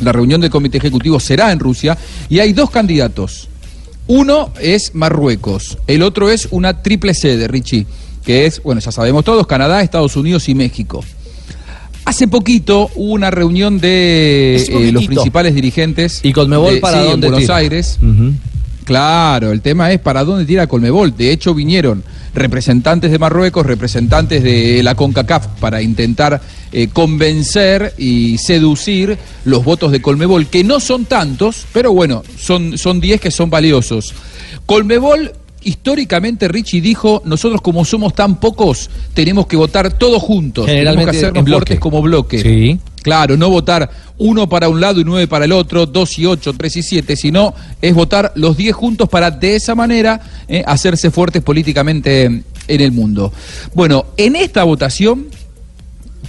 La 0.00 0.12
reunión 0.12 0.40
del 0.40 0.50
Comité 0.50 0.78
Ejecutivo 0.78 1.20
será 1.20 1.52
en 1.52 1.60
Rusia 1.60 1.96
y 2.28 2.40
hay 2.40 2.52
dos 2.52 2.70
candidatos. 2.70 3.48
Uno 4.08 4.52
es 4.60 4.94
Marruecos, 4.94 5.78
el 5.88 6.02
otro 6.02 6.30
es 6.30 6.46
una 6.52 6.80
triple 6.82 7.12
sede, 7.12 7.48
Richie, 7.48 7.86
que 8.24 8.46
es, 8.46 8.62
bueno, 8.62 8.80
ya 8.80 8.92
sabemos 8.92 9.24
todos, 9.24 9.48
Canadá, 9.48 9.82
Estados 9.82 10.14
Unidos 10.14 10.48
y 10.48 10.54
México. 10.54 11.02
Hace 12.06 12.28
poquito 12.28 12.88
hubo 12.94 13.12
una 13.12 13.30
reunión 13.30 13.78
de 13.80 14.56
eh, 14.56 14.92
los 14.92 15.06
principales 15.06 15.54
dirigentes. 15.54 16.20
¿Y 16.22 16.32
Conmebol 16.32 16.74
de- 16.74 16.80
para 16.80 16.98
sí, 17.00 17.04
en 17.04 17.10
dónde 17.10 17.26
Buenos 17.26 17.40
tira? 17.42 17.56
Aires. 17.56 17.98
Claro, 18.84 19.50
el 19.50 19.60
tema 19.60 19.90
es 19.92 19.98
para 19.98 20.22
dónde 20.24 20.44
tira 20.44 20.68
Colmebol. 20.68 21.16
De 21.16 21.32
hecho, 21.32 21.52
vinieron 21.54 22.04
representantes 22.34 23.10
de 23.10 23.18
Marruecos, 23.18 23.66
representantes 23.66 24.44
de 24.44 24.80
la 24.84 24.94
CONCACAF 24.94 25.46
para 25.58 25.82
intentar 25.82 26.40
eh, 26.70 26.88
convencer 26.92 27.94
y 27.98 28.38
seducir 28.38 29.18
los 29.44 29.64
votos 29.64 29.90
de 29.90 30.00
Colmebol, 30.00 30.46
que 30.46 30.62
no 30.62 30.78
son 30.78 31.06
tantos, 31.06 31.66
pero 31.72 31.92
bueno, 31.92 32.22
son, 32.38 32.78
son 32.78 33.00
10 33.00 33.20
que 33.20 33.32
son 33.32 33.50
valiosos. 33.50 34.14
Colmebol 34.66 35.32
históricamente 35.66 36.48
Richie 36.48 36.80
dijo, 36.80 37.22
nosotros 37.24 37.60
como 37.60 37.84
somos 37.84 38.14
tan 38.14 38.38
pocos, 38.38 38.88
tenemos 39.14 39.46
que 39.46 39.56
votar 39.56 39.92
todos 39.98 40.22
juntos, 40.22 40.66
Generalmente 40.66 41.10
tenemos 41.10 41.12
que 41.12 41.18
hacernos 41.18 41.38
en 41.40 41.44
bloque. 41.44 41.58
fuertes 41.58 41.80
como 41.80 42.02
bloque. 42.02 42.38
Sí. 42.40 42.80
Claro, 43.02 43.36
no 43.36 43.50
votar 43.50 43.90
uno 44.18 44.48
para 44.48 44.68
un 44.68 44.80
lado 44.80 45.00
y 45.00 45.04
nueve 45.04 45.28
para 45.28 45.44
el 45.44 45.52
otro, 45.52 45.86
dos 45.86 46.18
y 46.18 46.26
ocho, 46.26 46.52
tres 46.54 46.76
y 46.76 46.82
siete, 46.82 47.16
sino 47.16 47.54
es 47.82 47.94
votar 47.94 48.32
los 48.36 48.56
diez 48.56 48.74
juntos 48.74 49.08
para 49.08 49.30
de 49.30 49.56
esa 49.56 49.74
manera 49.74 50.20
eh, 50.48 50.62
hacerse 50.66 51.10
fuertes 51.10 51.42
políticamente 51.42 52.24
en 52.24 52.44
el 52.66 52.92
mundo. 52.92 53.32
Bueno, 53.74 54.06
en 54.16 54.36
esta 54.36 54.64
votación, 54.64 55.26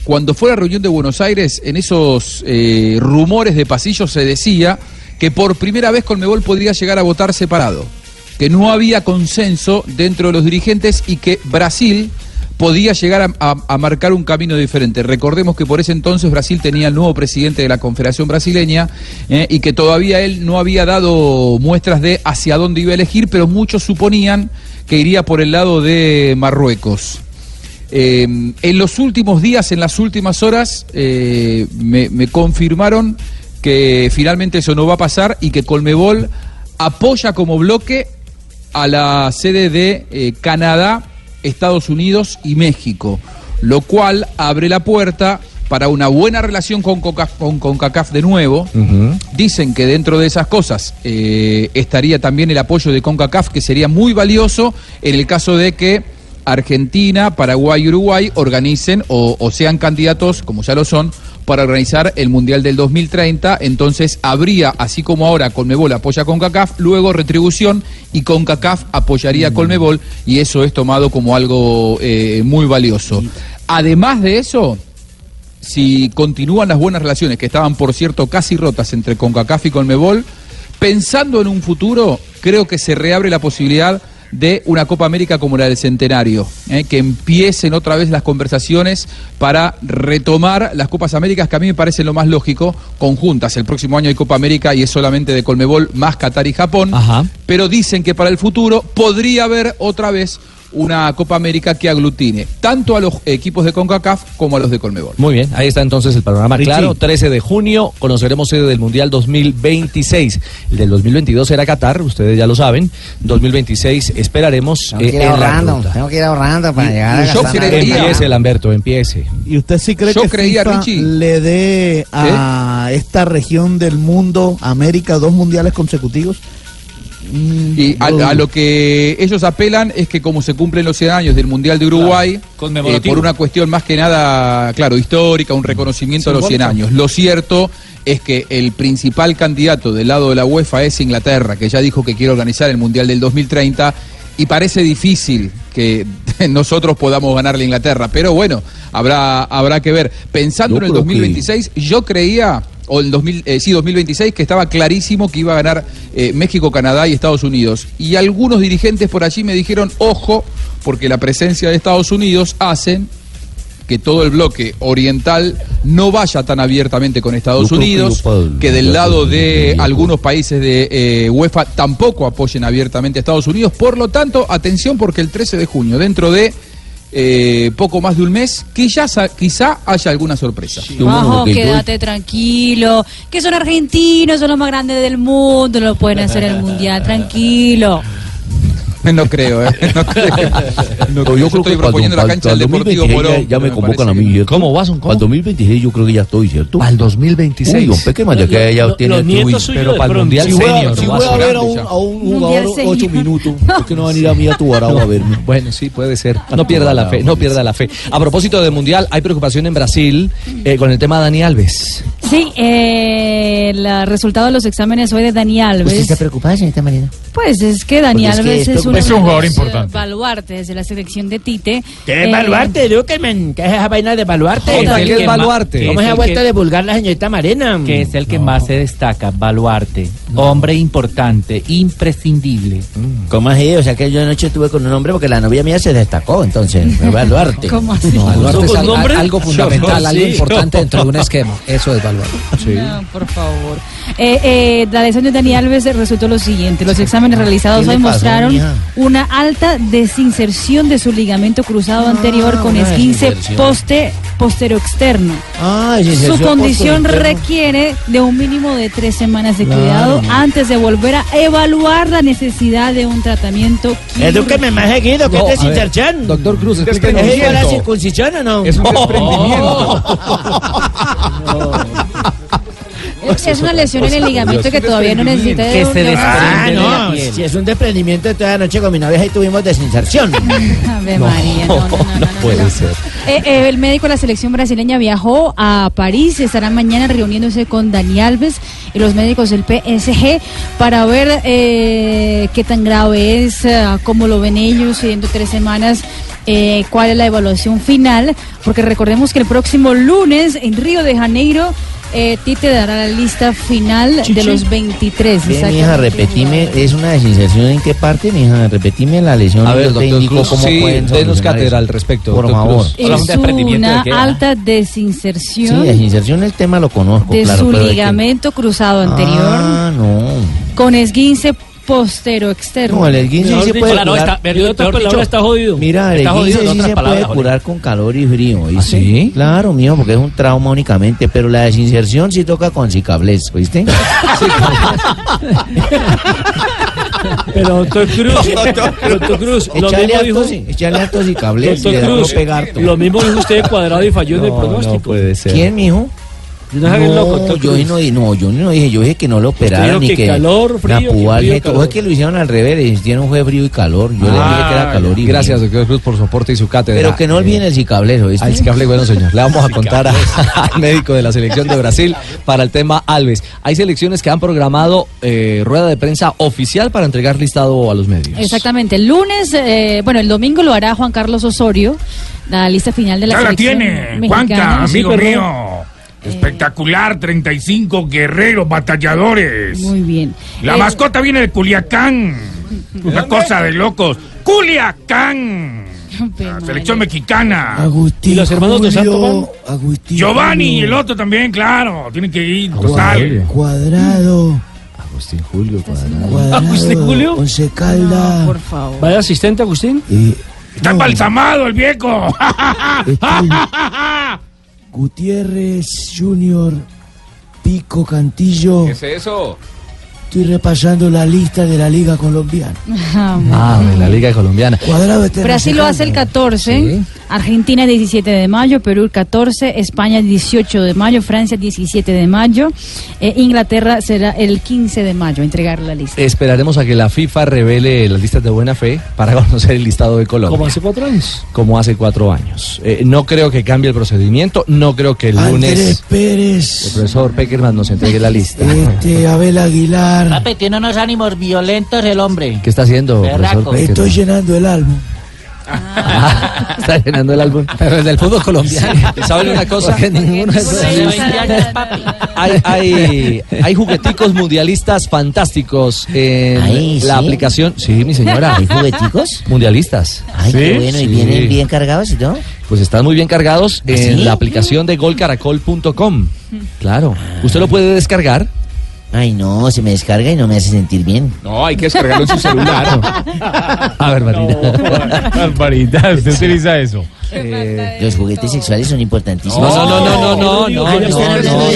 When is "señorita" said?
216.57-216.81, 226.95-227.29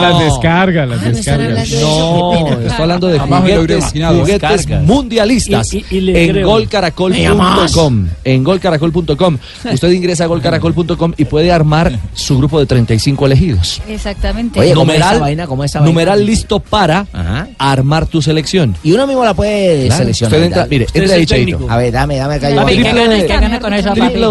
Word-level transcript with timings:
Las 0.00 0.18
descarga, 0.20 0.86
las 0.86 1.02
descarga. 1.02 1.64
No, 1.80 2.48
Estoy 2.48 2.70
hablando 2.82 3.08
de 3.08 3.18
juguetes, 3.18 4.68
mundialistas 4.82 5.68
en 5.72 6.42
golcaracol.com. 6.42 8.08
En 8.24 8.44
golcaracol.com. 8.44 9.38
Usted 9.72 9.90
ingresa 9.90 10.24
a 10.24 10.26
golcaracol.com 10.26 11.12
y 11.16 11.24
puede 11.24 11.52
armar 11.52 11.98
su 12.14 12.38
grupo 12.38 12.58
de 12.60 12.66
35 12.66 13.26
elegidos. 13.26 13.82
Exactamente. 13.88 14.60
Oye, 14.60 14.74
numeral, 14.74 15.20
numeral 15.82 16.26
listo 16.26 16.60
para 16.60 17.06
armar 17.58 18.06
tu 18.06 18.22
selección. 18.22 18.76
Y 18.82 18.92
uno 18.92 19.06
mismo 19.06 19.24
la 19.24 19.34
puede 19.34 19.90
seleccionar. 19.90 20.68
Mire, 20.68 20.86
entra 20.92 21.14
ahí, 21.14 21.54
A 21.68 21.76
ver, 21.76 21.92
dame, 21.92 22.16
dame 22.16 22.34
acá. 22.34 22.48
Triple 23.94 24.26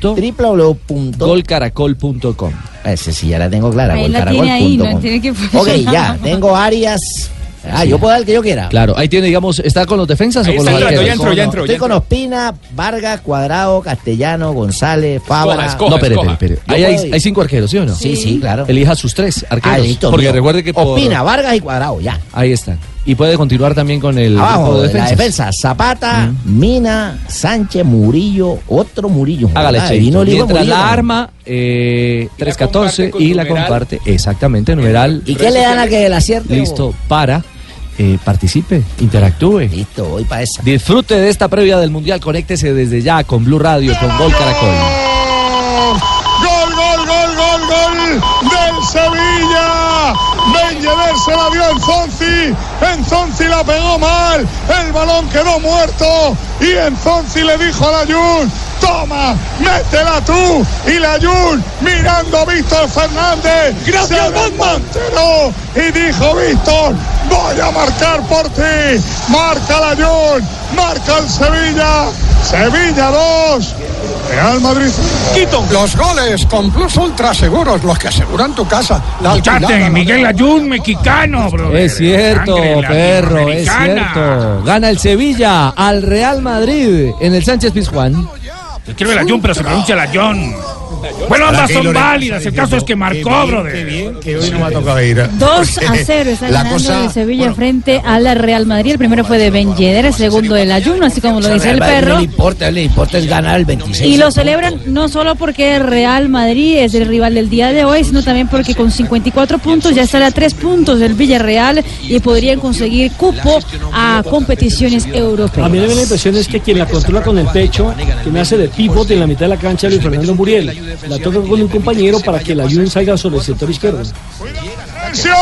www.golcaracol.com. 0.00 2.52
Ese 2.84 3.12
sí, 3.12 3.28
ya 3.28 3.38
la 3.38 3.48
tengo 3.50 3.70
clara. 3.70 3.94
Ahí 3.94 4.08
la 4.08 4.26
tiene 4.26 4.50
ahí, 4.52 4.76
no 4.76 4.84
golcaracol.com. 4.84 5.02
tiene 5.02 5.20
que 5.20 5.30
Ok, 5.58 5.68
ya, 5.92 6.18
tengo 6.22 6.54
Arias. 6.56 7.00
Ah, 7.72 7.80
Sí. 7.84 7.88
yo 7.88 7.98
puedo 7.98 8.10
dar 8.10 8.20
el 8.20 8.26
que 8.26 8.34
yo 8.34 8.42
quiera. 8.42 8.68
Claro, 8.68 8.92
ahí 8.94 9.08
tiene, 9.08 9.28
digamos, 9.28 9.58
¿está 9.58 9.86
con 9.86 9.96
los 9.96 10.06
defensas 10.06 10.46
Ahí 10.46 10.52
o 10.52 10.56
con 10.58 10.66
los 10.66 10.74
arqueros? 10.82 11.06
ya 11.06 11.12
entró, 11.14 11.32
ya 11.32 11.44
entró, 11.44 11.62
Estoy 11.64 11.78
con 11.78 11.92
Ospina, 11.92 12.52
Vargas, 12.76 13.22
Cuadrado, 13.22 13.80
Castellano, 13.80 14.52
González, 14.52 15.22
Fabra. 15.26 15.74
no, 15.80 15.96
espere, 15.96 16.14
espere, 16.30 16.58
Ahí 16.66 16.84
hay, 16.84 17.10
hay 17.10 17.20
cinco 17.20 17.40
arqueros, 17.40 17.70
¿sí 17.70 17.78
o 17.78 17.86
no? 17.86 17.94
Sí, 17.94 18.16
sí, 18.16 18.38
claro. 18.38 18.66
Elija 18.68 18.94
sus 18.94 19.14
tres 19.14 19.46
arqueros. 19.48 19.78
Ah, 19.78 19.80
listo, 19.80 20.10
porque 20.10 20.26
mío. 20.26 20.34
recuerde 20.34 20.62
que 20.62 20.74
por... 20.74 20.88
Ospina, 20.88 21.22
Vargas 21.22 21.54
y 21.56 21.60
Cuadrado, 21.60 22.02
ya. 22.02 22.20
Ahí 22.34 22.52
están. 22.52 22.78
Y 23.06 23.14
puede 23.14 23.36
continuar 23.36 23.74
también 23.74 24.00
con 24.00 24.18
el 24.18 24.38
Abajo, 24.38 24.80
de 24.80 24.92
la 24.94 25.10
defensa, 25.10 25.50
Zapata, 25.52 26.32
Mina, 26.44 27.18
Sánchez, 27.28 27.84
Murillo, 27.84 28.60
otro 28.68 29.10
Murillo. 29.10 29.50
Hágale, 29.54 29.80
Cheito. 29.80 30.04
vino 30.04 30.24
Mientras 30.24 30.48
Murillo, 30.48 30.74
la 30.74 30.90
arma 30.90 31.30
eh, 31.44 32.28
314 32.38 33.10
con 33.10 33.22
y 33.22 33.34
la 33.34 33.46
comparte. 33.46 34.00
Exactamente, 34.06 34.74
numeral. 34.74 35.22
¿Y 35.26 35.34
qué 35.34 35.50
le 35.50 35.60
dan 35.60 35.78
a 35.78 35.86
que 35.86 36.06
el 36.06 36.14
acierte? 36.14 36.56
Listo 36.56 36.94
para 37.06 37.44
eh, 37.98 38.18
participe, 38.24 38.82
interactúe. 39.00 39.68
Listo, 39.70 40.04
voy 40.06 40.24
para 40.24 40.42
esa. 40.42 40.62
Disfrute 40.62 41.14
de 41.14 41.28
esta 41.28 41.48
previa 41.48 41.78
del 41.78 41.90
Mundial. 41.90 42.20
Conéctese 42.20 42.72
desde 42.74 43.02
ya 43.02 43.22
con 43.24 43.44
Blue 43.44 43.58
Radio, 43.58 43.94
con 44.00 44.16
Gol 44.18 44.32
Caracol. 44.32 44.74
Gol, 46.40 46.74
gol, 46.74 47.06
gol, 47.06 47.36
gol, 47.36 48.20
gol. 48.40 48.53
Se 51.16 51.30
la 51.30 51.48
dio 51.50 51.70
en 51.70 51.80
Zonzi. 51.80 52.54
En 52.92 53.04
Zonzi 53.04 53.44
la 53.44 53.62
pegó 53.62 53.98
mal. 53.98 54.46
El 54.80 54.92
balón 54.92 55.28
quedó 55.28 55.60
muerto. 55.60 56.36
Y 56.60 56.72
en 56.72 56.96
Zonzi 56.96 57.42
le 57.42 57.56
dijo 57.56 57.86
a 57.88 57.92
la 57.92 57.98
Jun, 58.00 58.52
toma, 58.84 59.34
métela 59.58 60.20
tú. 60.24 60.64
Y 60.86 60.98
la 60.98 61.18
Jun 61.20 61.62
mirando 61.80 62.38
a 62.38 62.44
Víctor 62.44 62.88
Fernández. 62.88 63.74
Gracias, 63.86 64.32
Montero. 64.56 65.52
Y 65.74 65.92
dijo 65.92 66.36
Víctor, 66.36 66.94
voy 67.28 67.60
a 67.60 67.70
marcar 67.70 68.20
por 68.28 68.48
ti. 68.50 69.02
Marca 69.28 69.80
la 69.80 69.96
Jun. 69.96 70.42
Marca 70.76 71.18
el 71.18 71.28
Sevilla. 71.28 72.06
Sevilla 72.44 73.10
2. 73.10 73.74
Real 74.30 74.60
Madrid. 74.60 74.90
Quito. 75.34 75.64
Los 75.72 75.96
goles 75.96 76.46
con 76.46 76.70
Plus 76.70 76.96
Ultra 76.96 77.32
Seguros, 77.32 77.82
los 77.82 77.98
que 77.98 78.08
aseguran 78.08 78.54
tu 78.54 78.66
casa. 78.66 79.02
La 79.20 79.32
alquilada, 79.32 79.78
la 79.78 79.90
Miguel 79.90 80.26
Ayun, 80.26 80.68
mexicano, 80.68 81.50
bro. 81.50 81.76
Es 81.76 81.96
cierto, 81.96 82.56
Sangre 82.56 82.88
perro, 82.88 83.50
es 83.50 83.68
cierto. 83.70 84.62
Gana 84.64 84.90
el 84.90 84.98
Sevilla 84.98 85.70
al 85.70 86.02
Real 86.02 86.42
Madrid 86.42 87.12
en 87.20 87.34
el 87.34 87.44
Sánchez 87.44 87.72
Pizjuán. 87.72 88.28
Yo 88.86 88.94
quiero 88.94 89.12
el 89.12 89.18
Ayun, 89.18 89.40
pero 89.40 89.54
se 89.54 89.62
pronuncia 89.62 89.96
la 89.96 90.10
John. 90.12 90.54
Bueno, 91.28 91.46
ambas 91.46 91.70
son 91.70 91.92
válidas. 91.92 92.44
El 92.46 92.54
caso 92.54 92.76
es 92.76 92.84
que 92.84 92.96
marcó, 92.96 93.46
brother. 93.46 94.14
Que 94.20 94.36
hoy 94.36 94.50
no 94.50 94.58
me 94.58 94.64
ha 94.66 94.70
tocado 94.70 95.02
ir. 95.02 95.16
2 95.38 95.78
a 95.78 95.94
0 96.04 96.30
está 96.30 96.48
La 96.48 96.58
ganando 96.58 96.76
cosa- 96.76 97.04
el 97.04 97.10
Sevilla 97.10 97.52
frente 97.54 98.00
a 98.04 98.18
la 98.20 98.34
Real 98.34 98.66
Madrid. 98.66 98.92
El 98.92 98.98
primero 98.98 99.24
fue 99.24 99.38
de 99.38 99.50
Ben 99.50 99.74
Yedder, 99.76 100.06
el 100.06 100.14
segundo 100.14 100.54
del 100.54 100.70
Ayuno, 100.72 101.06
así 101.06 101.20
como 101.20 101.40
lo 101.40 101.48
dice 101.52 101.70
el 101.70 101.78
No 101.78 101.84
perro. 101.86 102.16
le 102.18 102.24
importa, 102.24 102.70
le 102.70 102.82
importa 102.82 103.18
es 103.18 103.26
ganar 103.26 103.58
el 103.58 103.64
26. 103.64 104.14
Y 104.14 104.16
lo 104.16 104.30
celebran 104.30 104.80
no 104.86 105.08
solo 105.08 105.34
porque 105.34 105.78
Real 105.78 106.28
Madrid 106.28 106.78
es 106.78 106.94
el 106.94 107.06
rival 107.06 107.34
del 107.34 107.48
día 107.50 107.72
de 107.72 107.84
hoy, 107.84 108.04
sino 108.04 108.22
también 108.22 108.48
porque 108.48 108.74
con 108.74 108.90
54 108.90 109.58
puntos 109.58 109.94
ya 109.94 110.02
estará 110.02 110.26
a 110.26 110.30
3 110.30 110.54
puntos 110.54 110.98
del 111.00 111.14
Villarreal 111.14 111.84
y 112.02 112.20
podrían 112.20 112.60
conseguir 112.60 113.12
cupo 113.12 113.58
a 113.92 114.22
competiciones 114.28 115.06
europeas. 115.12 115.66
A 115.66 115.68
mí 115.68 115.78
me 115.78 115.86
da 115.86 115.94
la 115.94 116.02
impresión 116.02 116.36
es 116.36 116.48
que 116.48 116.60
quien 116.60 116.78
la 116.78 116.86
controla 116.86 117.22
con 117.22 117.38
el 117.38 117.46
pecho, 117.48 117.94
quien 118.22 118.36
hace 118.36 118.56
de 118.56 118.68
pivot 118.68 119.10
en 119.10 119.20
la 119.20 119.26
mitad 119.26 119.40
de 119.42 119.48
la 119.48 119.56
cancha, 119.56 119.88
Luis 119.88 120.02
Fernando 120.02 120.34
Muriel, 120.34 120.93
la 121.08 121.18
toca 121.18 121.40
con 121.40 121.60
un 121.60 121.68
compañero 121.68 122.20
para 122.20 122.38
que 122.40 122.54
la 122.54 122.64
ayuda 122.64 122.88
salga 122.90 123.16
sobre 123.16 123.38
el 123.38 123.42
sector 123.42 123.70
izquierdo. 123.70 124.00
Asensio 124.00 125.34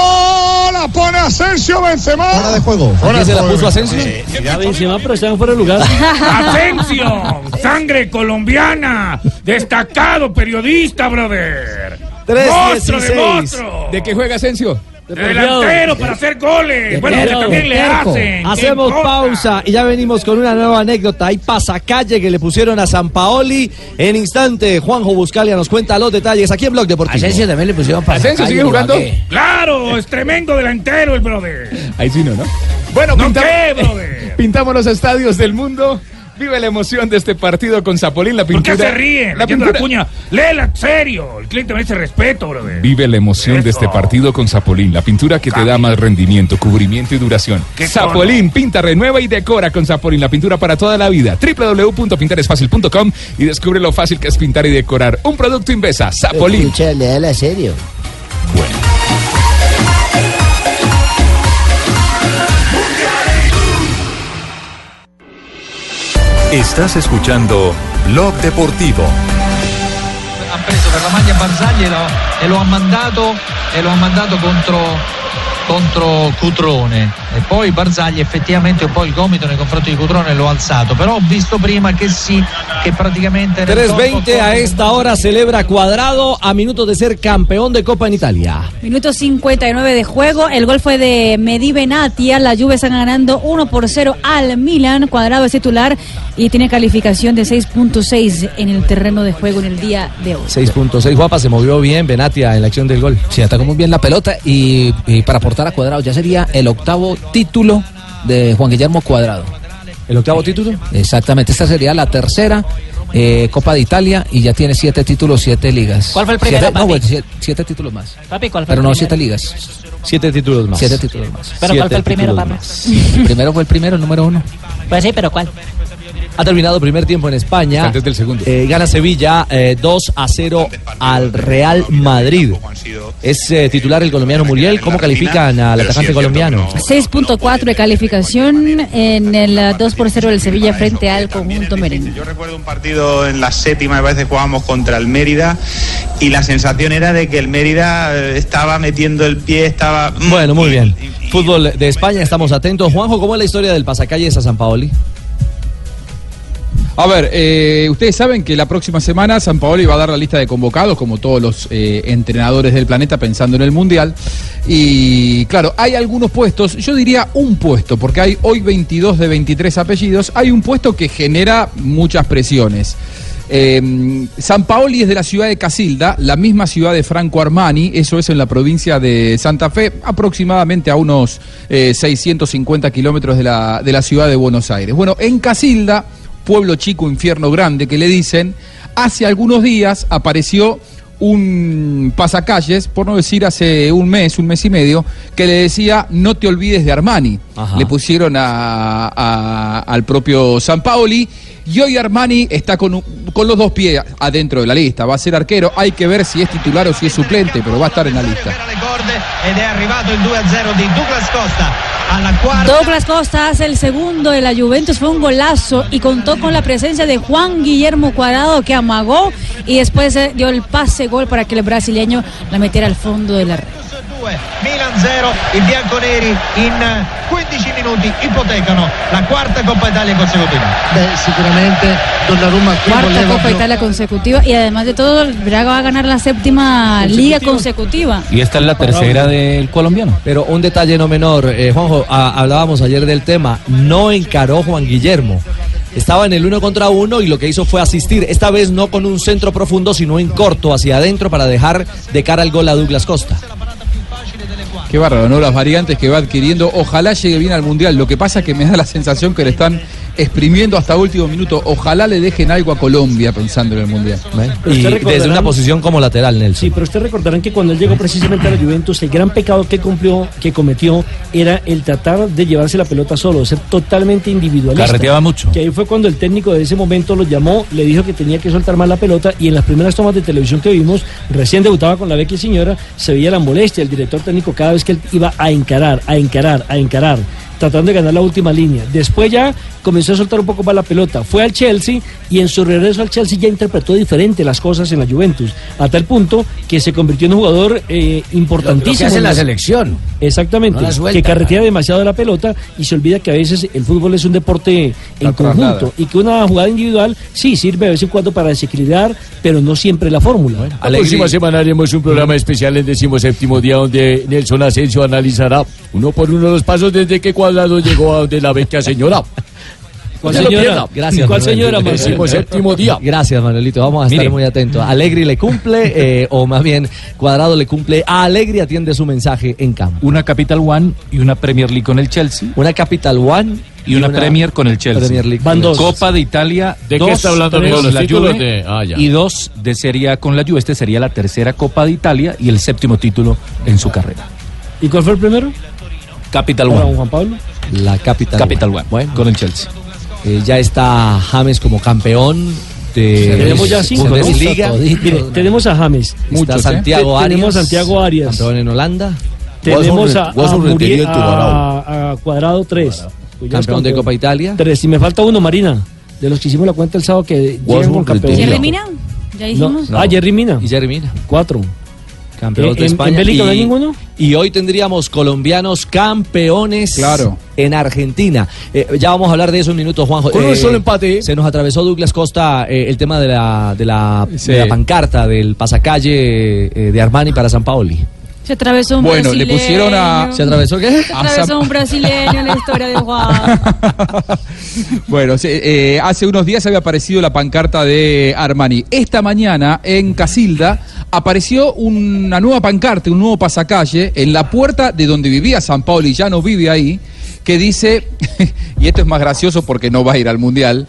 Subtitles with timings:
[0.73, 2.25] la pone Asensio Benzema.
[2.25, 2.95] Fuera de juego.
[2.97, 3.71] Fuera de juego.
[4.43, 5.83] Ya Benzema, pero fuera de lugar.
[5.83, 11.99] Asensio, sangre colombiana, destacado periodista, brother.
[12.27, 13.89] Monstruo de monstruo.
[13.91, 14.79] ¿De qué juega Asensio?
[15.15, 17.01] De delantero para hacer goles.
[17.01, 18.15] Bueno, que también le hacen.
[18.15, 21.27] ¿qué Hacemos pausa y ya venimos con una nueva anécdota.
[21.27, 23.71] Hay pasacalle que le pusieron a San Paoli.
[23.99, 27.17] En instante, Juanjo Buscalia nos cuenta los detalles aquí en Blog Deportivo.
[27.17, 28.95] Asensio también le pusieron ¿Asensio sigue jugando?
[29.29, 31.71] Claro, es tremendo delantero el brother.
[31.99, 32.45] Ahí sí no, ¿no?
[32.95, 34.35] Bueno, ¿No pinta- qué, brother?
[34.37, 36.01] pintamos los estadios del mundo.
[36.43, 38.77] Vive la emoción de este partido con Zapolín, la ¿Por pintura.
[38.77, 39.39] qué se ríen?
[39.39, 39.79] La Leyendo la pintura.
[39.79, 40.07] cuña.
[40.33, 41.39] Léela serio.
[41.39, 42.81] El cliente merece respeto, brother.
[42.83, 46.57] Vive la emoción de este partido con Zapolín, la pintura que te da más rendimiento,
[46.59, 47.65] cubrimiento y duración.
[47.77, 51.39] ¿Qué Zapolín, pinta, renueva y decora con Zapolín, la pintura para toda la vida.
[51.41, 55.21] www.pintaresfacil.com y descubre lo fácil que es pintar y decorar.
[55.23, 56.63] Un producto Invesa, Zapolín.
[56.63, 57.73] Escucha, léala serio.
[66.53, 67.75] Estás escuchando
[68.05, 69.03] Blog Deportivo.
[69.05, 72.07] ha preso per la maglia Barzagli e lo,
[72.41, 73.35] e lo ha mandato,
[73.73, 74.79] e lo ha mandato contro,
[75.67, 80.49] contro Cutrone e poi Barzagli effettivamente un po' il gomito nei confronti di Cutrone l'ho
[80.49, 82.43] alzato però ho visto prima che sì
[82.83, 87.85] che praticamente nel 3.20 a esta hora celebra Cuadrado a minutos de ser campeón de
[87.85, 88.71] Copa en Italia.
[88.83, 90.49] Minuto 59 de juego.
[90.49, 92.39] El gol fue de Medi Benatia.
[92.39, 95.07] La Juve está ganando 1 por 0 al Milan.
[95.07, 95.97] Cuadrado es titular
[96.37, 100.43] y tiene calificación de 6.6 en el terreno de juego en el día de hoy.
[100.49, 103.19] 6.6 Guapa se movió bien Benatia en la acción del gol.
[103.29, 106.69] Sí, atacó muy bien la pelota y, y para aportar a Cuadrado ya sería el
[106.69, 107.83] octavo título
[108.25, 109.45] de Juan Guillermo Cuadrado.
[110.09, 110.73] ¿El octavo título?
[110.93, 112.65] Exactamente, esta sería la tercera
[113.13, 116.11] eh, Copa de Italia y ya tiene siete títulos, siete ligas.
[116.13, 116.89] ¿Cuál fue el primero, Siete, no, papi?
[116.89, 118.17] bueno, siete, siete títulos más.
[118.29, 119.55] Papi, ¿cuál fue Pero el no siete ligas.
[120.03, 120.79] Siete títulos más.
[120.79, 121.53] Siete títulos más.
[121.61, 122.55] ¿Pero cuál fue el primero, papi?
[123.17, 124.43] El primero fue el primero, el número uno.
[124.89, 125.49] Pues sí, pero ¿cuál?
[126.37, 127.87] Ha terminado primer tiempo en España.
[127.87, 128.45] Antes del segundo.
[128.47, 130.69] Eh, gana Sevilla eh, 2 a 0
[130.99, 132.55] al Real Madrid.
[133.23, 134.81] Es eh, titular el colombiano Muriel.
[134.81, 136.69] ¿Cómo califican al atacante colombiano?
[136.71, 142.13] 6.4 de calificación en el eh, 2 por 0 del Sevilla frente al conjunto merengue.
[142.15, 145.57] Yo recuerdo un partido en la séptima, me parece, jugábamos contra el Mérida
[146.21, 150.13] y la sensación era de que el Mérida eh, estaba metiendo el pie, estaba...
[150.29, 150.95] Bueno, muy bien.
[151.31, 152.93] Fútbol de España, estamos atentos.
[152.93, 154.91] Juanjo, ¿cómo es la historia del pasacalles a San Paoli?
[156.95, 160.17] A ver, eh, ustedes saben que la próxima semana San Paolo iba a dar la
[160.17, 164.15] lista de convocados, como todos los eh, entrenadores del planeta, pensando en el Mundial.
[164.67, 169.79] Y claro, hay algunos puestos, yo diría un puesto, porque hay hoy 22 de 23
[169.79, 172.95] apellidos, hay un puesto que genera muchas presiones.
[173.49, 177.91] Eh, San Paoli es de la ciudad de Casilda, la misma ciudad de Franco Armani,
[177.95, 183.45] eso es en la provincia de Santa Fe, aproximadamente a unos eh, 650 kilómetros de
[183.45, 184.95] la, de la ciudad de Buenos Aires.
[184.95, 186.07] Bueno, en Casilda,
[186.45, 188.55] pueblo chico, infierno grande, que le dicen,
[188.95, 190.79] hace algunos días apareció
[191.21, 195.05] un pasacalles, por no decir hace un mes, un mes y medio,
[195.37, 197.39] que le decía no te olvides de Armani.
[197.57, 197.77] Ajá.
[197.77, 201.29] Le pusieron a- a- al propio San Paoli
[201.65, 203.01] y hoy Armani está con,
[203.33, 205.07] con los dos pies adentro de la lista.
[205.07, 207.79] Va a ser arquero, hay que ver si es titular o si es suplente, pero
[207.79, 208.51] va a estar en la lista.
[209.45, 211.73] ed è arrivato il 2-0 di Douglas Costa
[212.43, 216.53] quarta Douglas Costa hace el segundo de la Juventus, fue un golazo y contó con
[216.53, 219.33] la presencia de Juan Guillermo Cuadrado que amagó
[219.67, 223.35] y después eh, dio el pase gol para que el brasileño la metiera al fondo
[223.35, 223.69] de la red.
[224.23, 230.63] 2 Milan 0 i bianconeri in eh, 15 minuti ipotecano la quarta Coppa Italia consecutiva
[230.95, 231.99] Beh, sicuramente
[232.29, 235.83] Donnarumma qui Cuarta voleva Copa Italia consecutiva y además de todo, el Braga va a
[235.83, 238.23] ganar la séptima liga consecutiva.
[238.31, 240.17] Y esta es la tercera del colombiano.
[240.23, 244.87] Pero un detalle no menor, eh, Juanjo, a- hablábamos ayer del tema, no encaró Juan
[244.87, 245.41] Guillermo.
[245.97, 248.87] Estaba en el uno contra uno y lo que hizo fue asistir, esta vez no
[248.87, 252.69] con un centro profundo, sino en corto hacia adentro para dejar de cara al gol
[252.69, 253.37] a Douglas Costa.
[254.93, 255.41] Qué bárbaro, ¿no?
[255.41, 256.71] Las variantes que va adquiriendo.
[256.75, 257.97] Ojalá llegue bien al Mundial.
[257.97, 259.81] Lo que pasa es que me da la sensación que le están
[260.17, 261.61] exprimiendo hasta último minuto.
[261.65, 264.19] Ojalá le dejen algo a Colombia pensando en el Mundial.
[264.67, 266.61] Y desde una posición como lateral, Nelson.
[266.61, 269.67] Sí, pero ustedes recordarán que cuando él llegó precisamente a la Juventus, el gran pecado
[269.69, 274.31] que cumplió, que cometió, era el tratar de llevarse la pelota solo, de ser totalmente
[274.31, 274.87] individualista.
[274.87, 275.51] Carreteaba mucho.
[275.53, 278.39] Que ahí fue cuando el técnico de ese momento lo llamó, le dijo que tenía
[278.39, 281.63] que soltar más la pelota y en las primeras tomas de televisión que vimos, recién
[281.63, 284.93] debutaba con la Vecchia Señora, se veía la molestia del director técnico cada vez que
[284.93, 287.19] él iba a encarar, a encarar, a encarar
[287.63, 288.85] tratando de ganar la última línea.
[288.93, 289.55] Después ya
[289.85, 291.23] comenzó a soltar un poco más la pelota.
[291.23, 294.99] Fue al Chelsea y en su regreso al Chelsea ya interpretó diferente las cosas en
[294.99, 295.53] la Juventus.
[295.79, 298.93] A tal punto que se convirtió en un jugador eh, importantísimo.
[298.95, 299.97] Lo que hace en la selección.
[300.21, 300.81] Exactamente.
[300.81, 301.17] No la suelta.
[301.17, 304.33] que carretea demasiado la pelota y se olvida que a veces el fútbol es un
[304.33, 305.93] deporte en La conjunto traslada.
[305.99, 309.77] y que una jugada individual sí sirve de vez en cuando para desequilibrar, pero no
[309.77, 310.59] siempre la fórmula.
[310.83, 316.11] La próxima semana haremos un programa especial el decimoséptimo día donde Nelson Asensio analizará uno
[316.11, 319.23] por uno los pasos desde que Cuadrado llegó a donde la vecchia señora.
[320.21, 320.87] ¿Cuál señora?
[320.95, 321.27] Gracias.
[321.27, 321.97] ¿Cuál señora, Manuel?
[321.99, 322.97] Decimoséptimo día.
[323.03, 323.81] Gracias, Manuelito.
[323.81, 324.81] Vamos a estar muy atentos.
[324.81, 325.93] Alegri le cumple,
[326.23, 328.05] eh, o más bien, Cuadrado le cumple.
[328.07, 330.07] A Alegri atiende su mensaje en campo.
[330.07, 332.51] Una Capital One y una Premier League con el Chelsea.
[332.55, 335.01] Una Capital One Y una, Premier con el Chelsea.
[335.01, 335.79] Premier League Van con el dos.
[335.79, 335.93] Chelsea.
[335.95, 336.77] Copa de Italia.
[336.89, 337.77] ¿De qué dos, está hablando, tres amigo?
[337.79, 338.97] con ¿Los la títulos Juve de- ah, ya.
[338.97, 340.61] y dos de Serie A con la Juve.
[340.61, 343.37] Este sería la tercera Copa de Italia y el séptimo título
[343.67, 344.23] en su carrera.
[344.81, 345.51] ¿Y cuál fue el primero?
[346.33, 346.95] Capital One.
[346.97, 347.37] Juan Pablo?
[347.73, 348.79] La Capital, Capital One.
[348.79, 348.87] One.
[348.91, 349.71] Bueno, con el Chelsea.
[350.25, 352.53] Eh, ya está James como campeón.
[352.95, 354.17] De, tenemos ya cinco, ¿no?
[354.17, 354.73] Liga.
[354.73, 356.17] Mire, tenemos a James.
[356.31, 357.25] Muchos, está Santiago ¿eh?
[357.25, 357.29] Arias.
[357.29, 358.37] Tenemos a Santiago Arias.
[358.37, 359.15] Campeón en Holanda.
[359.63, 363.05] Tenemos a, a, Muriel, a, a Cuadrado 3.
[363.51, 364.55] Campeón de Copa Italia.
[364.57, 364.85] 3.
[364.85, 365.81] Y me falta uno, Marina.
[366.21, 368.37] De los que hicimos la cuenta el sábado que llegan con campeón.
[368.37, 368.85] ¿Jerry Mina?
[369.39, 369.91] ¿Ya hicimos?
[369.91, 369.99] No, no.
[369.99, 370.59] Ah, Jerry Mina.
[370.63, 371.13] Y Jerry Mina.
[371.27, 371.61] 4.
[372.43, 373.11] Campeones eh, de España.
[373.11, 373.95] ¿En Bélgica no ninguno?
[374.19, 377.39] Y hoy tendríamos colombianos campeones claro.
[377.57, 378.49] en Argentina.
[378.75, 380.33] Eh, ya vamos a hablar de eso en minutos, Juanjo.
[380.33, 381.23] Con un eh, solo empate.
[381.23, 384.27] Se nos atravesó Douglas Costa el tema de la, de, la,
[384.69, 388.05] pancarta, del pasacalle de Armani para San Paoli.
[388.43, 389.47] Se atravesó un bueno, brasileño.
[389.47, 390.33] Bueno, le pusieron a.
[390.33, 391.05] ¿Se atravesó qué?
[391.05, 393.61] Se atravesó un brasileño en la historia de Juan.
[395.07, 398.85] bueno, hace unos días había aparecido la pancarta de Armani.
[398.91, 400.81] Esta mañana en Casilda
[401.13, 406.09] apareció una nueva pancarta, un nuevo pasacalle en la puerta de donde vivía San Paolo
[406.09, 406.99] y ya no vive ahí,
[407.45, 408.09] que dice,
[408.81, 410.89] y esto es más gracioso porque no va a ir al Mundial,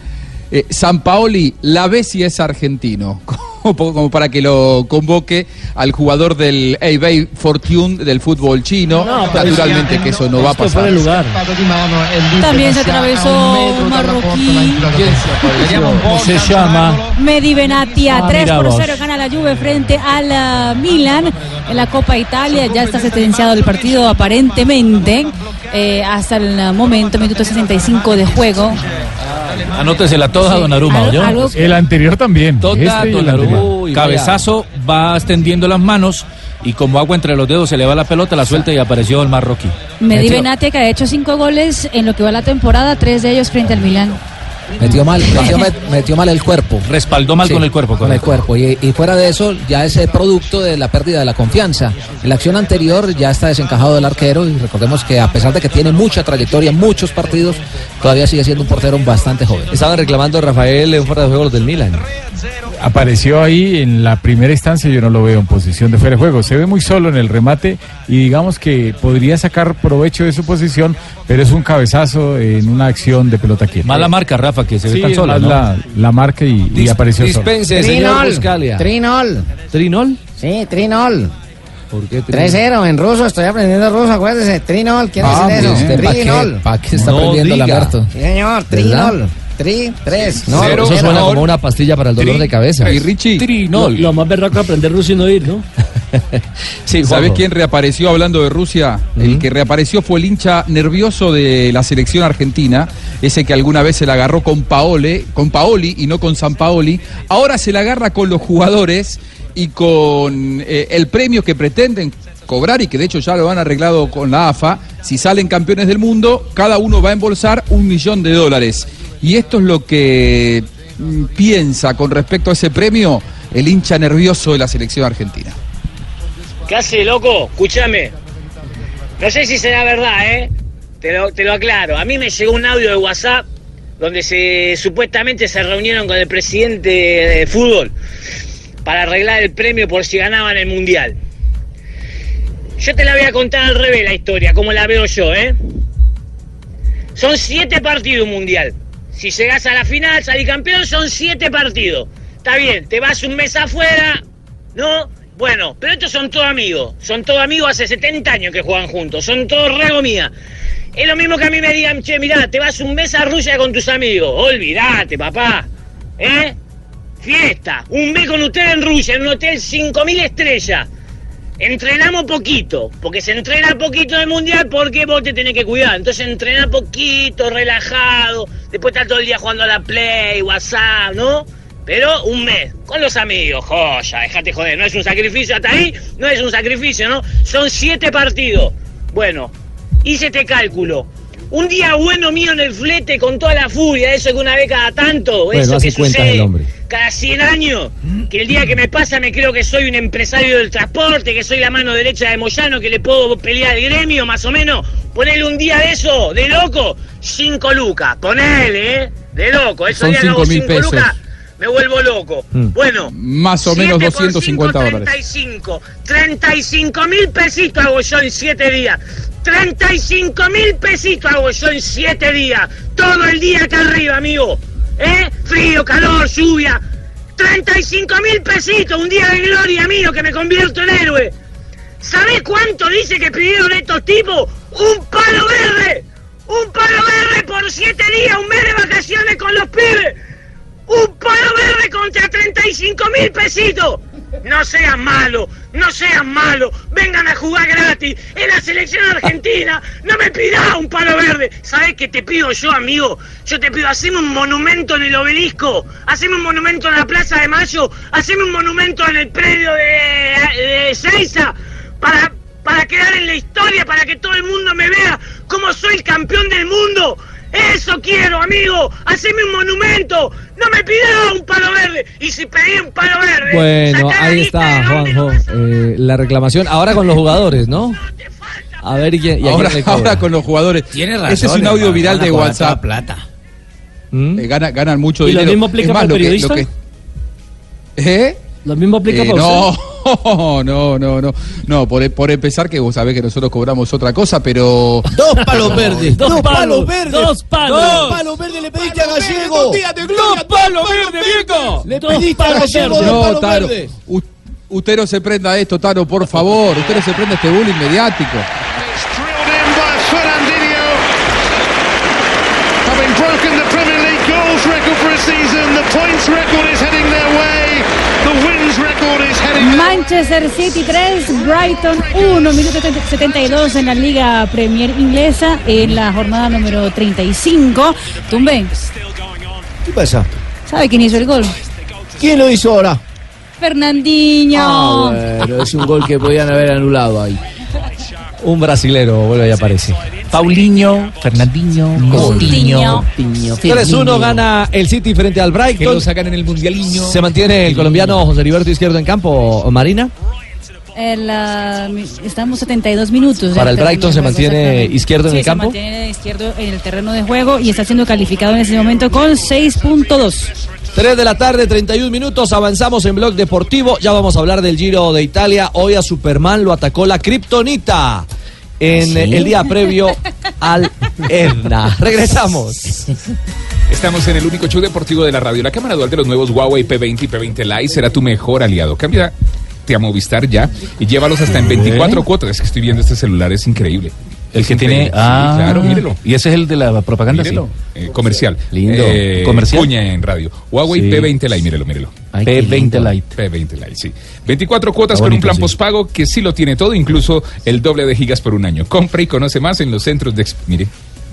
[0.49, 3.21] eh, San Paoli, la ve si es argentino.
[3.75, 9.03] como, como para que lo convoque al jugador del Eibei Fortune del fútbol chino.
[9.05, 10.91] No, Naturalmente que eso no va a pasar.
[10.91, 11.25] lugar.
[12.41, 14.75] También se atravesó un marroquí.
[16.03, 16.95] ¿Cómo se llama?
[17.19, 18.75] Medi Benatia, Ah, 3 mira por vos.
[18.77, 21.31] 0 gana la Juve frente al ah, Milan
[21.69, 22.67] en la Copa Italia.
[22.67, 25.25] Ya está sentenciado el partido aparentemente
[25.73, 28.71] eh, hasta el momento, minuto 65 de juego.
[29.77, 31.09] Anótesela toda, don Aruma,
[31.55, 32.59] El anterior también.
[32.59, 33.29] Tota, Este y el
[33.93, 36.25] Cabezazo, va extendiendo las manos
[36.63, 39.21] y como agua entre los dedos se le va la pelota, la suelta y apareció
[39.21, 39.67] el marroquí.
[39.99, 43.31] Medi Benatia que ha hecho 5 goles en lo que va la temporada, 3 de
[43.31, 44.13] ellos frente al Milan.
[44.79, 45.57] Metió mal, metió,
[45.91, 46.79] metió mal el cuerpo.
[46.89, 48.55] Respaldó mal Sí, con el cuerpo, Con el cuerpo.
[48.55, 51.91] Y, y fuera de eso, ya es producto de la pérdida de la confianza.
[52.23, 55.61] En la acción anterior ya está desencajado el arquero y recordemos que a pesar de
[55.61, 57.57] que tiene mucha trayectoria, muchos partidos,
[58.01, 59.65] todavía sigue siendo un portero bastante joven.
[59.71, 61.91] Estaban reclamando a Rafael en fuera de juego los del Milan.
[62.81, 66.19] Apareció ahí en la primera instancia, yo no lo veo en posición de fuera de
[66.19, 66.43] juego.
[66.43, 67.77] Se ve muy solo en el remate
[68.07, 70.95] y digamos que podría sacar provecho de su posición,
[71.27, 73.87] pero es un cabezazo en una acción de pelota quieta.
[73.87, 75.49] Mala marca, Rafa, que se ve tan sola, más ¿no?
[75.49, 77.45] la, la marca y, apareció solo.
[77.51, 78.77] Dispense, Buscalia.
[78.77, 79.43] Trinol.
[79.71, 80.17] ¿Trinol?
[80.37, 81.31] Sí, Trinol.
[81.89, 82.49] ¿Por qué Trinol?
[82.49, 84.59] 3-0 en ruso, estoy aprendiendo ruso, acuérdese.
[84.61, 85.75] Trinol, ¿quién Ah, decir eso?
[85.87, 86.01] bien.
[86.01, 86.59] ¿Para qué, Trinol.
[86.63, 87.67] pa' qué está No aprendiendo diga.
[87.67, 88.07] Lamberto?
[88.11, 89.29] Sí, señor, Trinol.
[89.57, 90.47] Tri, tres.
[90.47, 90.85] No, Eso cero.
[90.87, 92.91] suena como una pastilla para el dolor de cabeza.
[92.91, 95.63] Y Richie, Lo, lo más berraco es aprender ruso y no ir, ¿no?
[96.85, 98.99] Sí, ¿sabes quién reapareció hablando de Rusia?
[99.17, 102.87] El que reapareció fue el hincha nervioso de la selección argentina,
[103.21, 106.53] ese que alguna vez se la agarró con Paole, con Paoli y no con San
[106.53, 106.99] Paoli.
[107.29, 109.19] Ahora se la agarra con los jugadores
[109.55, 112.13] y con eh, el premio que pretenden
[112.45, 114.77] cobrar y que de hecho ya lo han arreglado con la AFA.
[115.03, 118.87] Si salen campeones del mundo, cada uno va a embolsar un millón de dólares.
[119.21, 120.63] Y esto es lo que
[120.97, 123.21] mm, piensa con respecto a ese premio
[123.53, 125.51] el hincha nervioso de la selección argentina.
[126.67, 127.49] ¿Qué hace, loco?
[127.51, 128.11] Escúchame.
[129.19, 130.49] No sé si será verdad, ¿eh?
[131.01, 131.97] Te lo, te lo aclaro.
[131.97, 133.45] A mí me llegó un audio de WhatsApp
[133.99, 137.91] donde se supuestamente se reunieron con el presidente de fútbol
[138.83, 141.15] para arreglar el premio por si ganaban el mundial.
[142.79, 145.55] Yo te la voy a contar al revés la historia, como la veo yo, ¿eh?
[147.13, 148.73] Son siete partidos mundial.
[149.11, 152.07] Si llegás a la final, salís campeón, son siete partidos.
[152.37, 154.23] Está bien, te vas un mes afuera,
[154.75, 155.09] ¿no?
[155.37, 156.95] Bueno, pero estos son todos amigos.
[156.99, 159.25] Son todos amigos hace 70 años que juegan juntos.
[159.25, 160.31] Son todos rego mía.
[160.95, 163.25] Es lo mismo que a mí me digan, che, mirá, te vas un mes a
[163.25, 164.29] Rusia con tus amigos.
[164.31, 165.67] Olvídate, papá.
[166.19, 166.53] ¿Eh?
[167.19, 167.83] Fiesta.
[167.89, 170.87] Un mes con ustedes en Rusia, en un hotel 5.000 estrellas.
[171.59, 175.95] Entrenamos poquito, porque se entrena poquito en el mundial porque vos te tenés que cuidar.
[175.95, 181.45] Entonces entrena poquito, relajado, después estás todo el día jugando a la Play, WhatsApp, ¿no?
[181.85, 185.93] Pero un mes, con los amigos, joya, déjate joder, no es un sacrificio hasta ahí,
[186.17, 187.21] no es un sacrificio, ¿no?
[187.43, 188.73] Son siete partidos.
[189.13, 189.51] Bueno,
[190.03, 191.05] hice este cálculo.
[191.51, 194.67] Un día bueno mío en el flete con toda la furia, eso que una vez
[194.69, 196.65] cada tanto, Bueno, eso que sucede el hombre.
[196.87, 197.91] cada 100 años,
[198.31, 201.43] que el día que me pasa me creo que soy un empresario del transporte, que
[201.43, 204.85] soy la mano derecha de Moyano, que le puedo pelear el gremio, más o menos.
[205.13, 208.15] Ponele un día de eso, de loco, 5 lucas.
[208.19, 209.11] Ponele, ¿eh?
[209.33, 209.87] De loco.
[209.87, 210.85] Eso Son día no hago 5.000 cinco pesos.
[210.91, 211.15] lucas,
[211.59, 212.45] me vuelvo loco.
[212.51, 212.73] Mm.
[212.73, 213.09] Bueno.
[213.11, 215.09] Más o menos 7 por 250 cinco, dólares.
[215.09, 215.81] 35.
[216.05, 218.99] 35 mil pesitos hago yo en 7 días.
[219.43, 222.69] 35 mil pesitos hago yo en 7 días.
[222.95, 224.59] Todo el día acá arriba, amigo.
[224.99, 225.29] ¿Eh?
[225.45, 226.81] Frío, calor, lluvia.
[227.35, 231.33] 35 mil pesitos, un día de gloria mío que me convierto en héroe.
[231.99, 234.49] ¿Sabés cuánto dice que pidieron estos tipos?
[234.71, 236.03] ¡Un palo verde!
[236.47, 240.15] ¡Un palo verde por 7 días, un mes de vacaciones con los pibes!
[240.93, 243.99] ¡Un palo verde contra 35 mil pesitos!
[244.43, 248.15] No sean malos, no sean malos, vengan a jugar gratis.
[248.35, 251.51] En la selección argentina no me pidas un palo verde.
[251.61, 253.17] ¿Sabes qué te pido yo, amigo?
[253.45, 257.41] Yo te pido, haceme un monumento en el obelisco, haceme un monumento en la Plaza
[257.41, 261.53] de Mayo, haceme un monumento en el predio de, de Seiza,
[261.99, 262.33] para,
[262.63, 266.03] para quedar en la historia, para que todo el mundo me vea como soy el
[266.03, 267.17] campeón del mundo.
[267.53, 268.89] Eso quiero, amigo.
[269.05, 270.31] Haceme un monumento.
[270.57, 272.05] No me pidas un palo verde.
[272.19, 273.51] Y si pedí un palo verde.
[273.53, 275.31] Bueno, ahí está, Juanjo.
[275.53, 276.67] eh, la reclamación.
[276.67, 277.93] Ahora con los jugadores, ¿no?
[278.81, 280.83] A ver, ¿y quién, y a quién Ahora, con los jugadores.
[280.85, 282.81] Tiene Ese es razón, un audio viral de WhatsApp.
[282.81, 283.17] plata.
[284.11, 285.51] Eh, gana- ganan mucho ¿Y lo dinero.
[285.51, 286.47] mismo aplica Es más, para lo que- periodista?
[286.49, 286.67] lo que-
[287.95, 288.37] ¿Eh?
[288.65, 289.53] ¿Lo mismo aplica Eh, para usted?
[289.81, 289.92] No,
[290.63, 291.33] no, no, no.
[291.67, 295.01] No, por, por empezar que vos sabés que nosotros cobramos otra cosa, pero...
[295.15, 296.17] Dos palos verdes.
[296.17, 297.11] Dos palos, verdes.
[297.11, 297.81] dos palos.
[297.81, 299.71] Dos palos verdes le pediste a Gallego.
[300.07, 301.83] ¡Dos palos verdes, viejo!
[301.85, 303.67] Le pediste a Gallego dos No, palos Taro.
[303.67, 303.91] verdes.
[304.69, 306.75] Usted no se prenda a esto, Taro, por favor.
[306.77, 308.37] Usted no se prenda a este bullying mediático.
[310.09, 310.87] Fernandinho.
[312.89, 317.05] Having broken the Premier League goals record for a season, the points record is heading
[317.09, 317.81] their way.
[318.25, 323.95] The wins record is heading their Manchester City 3, Brighton 1, minuto 72 en la
[323.95, 327.95] Liga Premier Inglesa en la jornada número 35.
[328.29, 328.65] Tumbe,
[329.85, 330.25] ¿Qué pasa?
[330.69, 331.45] ¿sabe quién hizo el gol?
[332.19, 332.99] ¿Quién lo hizo ahora?
[333.61, 334.59] Fernandinho.
[334.61, 337.39] Ah, bueno, es un gol que podían haber anulado ahí.
[338.43, 339.95] Un brasilero, vuelve y aparece.
[340.33, 343.03] Paulinho, Fernandinho, Coutinho.
[343.17, 345.93] 3-1 gana el City frente al Que Brighton.
[345.93, 347.03] lo sacan en el mundialiño.
[347.05, 350.09] Se mantiene el colombiano José Heriberto Izquierdo en campo, Marina.
[350.97, 351.29] El,
[351.93, 353.55] mi- estamos 72 minutos.
[353.55, 354.85] Para el Brighton se mantiene.
[354.85, 355.65] Izquierdo en Sí, el campo.
[355.65, 359.11] Se mantiene izquierdo en el terreno de juego y está siendo calificado en ese momento
[359.11, 360.33] con 6.2.
[360.95, 363.99] 3 de la tarde, 31 minutos, avanzamos en Blog Deportivo.
[363.99, 365.69] Ya vamos a hablar del Giro de Italia.
[365.73, 368.25] Hoy a Superman lo atacó la Kryptonita
[368.83, 369.17] en ¿Sí?
[369.17, 370.07] eh, el día previo
[370.59, 370.91] al
[371.29, 371.95] Edna.
[371.99, 373.07] Regresamos.
[373.89, 375.63] Estamos en el único show deportivo de la radio.
[375.63, 378.95] La cámara dual de los nuevos Huawei P20 y P20 Lite será tu mejor aliado.
[378.95, 379.31] Cambia
[379.85, 380.69] te a Movistar ya
[380.99, 382.49] y llévalos hasta en 24 cuotas.
[382.51, 384.11] Es que estoy viendo este celular, es increíble.
[384.53, 385.09] El que tiene.
[385.13, 386.15] Ah, Sí, claro, mírelo.
[386.23, 387.69] Y ese es el de la propaganda, Mírelo.
[387.95, 388.01] sí.
[388.01, 388.55] Eh, comercial.
[388.71, 389.03] Lindo.
[389.07, 389.79] Eh, Comercial.
[389.81, 390.51] Cuña en radio.
[390.71, 391.09] Huawei Sí.
[391.09, 392.09] P20 Lite, mírelo, mírelo.
[392.31, 392.99] Ay, qué P20 lindo.
[393.11, 393.35] Lite.
[393.49, 394.11] P20 Lite, sí.
[394.45, 395.61] 24 cuotas con un plan sí.
[395.61, 398.85] postpago que sí lo tiene todo, incluso el doble de gigas por un año.
[398.85, 400.45] Compra y conoce más en los centros de...
[400.67, 400.87] Mire.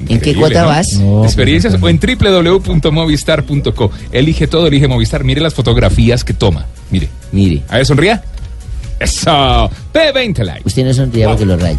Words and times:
¿En 0.08 0.18
qué 0.18 0.34
cuota 0.34 0.62
¿no? 0.62 0.68
vas? 0.68 0.94
No, 0.94 1.24
Experiencias 1.24 1.76
o 1.78 1.88
en 1.88 2.00
www.movistar.co. 2.00 3.90
Elige 4.12 4.46
todo, 4.46 4.66
elige 4.66 4.88
Movistar. 4.88 5.24
Mire 5.24 5.40
las 5.42 5.52
fotografías 5.54 6.24
que 6.24 6.32
toma. 6.32 6.64
Mire. 6.90 7.08
Mire, 7.32 7.62
A 7.68 7.76
ver, 7.76 7.84
sonría. 7.86 8.22
Eso. 8.98 9.70
P20 9.92 10.38
Lite. 10.38 10.62
usted 10.64 10.84
no 10.86 10.94
sonríe 10.94 11.26
porque 11.26 11.44
lo 11.46 11.56
raya. 11.56 11.78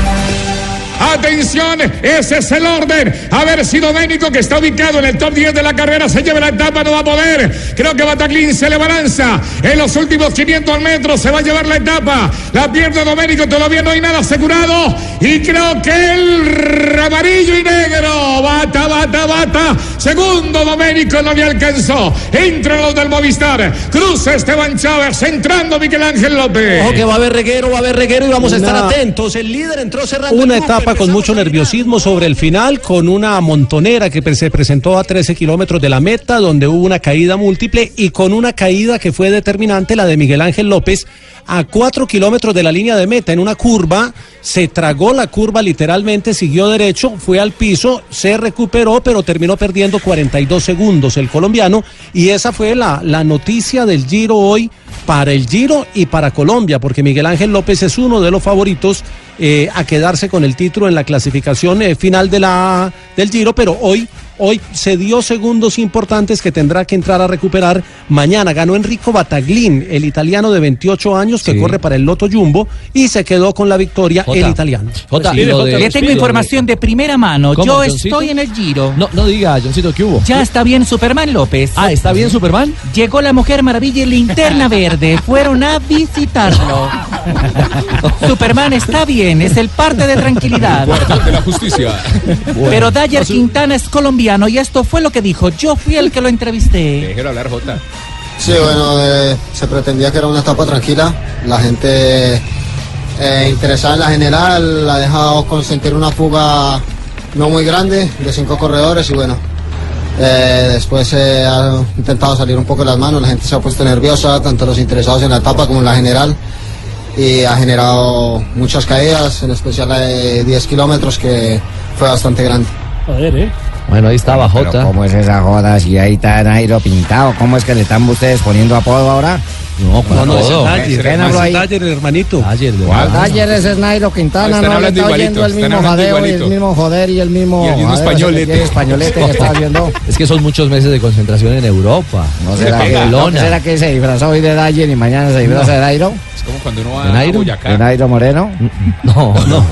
Atención, 1.01 1.81
ese 2.03 2.37
es 2.37 2.51
el 2.51 2.65
orden. 2.65 3.13
A 3.31 3.43
ver 3.43 3.65
si 3.65 3.79
Doménico, 3.79 4.31
que 4.31 4.39
está 4.39 4.59
ubicado 4.59 4.99
en 4.99 5.05
el 5.05 5.17
top 5.17 5.33
10 5.33 5.53
de 5.53 5.63
la 5.63 5.73
carrera, 5.73 6.07
se 6.07 6.21
lleva 6.21 6.39
la 6.39 6.49
etapa, 6.49 6.83
no 6.83 6.91
va 6.91 6.99
a 6.99 7.03
poder. 7.03 7.51
Creo 7.75 7.95
que 7.95 8.03
Bataclín 8.03 8.53
se 8.53 8.69
le 8.69 8.77
balanza. 8.77 9.41
En 9.63 9.77
los 9.77 9.95
últimos 9.95 10.33
500 10.33 10.79
metros 10.81 11.21
se 11.21 11.31
va 11.31 11.39
a 11.39 11.41
llevar 11.41 11.65
la 11.65 11.77
etapa. 11.77 12.29
La 12.53 12.71
pierde 12.71 13.03
Doménico, 13.03 13.47
todavía 13.47 13.81
no 13.81 13.89
hay 13.89 14.01
nada 14.01 14.19
asegurado. 14.19 14.95
Y 15.19 15.39
creo 15.41 15.81
que 15.81 16.13
el 16.13 16.99
amarillo 16.99 17.57
y 17.57 17.63
negro. 17.63 18.41
Bata, 18.41 18.87
bata, 18.87 19.25
bata. 19.25 19.77
Segundo 19.97 20.63
Doménico 20.63 21.21
no 21.21 21.33
le 21.33 21.43
alcanzó. 21.43 22.13
Entra 22.31 22.81
los 22.81 22.95
del 22.95 23.09
Movistar. 23.09 23.71
Cruza 23.89 24.35
Esteban 24.35 24.77
Chávez, 24.77 25.21
entrando 25.23 25.79
Miguel 25.79 26.03
Ángel 26.03 26.35
López. 26.35 26.83
Ojo 26.83 26.93
que 26.93 27.03
va 27.03 27.13
a 27.13 27.15
haber 27.17 27.33
reguero, 27.33 27.69
va 27.69 27.77
a 27.77 27.79
haber 27.79 27.95
reguero 27.95 28.27
y 28.27 28.29
vamos 28.29 28.53
a 28.53 28.57
estar 28.57 28.75
atentos. 28.75 29.35
El 29.35 29.51
líder 29.51 29.79
entró 29.79 30.05
cerrando 30.05 30.41
Una 30.41 30.55
el 30.55 30.61
grupo, 30.61 30.73
con 30.95 31.11
mucho 31.11 31.33
nerviosismo 31.35 31.99
sobre 31.99 32.25
el 32.25 32.35
final, 32.35 32.81
con 32.81 33.07
una 33.07 33.39
montonera 33.41 34.09
que 34.09 34.35
se 34.35 34.51
presentó 34.51 34.97
a 34.97 35.03
13 35.03 35.35
kilómetros 35.35 35.81
de 35.81 35.89
la 35.89 35.99
meta, 35.99 36.39
donde 36.39 36.67
hubo 36.67 36.85
una 36.85 36.99
caída 36.99 37.37
múltiple 37.37 37.91
y 37.95 38.09
con 38.09 38.33
una 38.33 38.53
caída 38.53 38.99
que 38.99 39.11
fue 39.11 39.29
determinante, 39.31 39.95
la 39.95 40.05
de 40.05 40.17
Miguel 40.17 40.41
Ángel 40.41 40.69
López, 40.69 41.07
a 41.47 41.63
4 41.63 42.07
kilómetros 42.07 42.53
de 42.53 42.63
la 42.63 42.71
línea 42.71 42.95
de 42.95 43.07
meta, 43.07 43.33
en 43.33 43.39
una 43.39 43.55
curva, 43.55 44.13
se 44.41 44.67
tragó 44.67 45.13
la 45.13 45.27
curva 45.27 45.61
literalmente, 45.61 46.33
siguió 46.33 46.67
derecho, 46.69 47.13
fue 47.17 47.39
al 47.39 47.51
piso, 47.51 48.01
se 48.09 48.37
recuperó, 48.37 49.01
pero 49.03 49.23
terminó 49.23 49.57
perdiendo 49.57 49.99
42 49.99 50.63
segundos 50.63 51.17
el 51.17 51.29
colombiano. 51.29 51.83
Y 52.13 52.29
esa 52.29 52.51
fue 52.51 52.75
la, 52.75 53.01
la 53.03 53.23
noticia 53.23 53.85
del 53.85 54.05
Giro 54.05 54.37
hoy 54.37 54.69
para 55.05 55.31
el 55.31 55.47
Giro 55.47 55.87
y 55.93 56.05
para 56.05 56.31
Colombia, 56.31 56.79
porque 56.79 57.03
Miguel 57.03 57.25
Ángel 57.25 57.51
López 57.51 57.83
es 57.83 57.97
uno 57.97 58.21
de 58.21 58.31
los 58.31 58.41
favoritos 58.41 59.03
eh, 59.39 59.69
a 59.73 59.83
quedarse 59.83 60.29
con 60.29 60.43
el 60.43 60.55
título 60.55 60.87
en 60.87 60.95
la 60.95 61.03
clasificación 61.03 61.81
eh, 61.81 61.95
final 61.95 62.29
de 62.29 62.39
la, 62.39 62.93
del 63.15 63.29
Giro, 63.29 63.55
pero 63.55 63.77
hoy, 63.81 64.07
hoy 64.43 64.59
se 64.73 64.97
dio 64.97 65.21
segundos 65.21 65.77
importantes 65.79 66.41
que 66.41 66.51
tendrá 66.51 66.83
que 66.85 66.95
entrar 66.95 67.21
a 67.21 67.27
recuperar. 67.27 67.83
Mañana 68.09 68.53
ganó 68.53 68.75
Enrico 68.75 69.11
Bataglin, 69.11 69.87
el 69.89 70.03
italiano 70.03 70.51
de 70.51 70.59
28 70.59 71.15
años 71.15 71.43
que 71.43 71.57
corre 71.59 71.77
para 71.79 71.95
el 71.95 72.01
Loto 72.03 72.27
Jumbo 72.29 72.67
y 72.93 73.07
se 73.07 73.23
quedó 73.23 73.53
con 73.53 73.69
la 73.69 73.77
victoria 73.77 74.23
Jota. 74.23 74.39
el 74.39 74.49
italiano. 74.49 74.89
Jota, 75.09 75.31
Pues 75.31 75.43
sí, 75.43 75.49
lo 75.49 75.63
de- 75.63 75.79
Le 75.79 75.89
tengo 75.89 76.11
información 76.11 76.65
de 76.65 76.75
primera 76.77 77.17
mano. 77.17 77.53
¿Cómo, 77.53 77.65
Yo 77.65 77.73
Johncito? 77.75 78.07
estoy 78.15 78.29
en 78.31 78.39
el 78.39 78.53
Giro. 78.53 78.93
No, 78.97 79.07
no 79.13 79.25
diga, 79.27 79.59
Johncito, 79.61 79.93
¿qué 79.93 80.03
hubo? 80.03 80.23
Ya 80.25 80.41
está 80.41 80.63
bien 80.63 80.85
Superman 80.85 81.31
López. 81.33 81.73
Ah, 81.75 81.91
¿está 81.91 82.11
bien 82.11 82.29
Superman? 82.31 82.73
Llegó 82.95 83.21
la 83.21 83.33
Mujer 83.33 83.61
Maravilla 83.63 84.03
y 84.03 84.05
Linterna 84.07 84.67
Verde. 84.69 85.19
Fueron 85.23 85.63
a 85.63 85.77
visitarlo. 85.79 86.89
Superman 88.27 88.73
está 88.73 89.05
bien, 89.05 89.41
es 89.41 89.57
el 89.57 89.69
parte 89.69 90.07
de 90.07 90.15
tranquilidad. 90.15 90.87
De 90.87 91.31
la 91.31 91.41
justicia. 91.41 91.93
Pero 92.69 92.89
Dyer 92.91 93.23
Quintana 93.25 93.75
es 93.75 93.83
colombiano 93.83 94.30
y 94.47 94.57
esto 94.57 94.83
fue 94.83 95.01
lo 95.01 95.09
que 95.09 95.21
dijo. 95.21 95.49
Yo 95.49 95.75
fui 95.75 95.95
el 95.95 96.11
que 96.11 96.21
lo 96.21 96.29
entrevisté. 96.29 97.01
Déjelo 97.07 97.29
hablar, 97.29 97.49
Jota. 97.49 97.77
Sí, 98.37 98.53
bueno, 98.59 98.95
eh, 98.99 99.35
se 99.53 99.67
pretendía 99.67 100.11
que 100.11 100.17
era 100.17 100.27
una 100.27 100.39
etapa 100.39 100.65
tranquila. 100.65 101.13
La 101.45 101.59
gente 101.59 102.41
eh, 103.19 103.47
interesada 103.49 103.93
en 103.93 103.99
la 103.99 104.07
general 104.07 104.87
la 104.87 104.95
ha 104.95 104.99
dejado 104.99 105.45
consentir 105.45 105.93
una 105.93 106.09
fuga 106.09 106.81
no 107.35 107.49
muy 107.49 107.63
grande 107.63 108.09
de 108.19 108.33
cinco 108.33 108.57
corredores 108.57 109.09
y 109.09 109.13
bueno, 109.13 109.37
eh, 110.19 110.69
después 110.73 111.07
se 111.07 111.45
ha 111.45 111.83
intentado 111.97 112.35
salir 112.35 112.57
un 112.57 112.65
poco 112.65 112.83
de 112.83 112.91
las 112.91 112.97
manos. 112.97 113.21
La 113.21 113.27
gente 113.27 113.45
se 113.45 113.55
ha 113.55 113.59
puesto 113.59 113.83
nerviosa, 113.83 114.41
tanto 114.41 114.65
los 114.65 114.79
interesados 114.79 115.21
en 115.23 115.29
la 115.29 115.37
etapa 115.37 115.67
como 115.67 115.79
en 115.79 115.85
la 115.85 115.95
general. 115.95 116.35
Y 117.17 117.43
ha 117.43 117.55
generado 117.57 118.41
muchas 118.55 118.85
caídas, 118.85 119.43
en 119.43 119.51
especial 119.51 119.89
la 119.89 119.99
de 119.99 120.43
10 120.45 120.67
kilómetros 120.67 121.19
que 121.19 121.59
fue 121.97 122.07
bastante 122.07 122.43
grande. 122.43 122.67
A 123.07 123.11
ver, 123.11 123.35
¿eh? 123.35 123.51
Bueno, 123.91 124.07
ahí 124.07 124.15
estaba 124.15 124.47
Jota. 124.47 124.83
¿Cómo 124.83 125.03
es 125.03 125.13
esa 125.13 125.41
joda 125.41 125.77
si 125.77 125.97
ahí 125.97 126.13
está 126.13 126.41
Nairo 126.43 126.79
pintado? 126.79 127.35
¿Cómo 127.37 127.57
es 127.57 127.65
que 127.65 127.75
le 127.75 127.81
están 127.81 128.07
ustedes 128.07 128.41
poniendo 128.41 128.73
apodo 128.77 129.11
ahora? 129.11 129.37
No, 129.79 130.03
No, 130.13 130.25
no, 130.25 130.37
es. 130.37 130.47
Dyer, 130.87 131.01
¿Quién 131.01 131.21
habló 131.21 131.39
ahí? 131.39 131.55
hermanito. 131.55 132.43
Ayer, 132.45 132.73
de 132.73 132.85
¿Cuál 132.85 133.11
Dyer 133.11 133.49
ese 133.49 133.71
es 133.71 133.77
Nairo 133.77 134.11
Quintana? 134.13 134.57
Están 134.57 134.61
no, 134.63 134.69
le 134.69 134.75
hablando 134.75 134.99
está 135.01 135.07
igualito, 135.15 135.41
oyendo 135.41 135.45
el 135.45 135.69
mismo 135.69 135.81
jadeo 135.89 136.25
y 136.25 136.29
el 136.31 136.47
mismo 136.47 136.75
joder 136.75 137.09
y 137.09 137.19
el 137.19 137.29
mismo... 137.29 137.65
Y 137.65 137.69
el 137.69 137.77
mismo 137.77 137.93
españolete. 137.93 138.63
españolete 138.63 139.13
que 139.25 139.31
está 139.31 139.53
viendo. 139.53 139.91
Es 140.07 140.17
que 140.17 140.27
son 140.27 140.43
muchos 140.43 140.69
meses 140.69 140.91
de 140.91 140.99
concentración 140.99 141.53
en 141.53 141.65
Europa. 141.65 142.25
¿No 142.45 142.55
Se 142.57 142.63
será, 142.65 142.79
que. 142.83 142.93
¿no 143.05 143.11
Lona. 143.11 143.39
será 143.39 143.59
que 143.61 143.77
se 143.77 143.91
disfrazó 143.91 144.29
hoy 144.29 144.41
de 144.41 144.53
Dyer 144.55 144.89
y 144.89 144.95
mañana 144.95 145.29
se 145.31 145.39
disfraza 145.39 145.67
No. 145.67 145.73
de 145.73 145.79
Nairo? 145.79 146.13
Es 146.35 146.43
como 146.43 146.57
cuando 146.59 146.81
uno 146.81 146.93
va 146.95 147.11
¿De 147.11 147.29
a? 147.29 147.31
Boyacá. 147.31 147.69
¿De 147.71 147.77
Nairo 147.77 148.07
Moreno? 148.07 148.51
No, 149.03 149.33
no. 149.47 149.65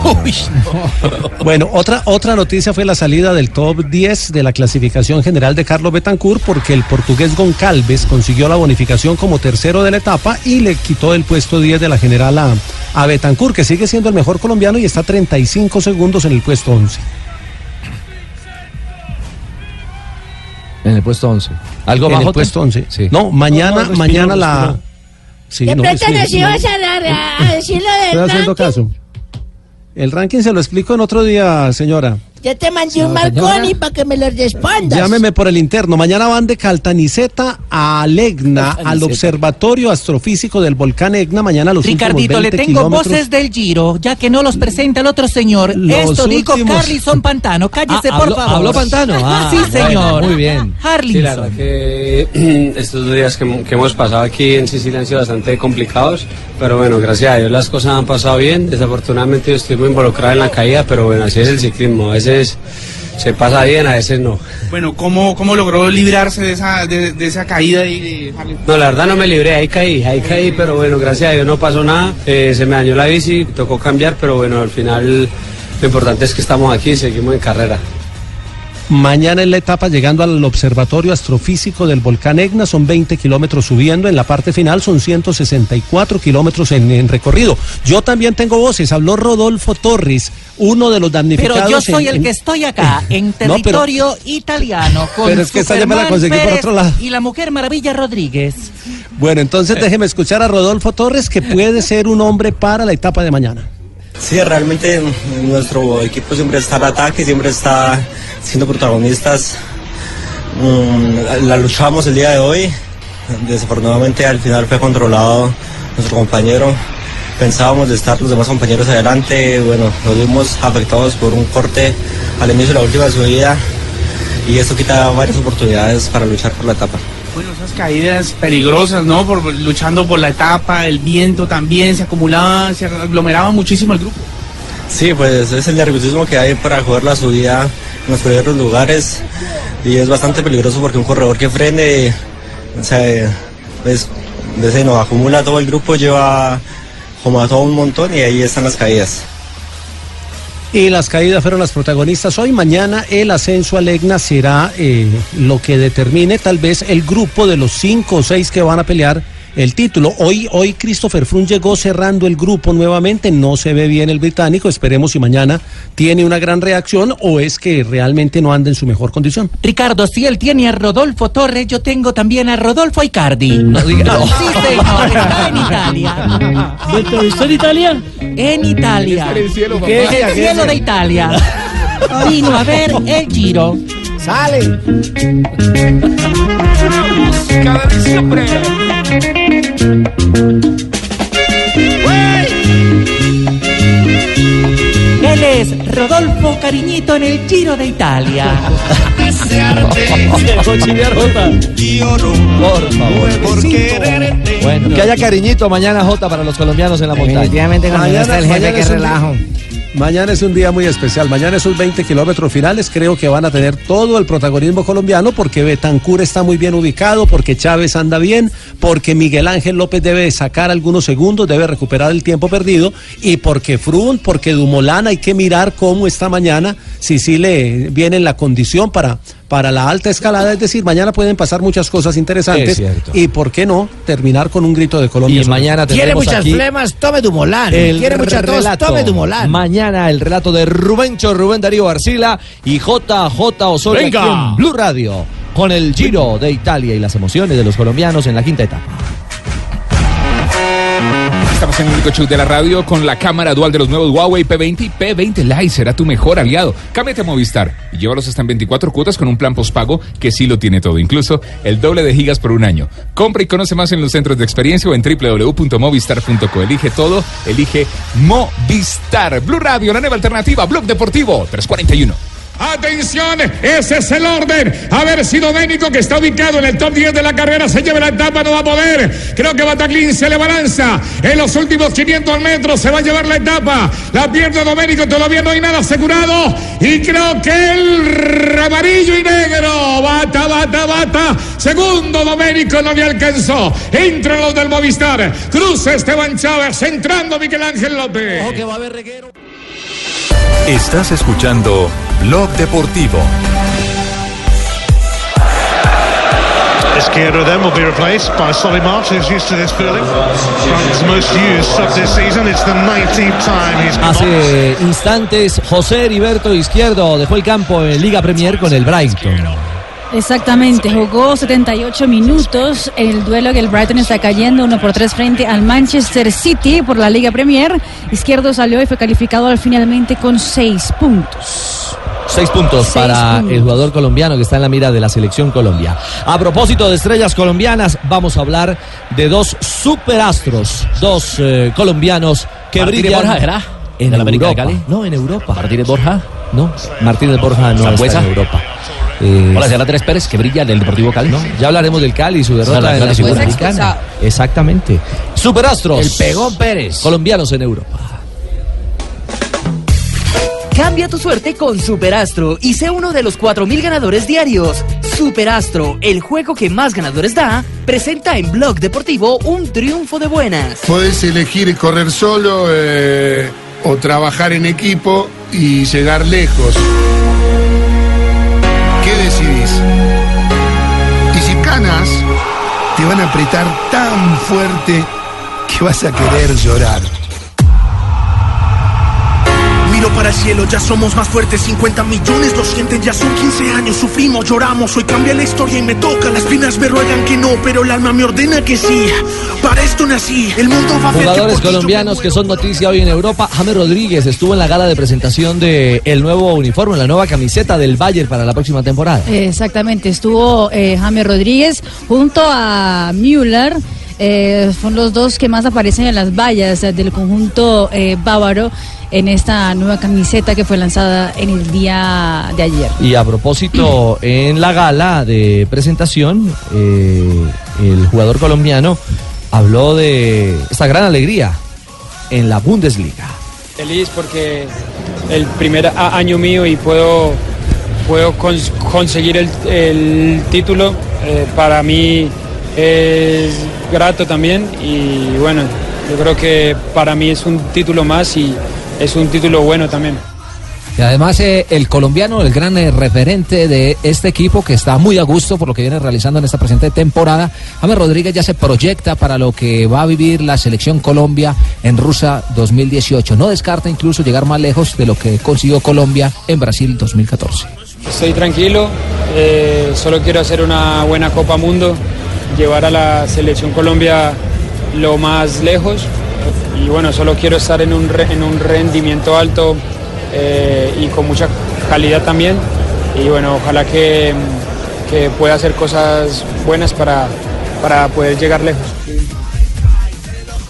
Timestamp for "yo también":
87.86-88.34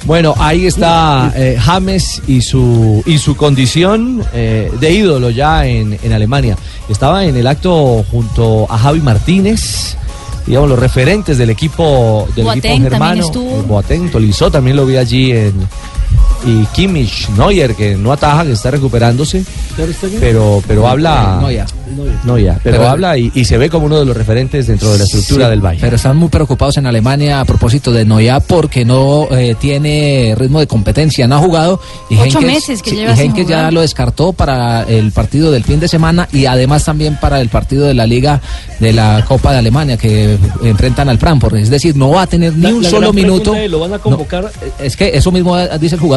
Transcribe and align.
Bueno, 0.06 0.34
ahí 0.40 0.66
está 0.66 1.32
eh, 1.36 1.56
James 1.62 2.22
y 2.26 2.42
su, 2.42 3.04
y 3.06 3.20
su 3.20 3.36
condición 3.36 4.24
eh, 4.34 4.72
de 4.80 4.92
ídolo 4.92 5.30
ya 5.30 5.68
en, 5.68 6.00
en 6.02 6.14
Alemania. 6.14 6.58
Estaba 6.90 7.26
en 7.26 7.36
el 7.38 7.46
acto 7.46 8.04
junto 8.10 8.66
a 8.72 8.78
Javi 8.80 9.02
Martínez, 9.02 9.96
digamos, 10.50 10.68
los 10.68 10.80
referentes 10.80 11.38
del 11.38 11.52
equipo 11.52 12.28
del 12.36 12.46
Boateng 12.46 12.72
equipo 12.72 12.90
germano. 12.90 13.22
estuvo. 13.22 13.62
Boateng, 13.64 14.10
Tolizó 14.10 14.50
también 14.50 14.76
lo 14.76 14.86
vi 14.86 14.98
allí 14.98 15.32
en 15.32 15.54
y 16.46 16.66
Kimmich, 16.68 17.30
Neuer, 17.38 17.76
que 17.76 17.96
no 17.96 18.12
ataja, 18.14 18.44
que 18.46 18.54
está 18.54 18.72
recuperándose, 18.72 19.44
pero, 20.20 20.62
pero 20.68 20.88
habla... 20.88 21.40
Pero, 22.26 22.60
Pero- 22.64 22.88
habla 22.88 23.18
y, 23.18 23.32
y 23.34 23.46
se 23.46 23.58
ve 23.58 23.70
como 23.70 23.88
uno 23.88 24.00
de 24.00 24.06
los 24.06 24.16
referentes 24.16 24.68
dentro 24.68 24.92
de 24.92 25.00
la 25.00 25.04
estructura 25.06 25.46
Sí, 25.46 25.50
del 25.50 25.60
Bayern. 25.62 25.82
Pero 25.82 25.96
están 25.96 26.18
muy 26.18 26.30
preocupados 26.30 26.78
en 26.78 26.86
Alemania 26.86 27.40
a 27.42 27.46
propósito 27.46 27.92
de 27.92 28.06
Noya 28.06 28.40
porque 28.40 28.86
no 28.86 29.28
eh, 29.32 29.56
tiene 29.60 30.36
ritmo 30.38 30.60
de 30.60 30.68
competencia, 30.68 31.28
no 31.28 31.36
ha 31.36 31.40
jugado. 31.40 31.82
Y 32.10 32.18
Ocho 32.18 32.40
Henkes- 32.40 32.46
meses 32.46 32.82
que 32.84 32.92
sí, 32.92 32.96
lleva 32.98 33.14
y 33.14 33.16
sin 33.16 33.26
Henkes 33.32 33.48
ya 33.48 33.58
jugar. 33.58 33.74
lo 33.74 33.82
descartó 33.82 34.34
para 34.34 34.84
el 34.84 35.12
partido 35.12 35.52
del 35.52 35.64
fin 35.64 35.80
de 35.80 35.88
semana 35.88 36.28
y 36.32 36.46
además 36.46 36.86
también 36.86 37.18
para 37.20 37.42
el 37.42 37.50
partido 37.50 37.86
de 37.88 37.96
la 37.96 38.06
Liga 38.06 38.40
de 38.80 38.94
la 38.94 39.26
Copa 39.28 39.52
de 39.52 39.58
Alemania 39.60 39.98
que 39.98 40.38
enfrentan 40.64 41.10
al 41.10 41.18
Frankfurt. 41.18 41.56
Es 41.56 41.70
decir, 41.72 41.96
no 41.96 42.12
va 42.12 42.24
a 42.24 42.28
tener 42.28 42.54
ni 42.54 42.62
La- 42.64 42.70
un 42.76 42.84
la 42.84 42.90
solo 42.90 43.14
minuto. 43.14 43.56
es, 43.56 43.70
¿Lo 43.70 43.80
van 43.80 43.94
a 43.94 43.98
No, 43.98 44.02
convocar? 44.04 44.52
es 44.80 44.96
que 44.96 45.10
eso 45.18 45.32
mismo 45.32 45.58
dice 45.80 45.96
el 45.96 46.02
jugador, 46.02 46.09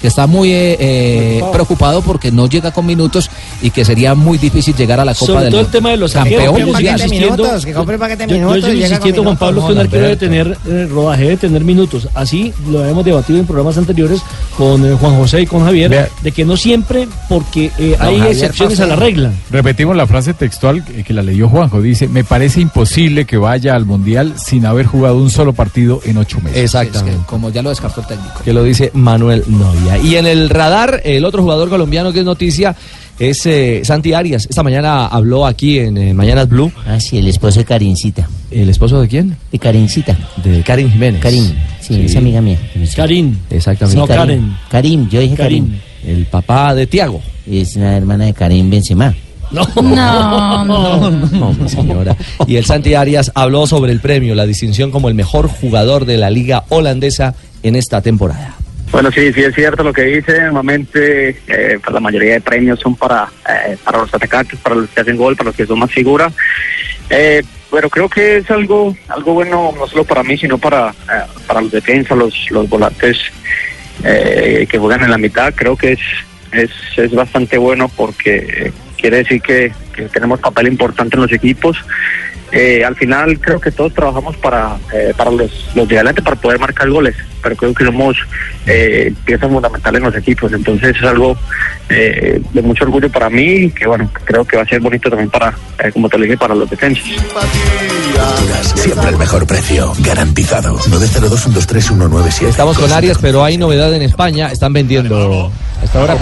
que 0.00 0.08
está 0.08 0.26
muy 0.26 0.52
eh, 0.52 0.76
eh, 0.78 1.42
preocupado 1.52 2.02
porque 2.02 2.30
no 2.30 2.46
llega 2.48 2.70
con 2.72 2.84
minutos 2.86 3.30
y 3.62 3.70
que 3.70 3.84
sería 3.84 4.14
muy 4.14 4.38
difícil 4.38 4.74
llegar 4.76 5.00
a 5.00 5.04
la 5.04 5.14
Copa 5.14 5.26
Sobre 5.26 5.44
del 5.44 5.50
todo 5.50 5.60
el 5.62 5.66
tema 5.68 5.90
de 5.90 5.96
los 5.96 6.12
campeón 6.12 6.54
mundial. 6.66 7.00
insistiendo- 7.00 7.60
que 7.64 7.72
compre 7.72 7.98
paquete 7.98 8.26
de 8.26 8.32
yo- 8.32 8.36
yo 8.36 8.48
minutos 8.48 8.70
insistiendo, 8.70 9.22
Juan 9.22 9.24
minutos. 9.24 9.38
Pablo, 9.38 9.66
que 9.66 9.72
un 9.72 9.78
arquero 9.78 10.02
debe 10.04 10.16
tener 10.16 10.58
eh, 10.66 10.88
rodaje, 10.90 11.22
debe 11.22 11.36
tener 11.36 11.64
minutos. 11.64 12.08
Así 12.14 12.52
lo 12.70 12.80
habíamos 12.80 13.04
debatido 13.04 13.38
en 13.38 13.46
programas 13.46 13.78
anteriores 13.78 14.20
con 14.56 14.84
eh, 14.84 14.96
Juan 15.00 15.16
José 15.16 15.42
y 15.42 15.46
con 15.46 15.64
Javier, 15.64 15.90
Vea. 15.90 16.08
de 16.22 16.32
que 16.32 16.44
no 16.44 16.56
siempre, 16.56 17.08
porque 17.28 17.70
eh, 17.78 17.96
No, 17.98 18.04
hay 18.06 18.18
Javier 18.18 18.32
excepciones 18.36 18.80
a 18.80 18.86
la 18.86 18.96
regla. 18.96 19.32
Repetimos 19.50 19.96
la 19.96 20.06
frase 20.06 20.34
textual 20.34 20.84
que 20.84 21.04
que 21.04 21.12
la 21.12 21.22
leyó 21.22 21.48
Juanjo. 21.48 21.80
Dice, 21.82 22.08
me 22.08 22.24
parece 22.24 22.60
imposible 22.60 23.24
que 23.26 23.36
vaya 23.36 23.74
al 23.74 23.84
Mundial 23.84 24.34
sin 24.36 24.64
haber 24.66 24.86
jugado 24.86 25.16
un 25.18 25.30
solo 25.30 25.52
partido 25.52 26.00
en 26.04 26.16
ocho 26.18 26.40
meses. 26.40 26.58
Exactamente. 26.64 27.20
como 27.26 27.50
ya 27.50 27.62
lo 27.62 27.68
descartó 27.70 28.00
el 28.00 28.06
técnico. 28.06 28.40
que 28.44 28.52
lo 28.52 28.62
dice 28.62 28.90
Manuel 28.94 29.33
Novia. 29.46 29.98
Y 29.98 30.16
en 30.16 30.26
el 30.26 30.48
radar, 30.50 31.00
el 31.04 31.24
otro 31.24 31.42
jugador 31.42 31.68
colombiano 31.68 32.12
que 32.12 32.20
es 32.20 32.24
noticia 32.24 32.76
es 33.18 33.44
eh, 33.46 33.82
Santi 33.84 34.12
Arias. 34.12 34.46
Esta 34.48 34.62
mañana 34.62 35.06
habló 35.06 35.46
aquí 35.46 35.78
en 35.78 35.96
eh, 35.96 36.14
Mañanas 36.14 36.48
Blue. 36.48 36.70
Ah, 36.86 37.00
sí, 37.00 37.18
el 37.18 37.28
esposo 37.28 37.60
de 37.60 37.64
Karincita. 37.64 38.28
¿El 38.50 38.68
esposo 38.68 39.00
de 39.00 39.08
quién? 39.08 39.36
De 39.52 39.58
Karincita. 39.58 40.16
De 40.42 40.62
Karim 40.62 40.90
Jiménez. 40.90 41.20
Karim, 41.20 41.44
sí, 41.80 41.94
Sí. 41.94 42.02
es 42.06 42.16
amiga 42.16 42.40
mía. 42.40 42.58
Karim. 42.96 43.36
Exactamente. 43.50 44.00
Sí, 44.00 44.08
Karim. 44.08 44.54
Karim, 44.70 45.08
yo 45.08 45.20
dije 45.20 45.34
Karim. 45.36 45.78
El 46.06 46.26
papá 46.26 46.74
de 46.74 46.86
Tiago. 46.86 47.20
Es 47.50 47.76
la 47.76 47.96
hermana 47.96 48.24
de 48.26 48.34
Karim 48.34 48.68
Benzema. 48.70 49.14
No, 49.50 49.62
no, 49.82 50.64
no, 50.64 51.10
no, 51.10 51.52
mi 51.52 51.68
señora. 51.68 52.16
Y 52.46 52.56
el 52.56 52.64
Santi 52.64 52.94
Arias 52.94 53.30
habló 53.34 53.66
sobre 53.66 53.92
el 53.92 54.00
premio, 54.00 54.34
la 54.34 54.46
distinción 54.46 54.90
como 54.90 55.08
el 55.08 55.14
mejor 55.14 55.48
jugador 55.48 56.04
de 56.06 56.16
la 56.16 56.30
liga 56.30 56.64
holandesa 56.70 57.34
en 57.62 57.76
esta 57.76 58.00
temporada. 58.00 58.56
Bueno, 58.94 59.10
sí, 59.10 59.32
sí 59.32 59.42
es 59.42 59.52
cierto 59.56 59.82
lo 59.82 59.92
que 59.92 60.04
dice. 60.04 60.40
Normalmente 60.42 61.30
eh, 61.48 61.80
pues 61.82 61.92
la 61.92 61.98
mayoría 61.98 62.34
de 62.34 62.40
premios 62.40 62.78
son 62.78 62.94
para, 62.94 63.28
eh, 63.48 63.76
para 63.82 63.98
los 63.98 64.14
atacantes, 64.14 64.56
para 64.60 64.76
los 64.76 64.88
que 64.88 65.00
hacen 65.00 65.16
gol, 65.16 65.34
para 65.34 65.48
los 65.48 65.56
que 65.56 65.66
son 65.66 65.80
más 65.80 65.90
figuras. 65.90 66.32
Eh, 67.10 67.42
pero 67.72 67.90
creo 67.90 68.08
que 68.08 68.36
es 68.36 68.48
algo 68.52 68.96
algo 69.08 69.34
bueno 69.34 69.74
no 69.76 69.88
solo 69.88 70.04
para 70.04 70.22
mí, 70.22 70.38
sino 70.38 70.58
para, 70.58 70.90
eh, 70.90 71.24
para 71.44 71.60
los 71.60 71.72
defensas, 71.72 72.16
los, 72.16 72.48
los 72.52 72.68
volantes 72.68 73.18
eh, 74.04 74.64
que 74.70 74.78
juegan 74.78 75.02
en 75.02 75.10
la 75.10 75.18
mitad. 75.18 75.52
Creo 75.56 75.76
que 75.76 75.94
es, 75.94 76.00
es, 76.52 76.70
es 76.96 77.12
bastante 77.12 77.58
bueno 77.58 77.90
porque 77.96 78.72
quiere 78.96 79.16
decir 79.16 79.42
que, 79.42 79.72
que 79.92 80.02
tenemos 80.02 80.38
papel 80.38 80.68
importante 80.68 81.16
en 81.16 81.22
los 81.22 81.32
equipos. 81.32 81.76
Eh, 82.56 82.84
al 82.84 82.94
final 82.94 83.40
creo 83.40 83.60
que 83.60 83.72
todos 83.72 83.92
trabajamos 83.92 84.36
para, 84.36 84.76
eh, 84.94 85.12
para 85.16 85.32
los, 85.32 85.50
los 85.74 85.88
de 85.88 85.96
adelante 85.96 86.22
para 86.22 86.36
poder 86.36 86.60
marcar 86.60 86.88
goles, 86.88 87.16
pero 87.42 87.56
creo 87.56 87.74
que 87.74 87.84
somos 87.84 88.16
eh, 88.64 89.12
piezas 89.24 89.50
fundamentales 89.50 89.98
en 89.98 90.06
los 90.06 90.16
equipos, 90.16 90.52
entonces 90.52 90.96
es 90.96 91.02
algo 91.02 91.36
eh, 91.88 92.40
de 92.52 92.62
mucho 92.62 92.84
orgullo 92.84 93.10
para 93.10 93.28
mí, 93.28 93.70
que 93.70 93.86
bueno, 93.88 94.08
creo 94.24 94.44
que 94.44 94.56
va 94.56 94.62
a 94.62 94.66
ser 94.66 94.80
bonito 94.80 95.10
también 95.10 95.28
para, 95.30 95.52
eh, 95.82 95.90
como 95.92 96.08
te 96.08 96.16
dije, 96.18 96.36
para 96.38 96.54
los 96.54 96.70
defensas. 96.70 97.04
Siempre 98.74 99.08
el 99.10 99.16
mejor 99.16 99.46
precio, 99.46 99.92
garantizado. 99.98 100.78
902-123-197. 100.78 102.48
Estamos 102.48 102.78
con 102.78 102.92
Arias, 102.92 103.18
pero 103.20 103.44
hay 103.44 103.58
novedad 103.58 103.92
en 103.92 104.02
España. 104.02 104.50
Están 104.52 104.72
vendiendo 104.72 105.50
hasta 105.82 106.00
ahora. 106.00 106.16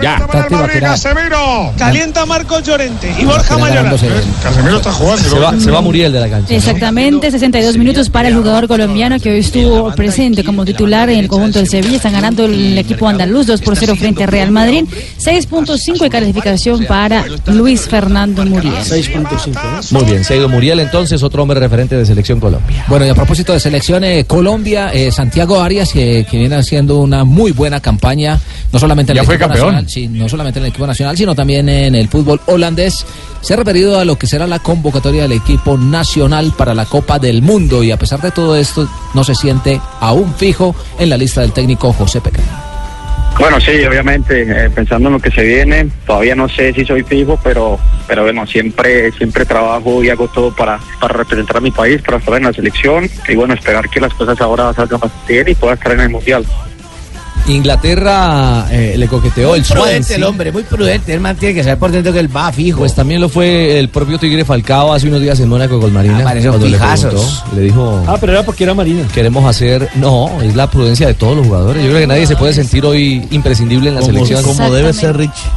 Ya, 0.00 0.16
está 0.16 0.40
activa, 0.40 0.68
será. 0.72 0.88
Casemiro. 0.90 1.72
Calienta 1.76 2.26
Marcos 2.26 2.62
Llorente 2.62 3.14
y 3.18 3.24
Borja 3.24 3.58
Mayoral. 3.58 3.98
Casemiro 4.42 4.76
está 4.76 4.92
jugando. 4.92 5.28
Se 5.28 5.38
va, 5.38 5.58
se 5.58 5.70
va 5.70 5.80
Muriel 5.80 6.12
de 6.12 6.20
la 6.20 6.28
cancha. 6.28 6.52
¿no? 6.52 6.56
Exactamente, 6.56 7.30
62 7.30 7.76
minutos 7.78 8.10
para 8.10 8.28
el 8.28 8.34
jugador 8.34 8.68
colombiano 8.68 9.18
que 9.18 9.30
hoy 9.30 9.38
estuvo 9.38 9.94
presente 9.94 10.44
como 10.44 10.64
titular 10.64 11.08
en 11.10 11.18
el 11.18 11.28
conjunto 11.28 11.58
del 11.58 11.68
Sevilla. 11.68 11.96
Están 11.96 12.12
ganando 12.12 12.44
el 12.44 12.76
equipo 12.78 13.08
andaluz 13.08 13.46
2 13.46 13.60
por 13.62 13.76
0 13.76 13.96
frente 13.96 14.24
a 14.24 14.26
Real 14.26 14.50
Madrid. 14.50 14.84
6.5 15.18 15.98
de 15.98 16.10
calificación 16.10 16.84
para 16.84 17.24
Luis 17.46 17.82
Fernando 17.82 18.44
Muriel. 18.44 18.74
6.5. 18.74 19.92
Muy 19.92 20.04
bien, 20.04 20.24
se 20.24 20.34
ha 20.34 20.36
ido 20.36 20.48
Muriel 20.48 20.80
entonces, 20.80 21.22
otro 21.22 21.42
hombre 21.42 21.58
referente 21.60 21.96
de 21.96 22.04
Selección 22.04 22.40
Colombia. 22.40 22.84
Bueno, 22.88 23.06
y 23.06 23.08
a 23.08 23.14
propósito 23.14 23.52
de 23.52 23.60
selección 23.60 24.04
eh, 24.04 24.24
Colombia, 24.26 24.90
eh, 24.92 25.10
Santiago 25.10 25.60
Arias, 25.60 25.92
que, 25.92 26.26
que 26.30 26.38
viene 26.38 26.56
haciendo 26.56 26.98
una 26.98 27.24
muy 27.24 27.52
buena 27.52 27.80
campaña, 27.80 28.38
no 28.72 28.78
solamente 28.78 28.97
en 29.12 29.16
Ya 29.16 29.20
el 29.22 29.26
fue 29.26 29.34
equipo 29.36 29.48
campeón. 29.48 29.66
nacional, 29.74 29.88
sí, 29.90 30.08
no 30.08 30.28
solamente 30.28 30.58
en 30.58 30.64
el 30.66 30.70
equipo 30.70 30.86
nacional, 30.86 31.16
sino 31.16 31.34
también 31.34 31.68
en 31.68 31.94
el 31.94 32.08
fútbol 32.08 32.40
holandés. 32.46 33.04
Se 33.40 33.54
ha 33.54 33.56
referido 33.56 33.98
a 33.98 34.04
lo 34.04 34.18
que 34.18 34.26
será 34.26 34.46
la 34.46 34.58
convocatoria 34.58 35.22
del 35.22 35.32
equipo 35.32 35.76
nacional 35.78 36.52
para 36.56 36.74
la 36.74 36.84
Copa 36.86 37.18
del 37.18 37.42
Mundo 37.42 37.82
y 37.82 37.90
a 37.90 37.96
pesar 37.98 38.20
de 38.20 38.30
todo 38.30 38.56
esto, 38.56 38.88
no 39.14 39.24
se 39.24 39.34
siente 39.34 39.80
aún 40.00 40.34
fijo 40.34 40.74
en 40.98 41.10
la 41.10 41.16
lista 41.16 41.40
del 41.40 41.52
técnico 41.52 41.92
José 41.92 42.20
Pequeño. 42.20 42.46
Bueno, 43.38 43.60
sí, 43.60 43.70
obviamente, 43.84 44.42
eh, 44.42 44.68
pensando 44.70 45.08
en 45.08 45.12
lo 45.14 45.20
que 45.20 45.30
se 45.30 45.42
viene, 45.44 45.88
todavía 46.04 46.34
no 46.34 46.48
sé 46.48 46.72
si 46.72 46.84
soy 46.84 47.04
fijo, 47.04 47.38
pero 47.44 47.78
pero 48.08 48.22
bueno, 48.24 48.44
siempre 48.46 49.12
siempre 49.12 49.44
trabajo 49.44 50.02
y 50.02 50.08
hago 50.08 50.26
todo 50.28 50.50
para, 50.56 50.80
para 50.98 51.14
representar 51.14 51.58
a 51.58 51.60
mi 51.60 51.70
país, 51.70 52.02
para 52.02 52.16
estar 52.18 52.34
en 52.34 52.42
la 52.44 52.52
selección 52.52 53.08
y 53.28 53.36
bueno, 53.36 53.54
esperar 53.54 53.88
que 53.88 54.00
las 54.00 54.12
cosas 54.14 54.40
ahora 54.40 54.72
salgan 54.72 54.98
bastante 54.98 55.32
bien 55.34 55.48
y 55.50 55.54
pueda 55.54 55.74
estar 55.74 55.92
en 55.92 56.00
el 56.00 56.08
Mundial. 56.08 56.44
Inglaterra 57.52 58.66
eh, 58.70 58.94
le 58.96 59.06
coqueteó 59.08 59.54
el 59.54 59.62
prudente 59.62 59.90
Swansea. 59.94 60.16
el 60.16 60.24
hombre, 60.24 60.52
muy 60.52 60.62
prudente. 60.64 61.12
El 61.14 61.20
man 61.20 61.36
tiene 61.36 61.54
que 61.54 61.62
saber 61.62 61.78
por 61.78 61.90
dentro 61.90 62.12
que 62.12 62.18
él 62.20 62.34
va 62.34 62.52
fijo. 62.52 62.78
Pues 62.80 62.94
también 62.94 63.20
lo 63.20 63.28
fue 63.28 63.78
el 63.78 63.88
propio 63.88 64.18
Tigre 64.18 64.44
Falcao 64.44 64.92
hace 64.92 65.08
unos 65.08 65.20
días 65.20 65.38
en 65.40 65.48
Mónaco 65.48 65.80
con 65.80 65.92
Marina. 65.92 66.18
Ah, 66.20 66.24
parecen 66.24 66.50
cuando 66.50 66.66
le 66.68 66.72
fijazos. 66.76 67.10
preguntó, 67.12 67.56
le 67.56 67.60
dijo, 67.62 68.04
Ah, 68.06 68.16
pero 68.20 68.32
era 68.32 68.42
porque 68.44 68.64
era 68.64 68.74
Marina. 68.74 69.02
queremos 69.14 69.44
hacer... 69.44 69.88
No, 69.96 70.30
es 70.42 70.54
la 70.54 70.70
prudencia 70.70 71.06
de 71.06 71.14
todos 71.14 71.36
los 71.36 71.46
jugadores. 71.46 71.82
Yo 71.82 71.88
creo 71.90 72.00
que 72.00 72.06
nadie 72.06 72.26
se 72.26 72.36
puede 72.36 72.52
sentir 72.52 72.84
hoy 72.84 73.26
imprescindible 73.30 73.88
en 73.88 73.94
la 73.96 74.02
selección. 74.02 74.42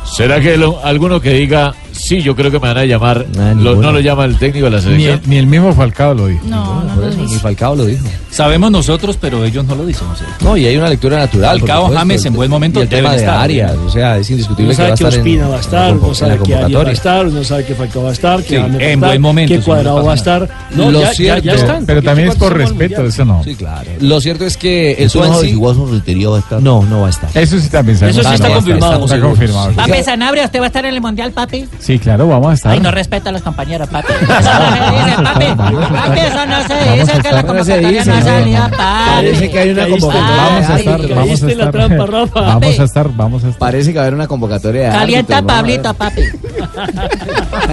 ¿Será 0.05 0.39
que 0.39 0.57
lo- 0.57 0.84
alguno 0.84 1.19
que 1.22 1.31
diga, 1.31 1.73
sí, 1.91 2.22
yo 2.22 2.35
creo 2.35 2.49
que 2.51 2.59
me 2.59 2.68
van 2.68 2.77
a 2.77 2.85
llamar, 2.85 3.26
lo- 3.57 3.76
no 3.76 3.91
lo 3.91 3.99
llama 3.99 4.26
el 4.26 4.38
técnico 4.38 4.65
de 4.65 4.72
la 4.72 4.81
selección? 4.81 5.22
Ni 5.26 5.38
el 5.38 5.47
mismo 5.47 5.73
Falcao 5.73 6.13
lo 6.13 6.27
dijo. 6.27 6.41
No, 6.47 6.84
no 6.84 6.95
Por 6.95 7.03
eso, 7.05 7.22
ni 7.22 7.35
Falcao 7.35 7.76
lo 7.76 7.85
dijo. 7.85 8.05
Sabemos 8.30 8.72
nosotros, 8.72 9.18
pero 9.19 9.43
ellos 9.43 9.65
no 9.65 9.76
lo 9.76 9.85
dicen. 9.85 10.07
No, 10.41 10.55
y 10.57 10.65
hay 10.65 10.77
una 10.77 10.89
lectura 10.89 11.18
natural. 11.18 11.59
Falcao, 11.59 11.81
supuesto. 11.84 11.99
James 11.99 12.26
en 12.26 12.34
buen 12.34 12.49
momento 12.49 12.80
Y 12.80 12.84
el 12.84 12.89
tema 12.89 13.09
deben 13.11 13.18
de 13.18 13.23
estar. 13.26 13.43
Arias, 13.43 13.72
o 13.85 13.89
sea, 13.89 14.18
es 14.18 14.30
indiscutible 14.31 14.73
Uno 14.73 14.77
que 14.77 14.81
va 14.84 14.88
sabe 14.88 14.93
a 14.93 14.95
que 14.95 15.03
estar 15.03 15.13
en, 15.13 15.19
Ospina 15.19 15.47
va 15.47 15.55
a 15.55 15.59
estar, 15.59 15.95
la 15.95 16.15
sabe 16.15 16.39
que 16.43 16.55
Arias 16.55 16.85
va 16.85 16.89
a 16.89 16.91
estar, 16.93 17.27
uno 17.27 17.43
sabe 17.43 17.65
que 17.65 17.76
Falcao 17.76 18.03
va 18.03 18.09
a 18.09 18.13
estar, 18.13 18.41
que 18.43 18.49
Sí, 18.49 18.55
James 18.55 18.77
va 18.77 18.80
a 18.80 18.84
en 18.85 18.91
estar, 18.93 19.09
buen 19.09 19.22
momento, 19.22 19.53
que 19.53 19.59
no 19.59 19.65
Cuadrado 19.65 20.05
va 20.05 20.11
a 20.11 20.15
estar. 20.15 20.49
No, 20.76 20.91
Lo 20.91 21.01
ya, 21.01 21.07
ya, 21.09 21.13
cierto- 21.13 21.43
ya 21.43 21.53
están. 21.53 21.85
Pero 21.85 22.01
también 22.01 22.30
es 22.30 22.35
por 22.35 22.55
respeto, 22.57 23.05
eso 23.05 23.26
no. 23.26 23.43
Sí, 23.43 23.55
claro. 23.55 23.89
Lo 23.99 24.22
cierto 24.22 24.45
es 24.45 24.55
que 24.57 24.93
el 24.93 25.05
Eso 25.05 25.19
no, 25.19 25.26
Swansea... 25.26 25.57
va 25.59 26.35
a 26.35 26.39
estar. 26.39 26.61
No, 26.61 26.84
no 26.84 27.01
va 27.01 27.07
a 27.07 27.09
estar. 27.09 27.30
Eso 27.35 27.59
sí 27.59 27.69
también 27.69 27.97
sabemos. 27.97 28.19
Eso 28.19 28.27
sí 28.30 28.31
Ah, 28.31 28.35
está 28.35 28.47
no, 28.49 28.53
confirmado. 28.55 29.05
Está 29.05 29.19
confirmado. 29.19 29.72
Papi 29.73 30.03
Sanabria, 30.03 30.45
¿usted 30.45 30.59
va 30.59 30.63
a 30.63 30.68
estar 30.68 30.85
en 30.85 30.93
el 30.93 31.01
Mundial, 31.01 31.31
papi? 31.31 31.65
Sí, 31.82 31.98
claro, 31.98 32.28
vamos 32.28 32.52
a 32.52 32.53
estar. 32.53 32.72
Ay, 32.74 32.80
no 32.80 32.91
respeta 32.91 33.30
a 33.30 33.34
los 33.34 33.41
compañeros, 33.41 33.90
papi. 33.90 34.14
Eso 34.22 34.36
no 34.36 34.78
se 34.78 34.91
dice, 34.91 35.24
papi. 35.24 35.45
Papi, 35.91 36.20
eso 36.20 36.45
no 36.45 36.68
se 36.68 36.95
dice, 36.95 37.22
que 37.22 37.32
la 37.32 37.41
Vamos 37.41 37.70
a 37.70 37.76
estar. 37.76 37.82
No 37.82 37.91
se 37.91 37.98
convocatoria 37.98 38.06
no 38.06 38.14
ha 38.14 38.22
salido, 38.22 38.62
papi. 38.62 38.78
Parece 38.78 39.49
que 39.52 39.60
hay 39.60 39.70
una 39.72 39.88
convocatoria. 39.88 40.36
Vamos 40.38 40.70
a 40.70 40.78
estar, 40.78 41.08
vamos 41.10 41.44
a 41.44 41.52
estar. 41.52 41.72
trampa, 41.72 42.06
Rafa. 42.06 42.41
Vamos 42.41 42.80
a 42.80 42.84
estar, 42.84 43.10
vamos 43.16 43.44
a 43.44 43.48
estar. 43.48 43.60
Parece 43.60 43.91
que 43.91 43.98
va 43.98 44.03
a 44.03 44.06
haber 44.06 44.14
una 44.14 44.28
convocatoria 44.28 44.84
de 44.84 44.90
Calienta 44.91 45.38
a 45.38 45.41
ver. 45.41 45.48
Pablito, 45.48 45.94
papi. 45.95 46.22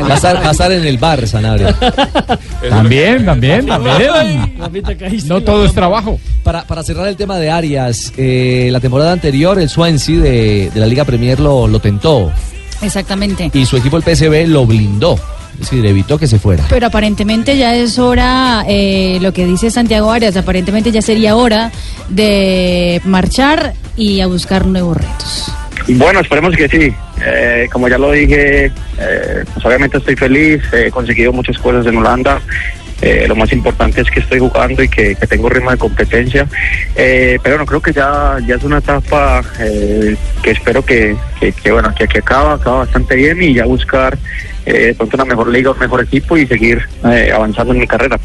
Va 0.08 0.14
a 0.14 0.16
estar, 0.16 0.36
va 0.36 0.48
a 0.48 0.52
estar 0.52 0.72
en 0.72 0.84
el 0.86 0.96
bar, 0.96 1.26
Sanabria. 1.26 1.74
También, 2.70 3.24
también, 3.24 3.66
también. 3.66 4.58
No 5.26 5.40
todo 5.42 5.64
es 5.64 5.72
trabajo. 5.72 6.18
Para, 6.42 6.62
para 6.64 6.82
cerrar 6.82 7.08
el 7.08 7.16
tema 7.16 7.36
de 7.38 7.50
Arias, 7.50 8.12
eh, 8.16 8.68
la 8.72 8.80
temporada 8.80 9.12
anterior 9.12 9.58
el 9.58 9.68
Swansea 9.68 10.20
de, 10.20 10.70
de 10.72 10.80
la 10.80 10.86
Liga 10.86 11.04
Premier 11.04 11.38
lo, 11.40 11.66
lo 11.66 11.80
tentó 11.80 12.32
Exactamente. 12.82 13.50
y 13.52 13.66
su 13.66 13.76
equipo 13.76 13.96
el 13.96 14.02
PSV 14.02 14.46
lo 14.48 14.66
blindó, 14.66 15.18
es 15.54 15.60
decir, 15.60 15.84
evitó 15.84 16.18
que 16.18 16.26
se 16.26 16.38
fuera. 16.38 16.64
Pero 16.68 16.86
aparentemente 16.86 17.56
ya 17.56 17.74
es 17.74 17.98
hora, 17.98 18.64
eh, 18.68 19.18
lo 19.20 19.32
que 19.32 19.46
dice 19.46 19.70
Santiago 19.70 20.10
Arias, 20.12 20.36
aparentemente 20.36 20.90
ya 20.92 21.02
sería 21.02 21.36
hora 21.36 21.72
de 22.08 23.00
marchar 23.04 23.74
y 23.96 24.20
a 24.20 24.26
buscar 24.26 24.66
nuevos 24.66 24.96
retos. 24.96 25.52
Bueno, 25.88 26.20
esperemos 26.20 26.54
que 26.54 26.68
sí. 26.68 26.92
Eh, 27.24 27.68
como 27.72 27.88
ya 27.88 27.98
lo 27.98 28.12
dije, 28.12 28.66
eh, 28.66 29.44
pues 29.52 29.64
obviamente 29.64 29.96
estoy 29.98 30.14
feliz, 30.16 30.62
he 30.72 30.90
conseguido 30.90 31.32
muchas 31.32 31.58
cosas 31.58 31.86
en 31.86 31.96
Holanda. 31.96 32.40
Eh, 33.00 33.26
lo 33.28 33.36
más 33.36 33.52
importante 33.52 34.00
es 34.00 34.10
que 34.10 34.20
estoy 34.20 34.40
jugando 34.40 34.82
y 34.82 34.88
que, 34.88 35.14
que 35.14 35.26
tengo 35.26 35.48
ritmo 35.48 35.70
de 35.70 35.78
competencia. 35.78 36.46
Eh, 36.96 37.38
pero 37.42 37.58
no 37.58 37.66
creo 37.66 37.80
que 37.80 37.92
ya, 37.92 38.38
ya 38.46 38.56
es 38.56 38.64
una 38.64 38.78
etapa 38.78 39.42
eh, 39.60 40.16
que 40.42 40.50
espero 40.50 40.84
que, 40.84 41.16
que, 41.38 41.52
que, 41.52 41.72
bueno 41.72 41.94
que, 41.94 42.08
que 42.08 42.18
acaba, 42.18 42.54
acaba 42.54 42.78
bastante 42.78 43.14
bien 43.14 43.42
y 43.42 43.54
ya 43.54 43.64
buscar 43.66 44.18
eh, 44.66 44.94
pronto 44.96 45.16
una 45.16 45.24
mejor 45.24 45.48
liga, 45.48 45.70
un 45.70 45.78
mejor 45.78 46.02
equipo 46.02 46.36
y 46.36 46.46
seguir 46.46 46.86
eh, 47.04 47.32
avanzando 47.34 47.72
en 47.72 47.80
mi 47.80 47.86
carrera. 47.86 48.18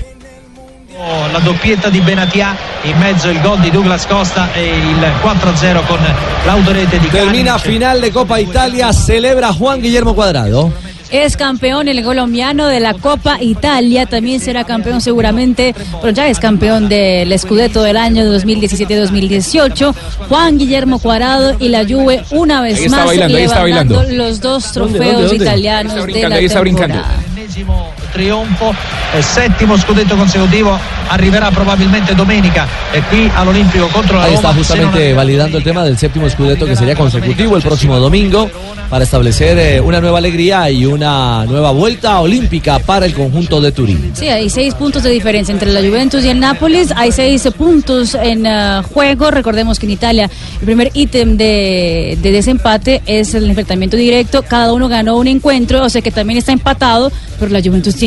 La 1.32 1.40
doppietta 1.40 1.90
di 1.90 2.00
Benatia, 2.00 2.56
in 2.84 2.98
mezzo 2.98 3.28
il 3.30 3.42
gol 3.42 3.60
di 3.60 3.72
Douglas 3.72 4.06
Costa 4.06 4.54
e 4.54 4.64
il 4.64 5.12
4-0 5.22 5.86
con 5.86 6.00
l'autorete 6.46 7.00
di 7.00 7.10
Termina 7.10 7.56
Canic. 7.56 7.66
final 7.66 8.00
de 8.00 8.12
Copa 8.12 8.38
Italia, 8.38 8.92
celebra 8.94 9.50
Juan 9.50 9.80
Guillermo 9.80 10.14
Cuadrado. 10.14 10.72
Es 11.14 11.38
campeón 11.38 11.88
el 11.88 12.04
colombiano 12.04 12.66
de 12.66 12.80
la 12.80 12.96
Copa 12.96 13.38
Italia, 13.40 14.08
también 14.08 14.40
será 14.40 14.64
campeón 14.64 15.00
seguramente, 15.00 15.76
pero 16.02 16.12
ya 16.12 16.28
es 16.28 16.40
campeón 16.40 16.90
del 16.90 17.38
Scudetto 17.38 17.84
del 17.84 17.98
año 17.98 18.24
2017-2018. 18.26 19.94
Juan 20.28 20.58
Guillermo 20.58 20.98
Cuadrado 20.98 21.56
y 21.60 21.70
la 21.70 21.86
Juve 21.86 22.24
una 22.32 22.62
vez 22.64 22.80
Ahí 22.80 22.86
está 22.86 22.98
más 22.98 23.06
bailando, 23.06 23.38
ahí 23.38 23.44
está 23.44 23.64
levantando 23.64 23.96
bailando. 23.98 24.24
los 24.24 24.42
dos 24.42 24.74
¿Dónde, 24.74 24.98
trofeos 24.98 25.14
dónde, 25.22 25.28
dónde? 25.30 25.46
italianos 25.46 25.94
de 25.94 26.30
la 26.30 26.36
ahí 26.36 26.46
está 26.46 26.64
temporada. 26.64 27.12
Trionfo, 28.14 28.74
eh, 29.14 29.22
settimo 29.22 29.76
scudetto 29.76 30.16
consecutivo, 30.16 30.80
arriverà 31.08 31.50
probabilmente 31.50 32.14
domenica 32.16 32.68
e 32.92 33.02
qui 33.10 33.30
all'Olimpico 33.34 33.88
contro 33.88 34.18
la 34.18 34.26
Ahí 34.26 34.34
está 34.36 34.52
Roma. 34.52 34.64
se 34.64 34.76
non 34.76 34.86
justamente 34.86 35.14
validando 35.14 35.58
el 35.58 35.64
tema 35.64 35.84
del 35.84 35.98
séptimo 35.98 36.30
scudetto 36.30 36.66
que 36.66 36.76
sería 36.76 36.96
consecutivo 36.96 37.58
el 37.58 37.64
próximo 37.64 38.00
domingo 38.00 38.50
para 38.90 39.04
establecer 39.04 39.58
eh, 39.58 39.82
una 39.82 40.00
nueva 40.00 40.20
alegría 40.20 40.70
y 40.70 40.86
una 40.86 41.46
nueva 41.46 41.72
vuelta 41.72 42.20
olímpica 42.20 42.78
para 42.80 43.08
el 43.08 43.14
conjunto 43.14 43.60
de 43.60 43.72
Turín. 43.72 44.12
Sí, 44.14 44.28
hay 44.28 44.50
seis 44.50 44.76
puntos 44.76 45.02
de 45.02 45.10
diferencia 45.10 45.52
entre 45.52 45.72
la 45.72 45.82
Juventus 45.82 46.24
y 46.24 46.30
el 46.30 46.40
Nápoles. 46.40 46.94
Hay 46.96 47.12
seis 47.12 47.48
puntos 47.58 48.14
en 48.14 48.46
eh, 48.46 48.82
juego. 48.94 49.32
Recordemos 49.32 49.80
que 49.80 49.88
en 49.88 49.92
Italia 49.94 50.30
el 50.60 50.66
primer 50.66 50.92
ítem 50.94 51.38
de, 51.38 52.20
de 52.22 52.32
desempate 52.32 53.02
es 53.08 53.34
el 53.34 53.50
enfrentamiento 53.50 53.98
directo. 53.98 54.44
Cada 54.44 54.72
uno 54.74 54.88
ganó 54.88 55.18
un 55.18 55.28
encuentro, 55.28 55.84
o 55.84 55.90
sea 55.90 56.02
que 56.04 56.12
también 56.12 56.38
está 56.38 56.52
empatado, 56.52 57.12
pero 57.40 57.52
la 57.52 57.62
Juventus 57.62 57.96
tiene 57.96 58.03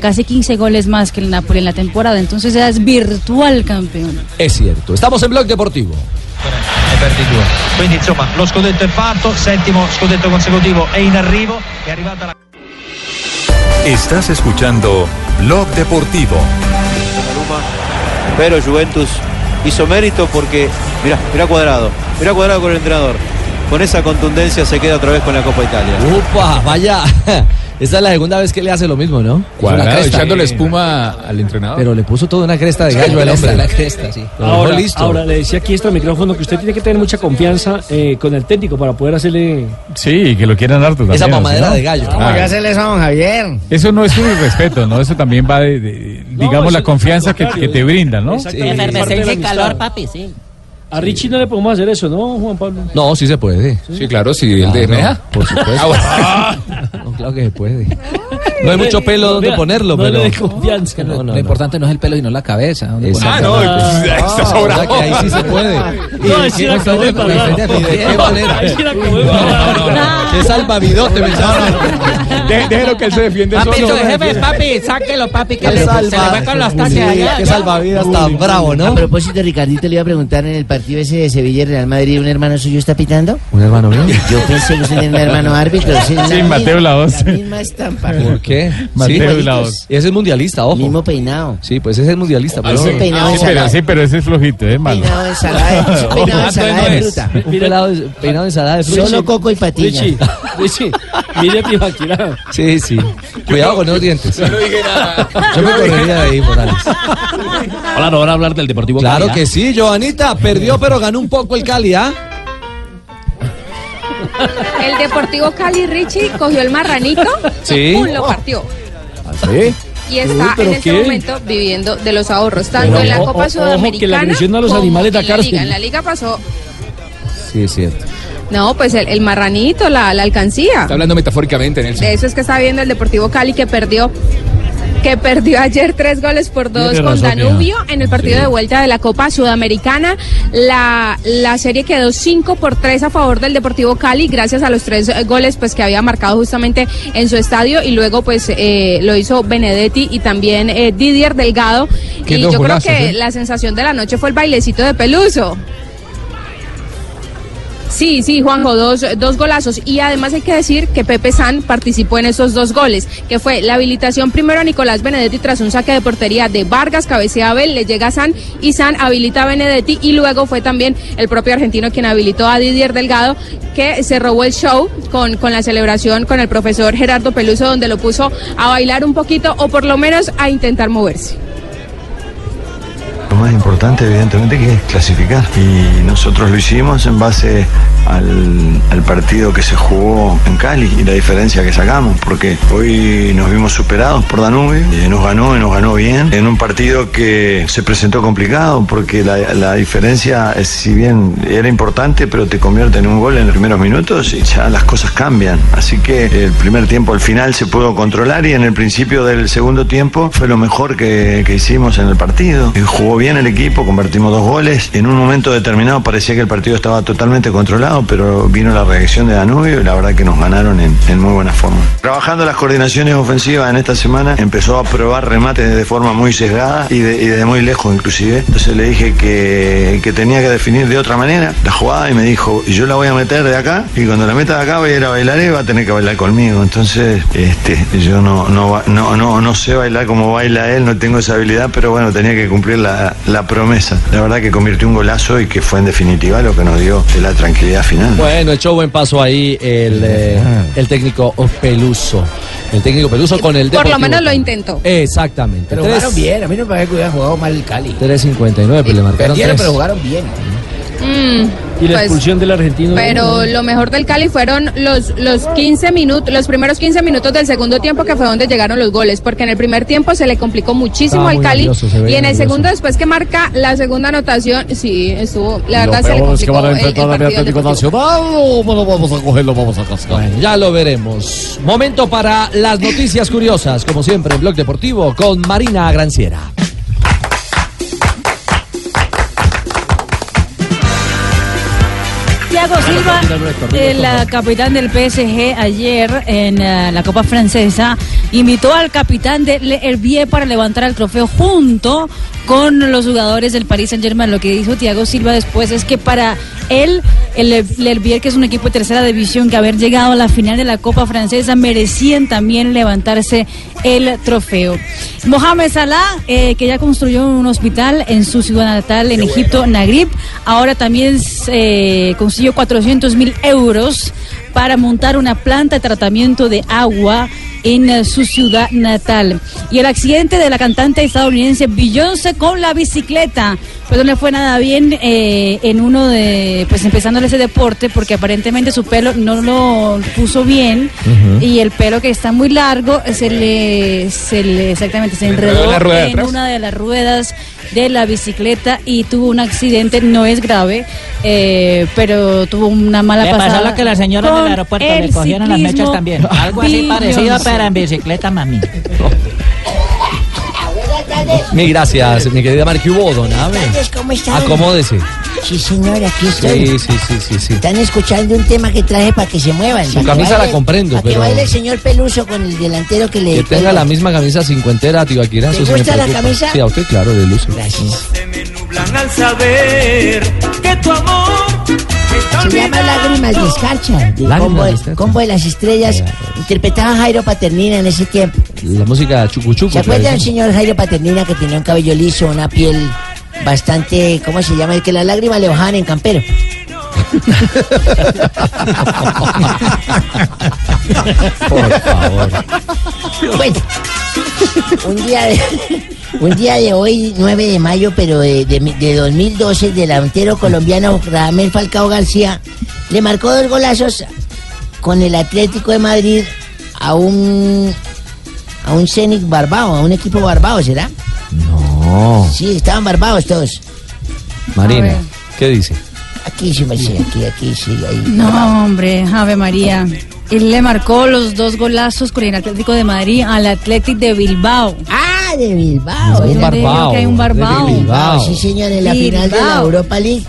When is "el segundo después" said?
272.24-272.96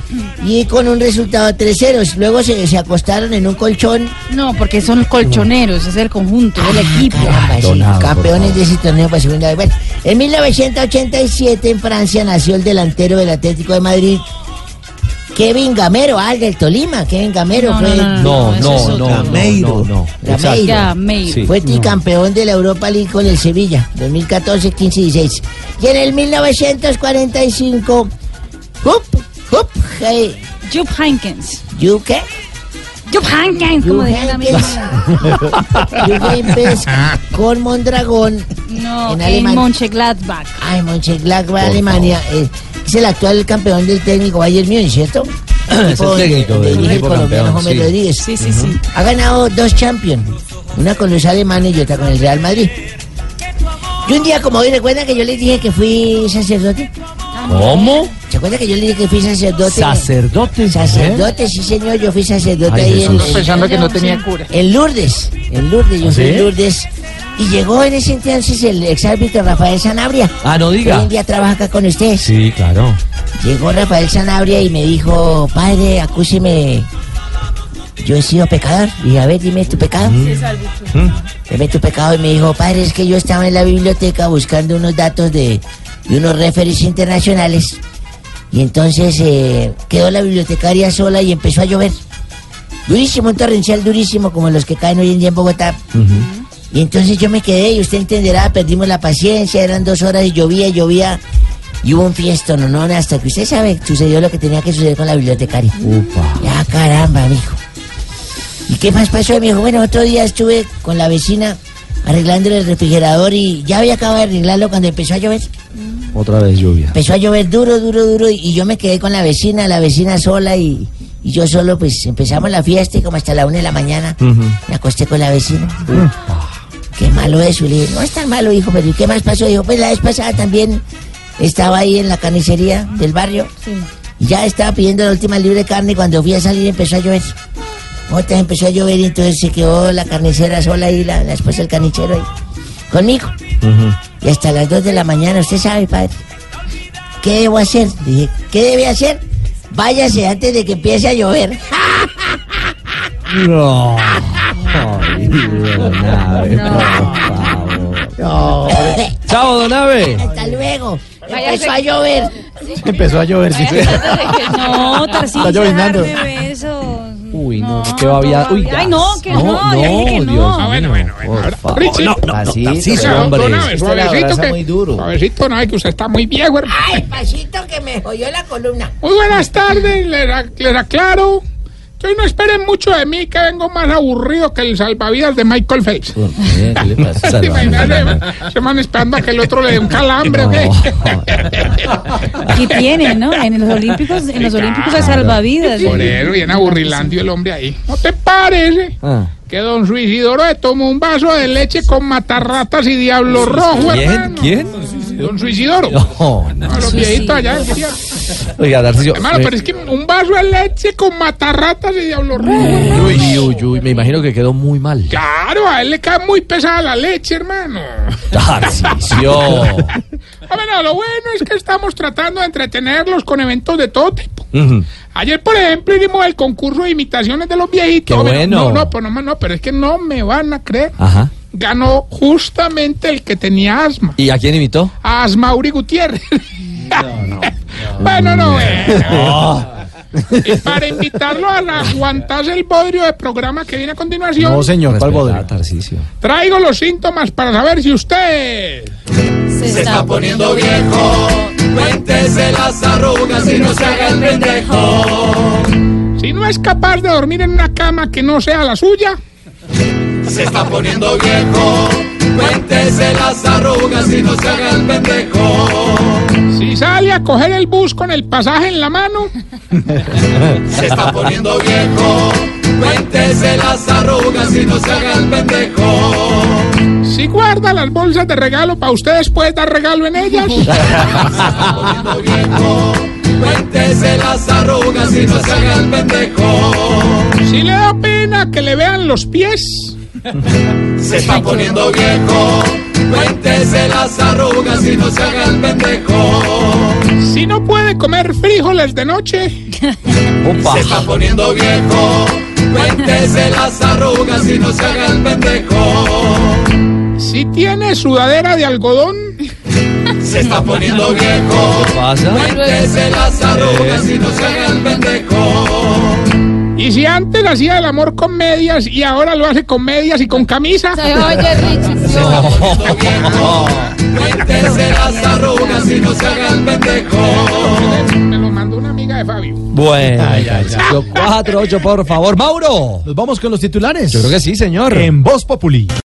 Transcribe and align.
Y 0.45 0.65
con 0.65 0.87
un 0.87 0.99
resultado 0.99 1.49
3-0. 1.49 2.15
Luego 2.17 2.43
se, 2.43 2.67
se 2.67 2.77
acostaron 2.77 3.33
en 3.33 3.47
un 3.47 3.55
colchón. 3.55 4.07
No, 4.35 4.53
porque 4.53 4.81
son 4.81 5.05
colchoneros, 5.05 5.87
es 5.87 5.95
el 5.95 6.11
conjunto 6.11 6.61
del 6.61 6.77
equipo. 6.77 7.17
Caramba, 7.25 7.59
sí, 7.59 7.99
campeones 7.99 8.53
de 8.53 8.61
ese 8.61 8.77
torneo 8.77 9.09
para 9.09 9.19
segunda 9.19 9.47
vez. 9.47 9.55
Bueno, 9.55 9.73
en 10.03 10.17
1987 10.19 11.71
en 11.71 11.79
Francia 11.79 12.23
nació 12.23 12.53
el 12.53 12.63
delantero 12.63 13.17
del 13.17 13.29
Atlético 13.29 13.73
de 13.73 13.79
Madrid. 13.79 14.19
Kevin 15.35 15.73
Gamero, 15.73 16.19
ah, 16.19 16.33
el 16.33 16.39
del 16.39 16.55
Tolima, 16.57 17.05
Kevin 17.05 17.33
Gamero 17.33 17.71
No, 17.71 17.79
fue. 17.79 17.95
no, 17.97 18.19
no, 18.59 18.97
no. 18.97 19.07
Gameiro. 19.07 19.83
no, 19.85 20.05
Gameiro. 20.21 20.65
Gameiro. 20.73 21.33
Sí. 21.33 21.45
Fue 21.45 21.59
tricampeón 21.61 22.33
de 22.33 22.45
la 22.45 22.51
Europa 22.53 22.89
League 22.91 23.09
con 23.11 23.25
el 23.25 23.37
Sevilla, 23.37 23.89
2014, 23.95 24.71
15 24.71 24.99
y 25.01 25.03
16. 25.11 25.43
Y 25.81 25.87
en 25.87 25.95
el 25.97 26.13
1945, 26.13 28.07
Hup, 28.85 29.03
Hup, 29.51 29.69
hey, 29.99 30.35
Jupp 30.71 30.87
Heynckes. 30.99 31.61
¿you 31.79 32.01
qué? 32.03 32.21
Jupp 33.11 33.25
Heynckes, 33.25 33.85
como 33.85 34.03
diría 34.03 34.25
la. 34.25 34.33
Juventus 36.05 36.85
con 37.35 37.61
Mondragón 37.61 38.43
No, 38.69 39.13
en 39.13 39.21
en. 39.21 39.55
Mönchengladbach. 39.55 40.47
Ay, 40.61 40.81
Mönchengladbach, 40.81 41.47
Por 41.65 41.71
Alemania. 41.71 42.21
Es 42.93 42.99
el 42.99 43.05
actual 43.05 43.43
campeón 43.45 43.87
del 43.87 43.99
técnico 44.01 44.37
Bayern 44.37 44.67
Múnich, 44.67 44.91
¿cierto? 44.91 45.23
Es 45.89 45.99
el 45.99 46.15
técnico 46.15 46.59
del 46.59 46.99
colombiano 46.99 47.45
campeón, 47.45 47.53
James 47.55 47.73
sí. 47.73 47.79
Rodríguez. 47.79 48.17
Sí, 48.17 48.37
sí, 48.37 48.53
sí. 48.53 48.79
Ha 48.93 49.01
ganado 49.01 49.49
dos 49.49 49.73
Champions. 49.75 50.23
Una 50.77 50.93
con 50.93 51.09
los 51.11 51.25
alemanes 51.25 51.75
y 51.75 51.81
otra 51.81 51.97
con 51.97 52.07
el 52.07 52.19
Real 52.19 52.39
Madrid. 52.39 52.69
Y 54.07 54.13
un 54.13 54.23
día, 54.23 54.41
como 54.41 54.59
hoy, 54.59 54.69
¿recuerdan 54.69 55.07
que 55.07 55.15
yo 55.15 55.23
les 55.23 55.39
dije 55.39 55.59
que 55.59 55.71
fui 55.71 56.27
sacerdote? 56.29 56.91
¿Cómo? 57.49 58.07
¿Se 58.29 58.37
acuerdan 58.37 58.59
que 58.59 58.67
yo 58.67 58.75
les 58.75 58.81
dije 58.89 58.95
que 58.95 59.07
fui 59.07 59.21
sacerdote? 59.21 59.79
¿Sacerdote? 59.81 60.69
Sacerdote, 60.69 61.47
sí 61.47 61.63
señor, 61.63 61.95
yo 61.99 62.11
fui 62.11 62.23
sacerdote 62.23 62.81
Ay, 62.81 62.93
ahí 62.93 63.03
en. 63.05 63.17
Pensando 63.17 63.67
que 63.67 63.77
no 63.77 63.89
tenía 63.89 64.23
cura. 64.23 64.45
En 64.51 64.71
Lourdes, 64.71 65.31
en 65.33 65.71
Lourdes, 65.71 65.99
yo 66.01 66.09
¿Ah, 66.09 66.11
fui 66.11 66.23
sí? 66.23 66.29
en 66.29 66.39
Lourdes. 66.43 66.87
Y 67.39 67.47
llegó 67.49 67.83
en 67.83 67.93
ese 67.93 68.13
entonces 68.13 68.63
el 68.63 68.83
exárbitro 68.83 69.43
Rafael 69.43 69.79
Sanabria. 69.79 70.29
Ah, 70.43 70.57
no 70.57 70.69
diga. 70.71 70.97
Hoy 70.97 71.03
en 71.03 71.09
día 71.09 71.23
trabaja 71.23 71.53
acá 71.53 71.69
con 71.69 71.85
ustedes. 71.85 72.21
Sí, 72.21 72.51
claro. 72.55 72.93
Llegó 73.43 73.71
Rafael 73.71 74.09
Sanabria 74.09 74.61
y 74.61 74.69
me 74.69 74.85
dijo, 74.85 75.49
padre, 75.53 75.99
acúseme. 76.01 76.83
Yo 78.05 78.15
he 78.15 78.21
sido 78.21 78.45
pecador. 78.47 78.89
Y 79.03 79.17
a 79.17 79.25
ver, 79.25 79.41
dime 79.41 79.65
tu 79.65 79.77
pecado. 79.77 80.11
Dime 81.49 81.67
tu 81.67 81.79
pecado. 81.79 82.15
Y 82.15 82.17
me 82.19 82.33
dijo, 82.33 82.53
padre, 82.53 82.83
es 82.83 82.93
que 82.93 83.07
yo 83.07 83.17
estaba 83.17 83.47
en 83.47 83.55
la 83.55 83.63
biblioteca 83.63 84.27
buscando 84.27 84.75
unos 84.75 84.95
datos 84.95 85.31
de, 85.31 85.59
de 86.07 86.17
unos 86.17 86.37
referees 86.37 86.81
internacionales. 86.81 87.77
Y 88.51 88.61
entonces 88.61 89.19
eh, 89.19 89.73
quedó 89.89 90.11
la 90.11 90.21
bibliotecaria 90.21 90.91
sola 90.91 91.21
y 91.21 91.31
empezó 91.31 91.61
a 91.61 91.65
llover. 91.65 91.91
Durísimo, 92.87 93.29
un 93.29 93.35
torrencial 93.35 93.83
durísimo, 93.83 94.31
como 94.31 94.49
los 94.49 94.65
que 94.65 94.75
caen 94.75 94.99
hoy 94.99 95.13
en 95.13 95.19
día 95.19 95.29
en 95.29 95.35
Bogotá. 95.35 95.73
Y 96.73 96.81
entonces 96.81 97.17
yo 97.17 97.29
me 97.29 97.41
quedé, 97.41 97.73
y 97.73 97.81
usted 97.81 97.99
entenderá, 97.99 98.51
perdimos 98.51 98.87
la 98.87 98.99
paciencia, 98.99 99.63
eran 99.63 99.83
dos 99.83 100.01
horas 100.01 100.25
y 100.25 100.31
llovía, 100.31 100.69
llovía. 100.69 101.19
Y 101.83 101.93
hubo 101.93 102.03
un 102.03 102.13
fiesto, 102.13 102.57
no, 102.57 102.67
no, 102.67 102.81
hasta 102.81 103.19
que 103.19 103.27
usted 103.27 103.45
sabe, 103.45 103.79
sucedió 103.85 104.19
lo 104.21 104.31
que 104.31 104.39
tenía 104.39 104.61
que 104.61 104.73
suceder 104.73 104.97
con 104.97 105.05
la 105.05 105.15
bibliotecaria. 105.15 105.71
Ya, 106.43 106.65
caramba, 106.65 107.27
mijo. 107.27 107.55
¿Y 108.69 108.75
qué 108.75 108.91
más 108.91 109.09
pasó? 109.09 109.33
Me 109.39 109.47
dijo, 109.47 109.59
bueno, 109.59 109.81
otro 109.81 110.01
día 110.01 110.23
estuve 110.23 110.65
con 110.81 110.97
la 110.97 111.09
vecina 111.09 111.57
arreglando 112.05 112.49
el 112.49 112.65
refrigerador 112.65 113.33
y 113.33 113.63
ya 113.63 113.79
había 113.79 113.95
acabado 113.95 114.17
de 114.19 114.23
arreglarlo 114.23 114.69
cuando 114.69 114.87
empezó 114.87 115.13
a 115.13 115.17
llover. 115.17 115.41
Otra 116.13 116.39
vez 116.39 116.57
lluvia. 116.59 116.87
Empezó 116.87 117.13
a 117.13 117.17
llover 117.17 117.49
duro, 117.49 117.79
duro, 117.79 118.05
duro 118.05 118.29
y, 118.29 118.53
yo 118.53 118.65
me 118.65 118.77
quedé 118.77 118.99
con 118.99 119.11
la 119.11 119.21
vecina, 119.21 119.67
la 119.67 119.79
vecina 119.79 120.17
sola 120.17 120.55
y, 120.55 120.87
y 121.23 121.31
yo 121.31 121.47
solo, 121.47 121.77
pues 121.77 122.05
empezamos 122.05 122.49
la 122.49 122.63
fiesta 122.63 122.97
y 122.97 123.01
como 123.01 123.17
hasta 123.17 123.33
la 123.33 123.45
una 123.45 123.57
de 123.57 123.63
la 123.63 123.71
mañana 123.71 124.15
me 124.19 124.75
acosté 124.75 125.05
con 125.05 125.19
la 125.19 125.31
vecina. 125.31 125.67
Qué 126.97 127.09
malo 127.09 127.41
eso. 127.41 127.65
Le 127.65 127.81
dije, 127.81 127.93
no 127.93 128.01
es 128.01 128.11
tan 128.11 128.29
malo, 128.29 128.51
hijo, 128.51 128.71
pero 128.71 128.87
¿y 128.87 128.93
qué 128.93 129.07
más 129.07 129.21
pasó? 129.23 129.45
Dijo, 129.45 129.63
pues 129.63 129.79
la 129.79 129.89
vez 129.89 129.99
pasada 129.99 130.33
también 130.33 130.81
estaba 131.39 131.79
ahí 131.79 131.99
en 131.99 132.09
la 132.09 132.17
carnicería 132.17 132.83
del 132.97 133.13
barrio. 133.13 133.47
Y 134.19 134.25
ya 134.27 134.45
estaba 134.45 134.71
pidiendo 134.73 135.03
la 135.03 135.11
última 135.11 135.39
libre 135.39 135.59
de 135.59 135.65
carne 135.65 135.93
y 135.93 135.95
cuando 135.95 136.21
fui 136.21 136.33
a 136.33 136.41
salir 136.41 136.67
empezó 136.67 136.97
a 136.97 136.99
llover. 136.99 137.21
Otra 138.11 138.35
vez 138.35 138.39
empezó 138.39 138.67
a 138.67 138.69
llover 138.69 138.99
y 138.99 139.05
entonces 139.05 139.39
se 139.39 139.49
quedó 139.49 139.91
la 139.91 140.05
carnicera 140.05 140.61
sola 140.61 140.87
ahí, 140.87 141.03
la, 141.03 141.23
la 141.23 141.33
esposa 141.33 141.57
del 141.59 141.67
carnicero 141.67 142.13
ahí, 142.15 142.21
conmigo. 142.91 143.27
Y 144.21 144.29
hasta 144.29 144.51
las 144.51 144.69
2 144.69 144.83
de 144.83 144.93
la 144.93 145.03
mañana, 145.03 145.39
usted 145.39 145.57
sabe, 145.57 145.87
padre. 145.87 146.09
¿Qué 147.21 147.41
debo 147.41 147.57
hacer? 147.57 147.87
Dije, 148.05 148.29
¿qué 148.51 148.63
debe 148.63 148.87
hacer? 148.87 149.19
Váyase 149.71 150.27
antes 150.27 150.53
de 150.53 150.65
que 150.65 150.73
empiece 150.73 151.07
a 151.07 151.13
llover. 151.13 151.57
No. 153.47 153.95
Ay, 154.73 155.27
don 155.27 156.05
Abe, 156.05 156.57
por 156.57 156.81
favor. 156.81 158.17
No. 158.17 158.67
Chao, 159.27 159.59
don 159.59 159.73
Abe. 159.73 160.15
Hasta 160.19 160.47
luego. 160.47 160.99
Váyase. 161.29 161.53
Empezó 161.53 161.71
a 161.71 161.79
llover. 161.79 162.23
Empezó 162.85 163.19
a 163.19 163.23
llover, 163.25 163.53
sí. 163.53 163.65
No, 164.57 165.07
Tarcillo, 165.07 165.49
lloviznando. 165.49 166.01
déjame 166.01 166.51
eso. 166.51 166.99
Uy, 167.35 167.61
no, 167.61 167.81
que 167.99 168.05
va 168.05 168.13
a 168.13 168.17
había. 168.17 168.47
Uy, 168.51 168.67
Ay, 168.75 168.85
no, 168.87 169.05
que 169.23 169.31
no, 169.31 169.41
no, 169.43 169.81
ya 169.81 169.87
dije 169.87 170.05
que 170.05 170.19
no. 170.25 170.31
Dios 170.33 170.55
Ah, 170.59 170.67
bueno, 170.67 170.89
mío, 170.93 171.13
bueno, 171.17 171.41
por 171.41 171.55
favor. 171.55 171.79
Richie. 171.79 172.05
No, 172.05 172.15
no, 172.27 172.33
Así, 172.33 172.61
no, 172.63 172.75
sí, 172.75 172.81
Suavecito, 172.95 173.21
hombre. 173.23 173.49
no, 173.49 173.61
suavecito, 173.77 173.87
abraza 174.25 174.41
que, 174.43 174.49
muy 174.49 174.63
duro. 174.63 174.95
suavecito, 174.95 175.49
no, 175.49 175.67
que 175.67 175.75
usted 175.75 175.89
está 175.89 176.07
muy 176.07 176.25
viejo, 176.27 176.59
hermano. 176.59 176.79
Ay, 176.93 177.01
pasito 177.03 177.65
que 177.67 177.81
me 177.81 178.01
jodió 178.03 178.29
la 178.29 178.43
columna. 178.43 178.91
Muy 179.01 179.15
buenas 179.15 179.49
tardes, 179.49 180.05
les 180.05 180.75
aclaro 180.75 181.41
Entonces 182.03 182.17
no 182.17 182.25
esperen 182.25 182.65
mucho 182.65 182.91
de 182.91 183.05
mí, 183.05 183.27
que 183.27 183.39
vengo 183.39 183.69
más 183.69 183.87
aburrido 183.89 184.53
que 184.53 184.59
el 184.61 184.75
salvavidas 184.75 185.37
de 185.37 185.45
Michael 185.45 185.81
Phelps. 185.83 186.13
¿Qué 186.13 186.73
le 186.85 186.95
pasa? 187.01 187.39
Se- 187.39 188.51
Se 188.51 188.59
van 188.59 188.77
esperando 188.79 189.15
a 189.15 189.21
que 189.21 189.31
el 189.31 189.39
otro 189.39 189.61
le 189.61 189.71
dé 189.71 189.79
un 189.79 189.87
calambre. 189.87 190.43
Aquí 192.47 192.67
tiene, 192.67 193.15
¿no? 193.15 193.31
En 193.33 193.57
los 193.59 193.69
Olímpicos, 193.69 194.27
en 194.27 194.43
los 194.43 194.53
Olímpicos 194.53 194.93
de 194.93 195.01
salvavidas. 195.01 195.81
Por 195.81 196.01
eso, 196.01 196.31
bien 196.31 196.51
aburrilandio 196.51 197.21
el 197.21 197.29
hombre 197.29 197.53
ahí. 197.53 197.77
¿No 197.87 197.95
te 197.95 198.11
parece? 198.11 198.97
Ah. 199.01 199.25
Que 199.47 199.59
don 199.59 199.85
Suicidoro 199.85 200.45
le 200.45 200.55
tomó 200.55 200.89
un 200.89 200.99
vaso 200.99 201.31
de 201.31 201.47
leche 201.47 201.85
con 201.85 202.03
matarratas 202.05 202.87
y 202.87 202.95
diablo 202.95 203.45
rojo, 203.45 203.91
¿Quién? 203.93 204.11
hermano. 204.11 204.35
¿Quién? 204.41 204.67
Don 205.17 205.37
Suicidoro. 205.37 205.91
No, 205.91 206.51
no. 206.55 206.71
A 206.71 206.79
los 206.79 206.91
viejitos 206.93 207.35
allá. 207.35 207.59
Oiga, 208.57 208.81
Darcio. 208.81 209.15
Hermano, 209.15 209.37
me- 209.39 209.43
pero 209.43 209.55
es 209.57 209.63
que 209.63 209.73
un 209.73 210.05
vaso 210.07 210.33
de 210.33 210.43
leche 210.43 210.93
con 210.95 211.17
matarratas 211.17 211.93
y 211.95 212.05
diablo 212.05 212.37
rojo. 212.37 212.51
Uy, 213.05 213.37
uy, 213.37 213.63
uy, 213.63 213.81
me 213.81 213.89
imagino 213.91 214.21
que 214.21 214.33
quedó 214.33 214.53
muy 214.53 214.79
mal. 214.79 215.05
Claro, 215.09 215.67
a 215.67 215.81
él 215.81 215.89
le 215.91 215.99
cae 215.99 216.25
muy 216.25 216.41
pesada 216.41 216.81
la 216.81 216.95
leche, 216.95 217.35
hermano. 217.35 217.79
Tarcisio. 218.31 219.33
Hombre, 219.61 220.65
no, 220.71 220.83
lo 220.83 220.93
bueno 220.95 221.11
es 221.35 221.43
que 221.43 221.55
estamos 221.55 221.95
tratando 221.95 222.39
de 222.39 222.45
entretenerlos 222.47 223.23
con 223.23 223.39
eventos 223.39 223.77
de 223.77 223.87
todo 223.87 224.11
tipo. 224.13 224.45
Ujú. 224.53 224.83
Ayer, 225.15 225.41
por 225.41 225.55
ejemplo, 225.55 225.95
hicimos 225.95 226.25
el 226.25 226.35
concurso 226.35 226.83
de 226.83 226.89
imitaciones 226.91 227.47
de 227.47 227.55
los 227.55 227.69
viejitos. 227.69 228.17
Qué 228.17 228.23
bueno. 228.23 228.65
No, 228.69 228.71
no, 228.71 228.89
pues 228.89 229.03
no, 229.03 229.09
no, 229.21 229.37
pero 229.37 229.53
es 229.53 229.61
que 229.61 229.71
no 229.71 229.97
me 229.97 230.23
van 230.23 230.53
a 230.53 230.63
creer. 230.63 230.91
Ajá. 230.97 231.29
Ganó 231.55 232.07
justamente 232.09 233.09
el 233.09 233.21
que 233.21 233.35
tenía 233.35 233.85
asma. 233.85 234.13
¿Y 234.17 234.29
a 234.31 234.37
quién 234.39 234.55
imitó? 234.55 234.89
A 235.03 235.23
Asmauri 235.23 235.69
Gutiérrez. 235.69 236.21
bueno, 237.99 238.35
no, 238.35 238.51
bueno. 238.53 239.83
Y 240.45 240.57
para 240.57 240.87
invitarlo 240.87 241.49
a 241.49 241.57
aguantarse 241.57 242.53
el 242.53 242.63
bodrio 242.65 243.03
de 243.03 243.13
programa 243.13 243.65
que 243.65 243.77
viene 243.77 243.93
a 243.93 243.95
continuación, 243.95 244.53
Respeta, 244.63 245.47
Tarcisio. 245.47 245.97
traigo 246.19 246.59
los 246.59 246.77
síntomas 246.77 247.31
para 247.31 247.51
saber 247.51 247.81
si 247.81 247.91
usted... 247.91 248.83
Se 249.49 249.81
está 249.81 250.05
poniendo 250.05 250.53
viejo, 250.55 251.27
cuéntese 251.73 252.51
las 252.51 252.83
arrugas 252.83 253.47
y 253.51 253.59
no 253.59 253.73
se 253.73 253.85
haga 253.85 254.09
el 254.09 254.19
pendejo. 254.19 255.03
Si 256.19 256.33
no 256.33 256.45
es 256.45 256.59
capaz 256.59 256.97
de 256.97 257.09
dormir 257.09 257.41
en 257.41 257.51
una 257.51 257.73
cama 257.73 258.11
que 258.11 258.21
no 258.21 258.39
sea 258.41 258.63
la 258.63 258.75
suya, 258.75 259.17
Se 260.27 260.43
está 260.43 260.63
poniendo 260.65 261.17
viejo, 261.17 261.89
cuéntese 262.35 263.13
las 263.13 263.45
arrugas 263.45 264.09
y 264.11 264.21
no 264.23 264.35
se 264.35 264.49
haga 264.49 264.69
el 264.71 264.81
pendejo. 264.83 265.67
si 266.57 266.75
sale 266.75 267.11
a 267.11 267.21
coger 267.23 267.51
el 267.51 267.67
bus 267.67 267.93
con 267.93 268.11
el 268.11 268.23
pasaje 268.23 268.67
en 268.69 268.79
la 268.79 268.89
mano, 268.89 269.29
Se 269.71 270.87
está 270.87 271.11
poniendo 271.11 271.57
viejo, 271.59 272.31
cuéntese 272.79 273.57
las 273.57 273.87
arrugas 273.89 274.55
y 274.55 274.65
no 274.65 274.79
se 274.79 274.91
haga 274.91 275.13
el 275.13 275.29
pendejo. 275.29 277.03
si 277.03 277.27
guarda 277.27 277.73
las 277.73 277.89
bolsas 277.89 278.27
de 278.27 278.35
regalo 278.35 278.77
para 278.77 278.91
usted 278.91 279.17
después 279.17 279.53
dar 279.55 279.71
regalo 279.71 280.05
en 280.07 280.15
ellas, 280.15 280.45
poniendo 281.75 282.21
viejo, 282.21 282.93
cuéntese 283.41 284.17
las 284.17 284.49
arrugas 284.49 285.13
y 285.15 285.25
no 285.25 285.39
se 285.39 285.51
haga 285.51 285.75
el 285.75 285.89
pendejo. 285.89 286.71
si 287.49 287.61
le 287.61 287.71
da 287.71 287.93
pena 287.99 288.49
que 288.51 288.61
le 288.61 288.75
vean 288.75 289.07
los 289.07 289.25
pies, 289.25 289.97
Se 291.01 291.17
está 291.17 291.41
poniendo 291.41 291.91
viejo, 291.91 292.63
cuéntese 293.11 293.87
las 293.89 294.17
arrugas 294.19 294.85
y 294.85 294.95
no 294.95 295.09
se 295.11 295.21
haga 295.21 295.43
el 295.45 295.57
pendejo. 295.59 296.93
si 297.33 297.45
no 297.45 297.63
puede 297.63 297.97
comer 297.97 298.33
frijoles 298.33 298.95
de 298.95 299.05
noche, 299.05 299.49
Se 299.81 300.79
está 300.79 301.01
poniendo 301.05 301.53
viejo, 301.53 302.25
cuéntese 302.73 303.49
las 303.49 303.81
arrugas 303.81 304.47
y 304.47 304.59
no 304.59 304.71
se 304.71 304.85
haga 304.85 305.07
el 305.07 305.23
pendejo. 305.23 306.05
si 307.17 307.43
tiene 307.45 307.93
sudadera 307.95 308.55
de 308.55 308.63
algodón, 308.65 309.15
Se 310.23 310.39
está 310.39 310.63
poniendo 310.63 311.09
viejo, 311.13 311.85
pasa? 311.95 312.29
cuéntese 312.29 313.09
las 313.11 313.41
arrugas 313.43 314.09
y 314.09 314.19
no 314.19 314.29
se 314.31 314.45
haga 314.45 314.67
el 314.67 314.77
pendejo. 314.79 315.62
Y 316.83 316.91
si 316.91 317.05
antes 317.05 317.45
hacía 317.45 317.77
el 317.77 317.85
amor 317.85 318.13
con 318.13 318.35
medias 318.35 318.85
y 318.87 319.03
ahora 319.03 319.35
lo 319.35 319.45
hace 319.45 319.63
con 319.63 319.85
medias 319.85 320.19
y 320.19 320.27
con 320.27 320.43
camisa, 320.43 320.93
Se 320.95 321.15
oye, 321.15 321.55
Richie. 321.55 321.95
Cuéntese 324.17 324.91
las 324.91 325.25
arrugas 325.25 325.89
y 325.89 326.01
no 326.01 326.13
se 326.13 326.27
haga 326.27 326.49
el 326.49 326.65
pendejo. 326.65 327.17
me 328.17 328.37
lo 328.37 328.51
mandó 328.51 328.77
una 328.77 328.89
amiga 328.89 329.17
de 329.17 329.25
Fabio. 329.25 329.55
Bueno, 329.55 330.23
Tarcisio, 330.45 331.05
4-8, 331.05 331.81
por 331.81 332.05
favor. 332.05 332.35
Mauro. 332.35 333.01
Nos 333.05 333.15
vamos 333.15 333.39
con 333.39 333.51
los 333.51 333.61
titulares. 333.61 334.11
Yo 334.11 334.19
creo 334.19 334.31
que 334.31 334.39
sí, 334.41 334.55
señor. 334.55 334.97
En 334.97 335.23
Voz 335.23 335.45
Populi. 335.45 335.87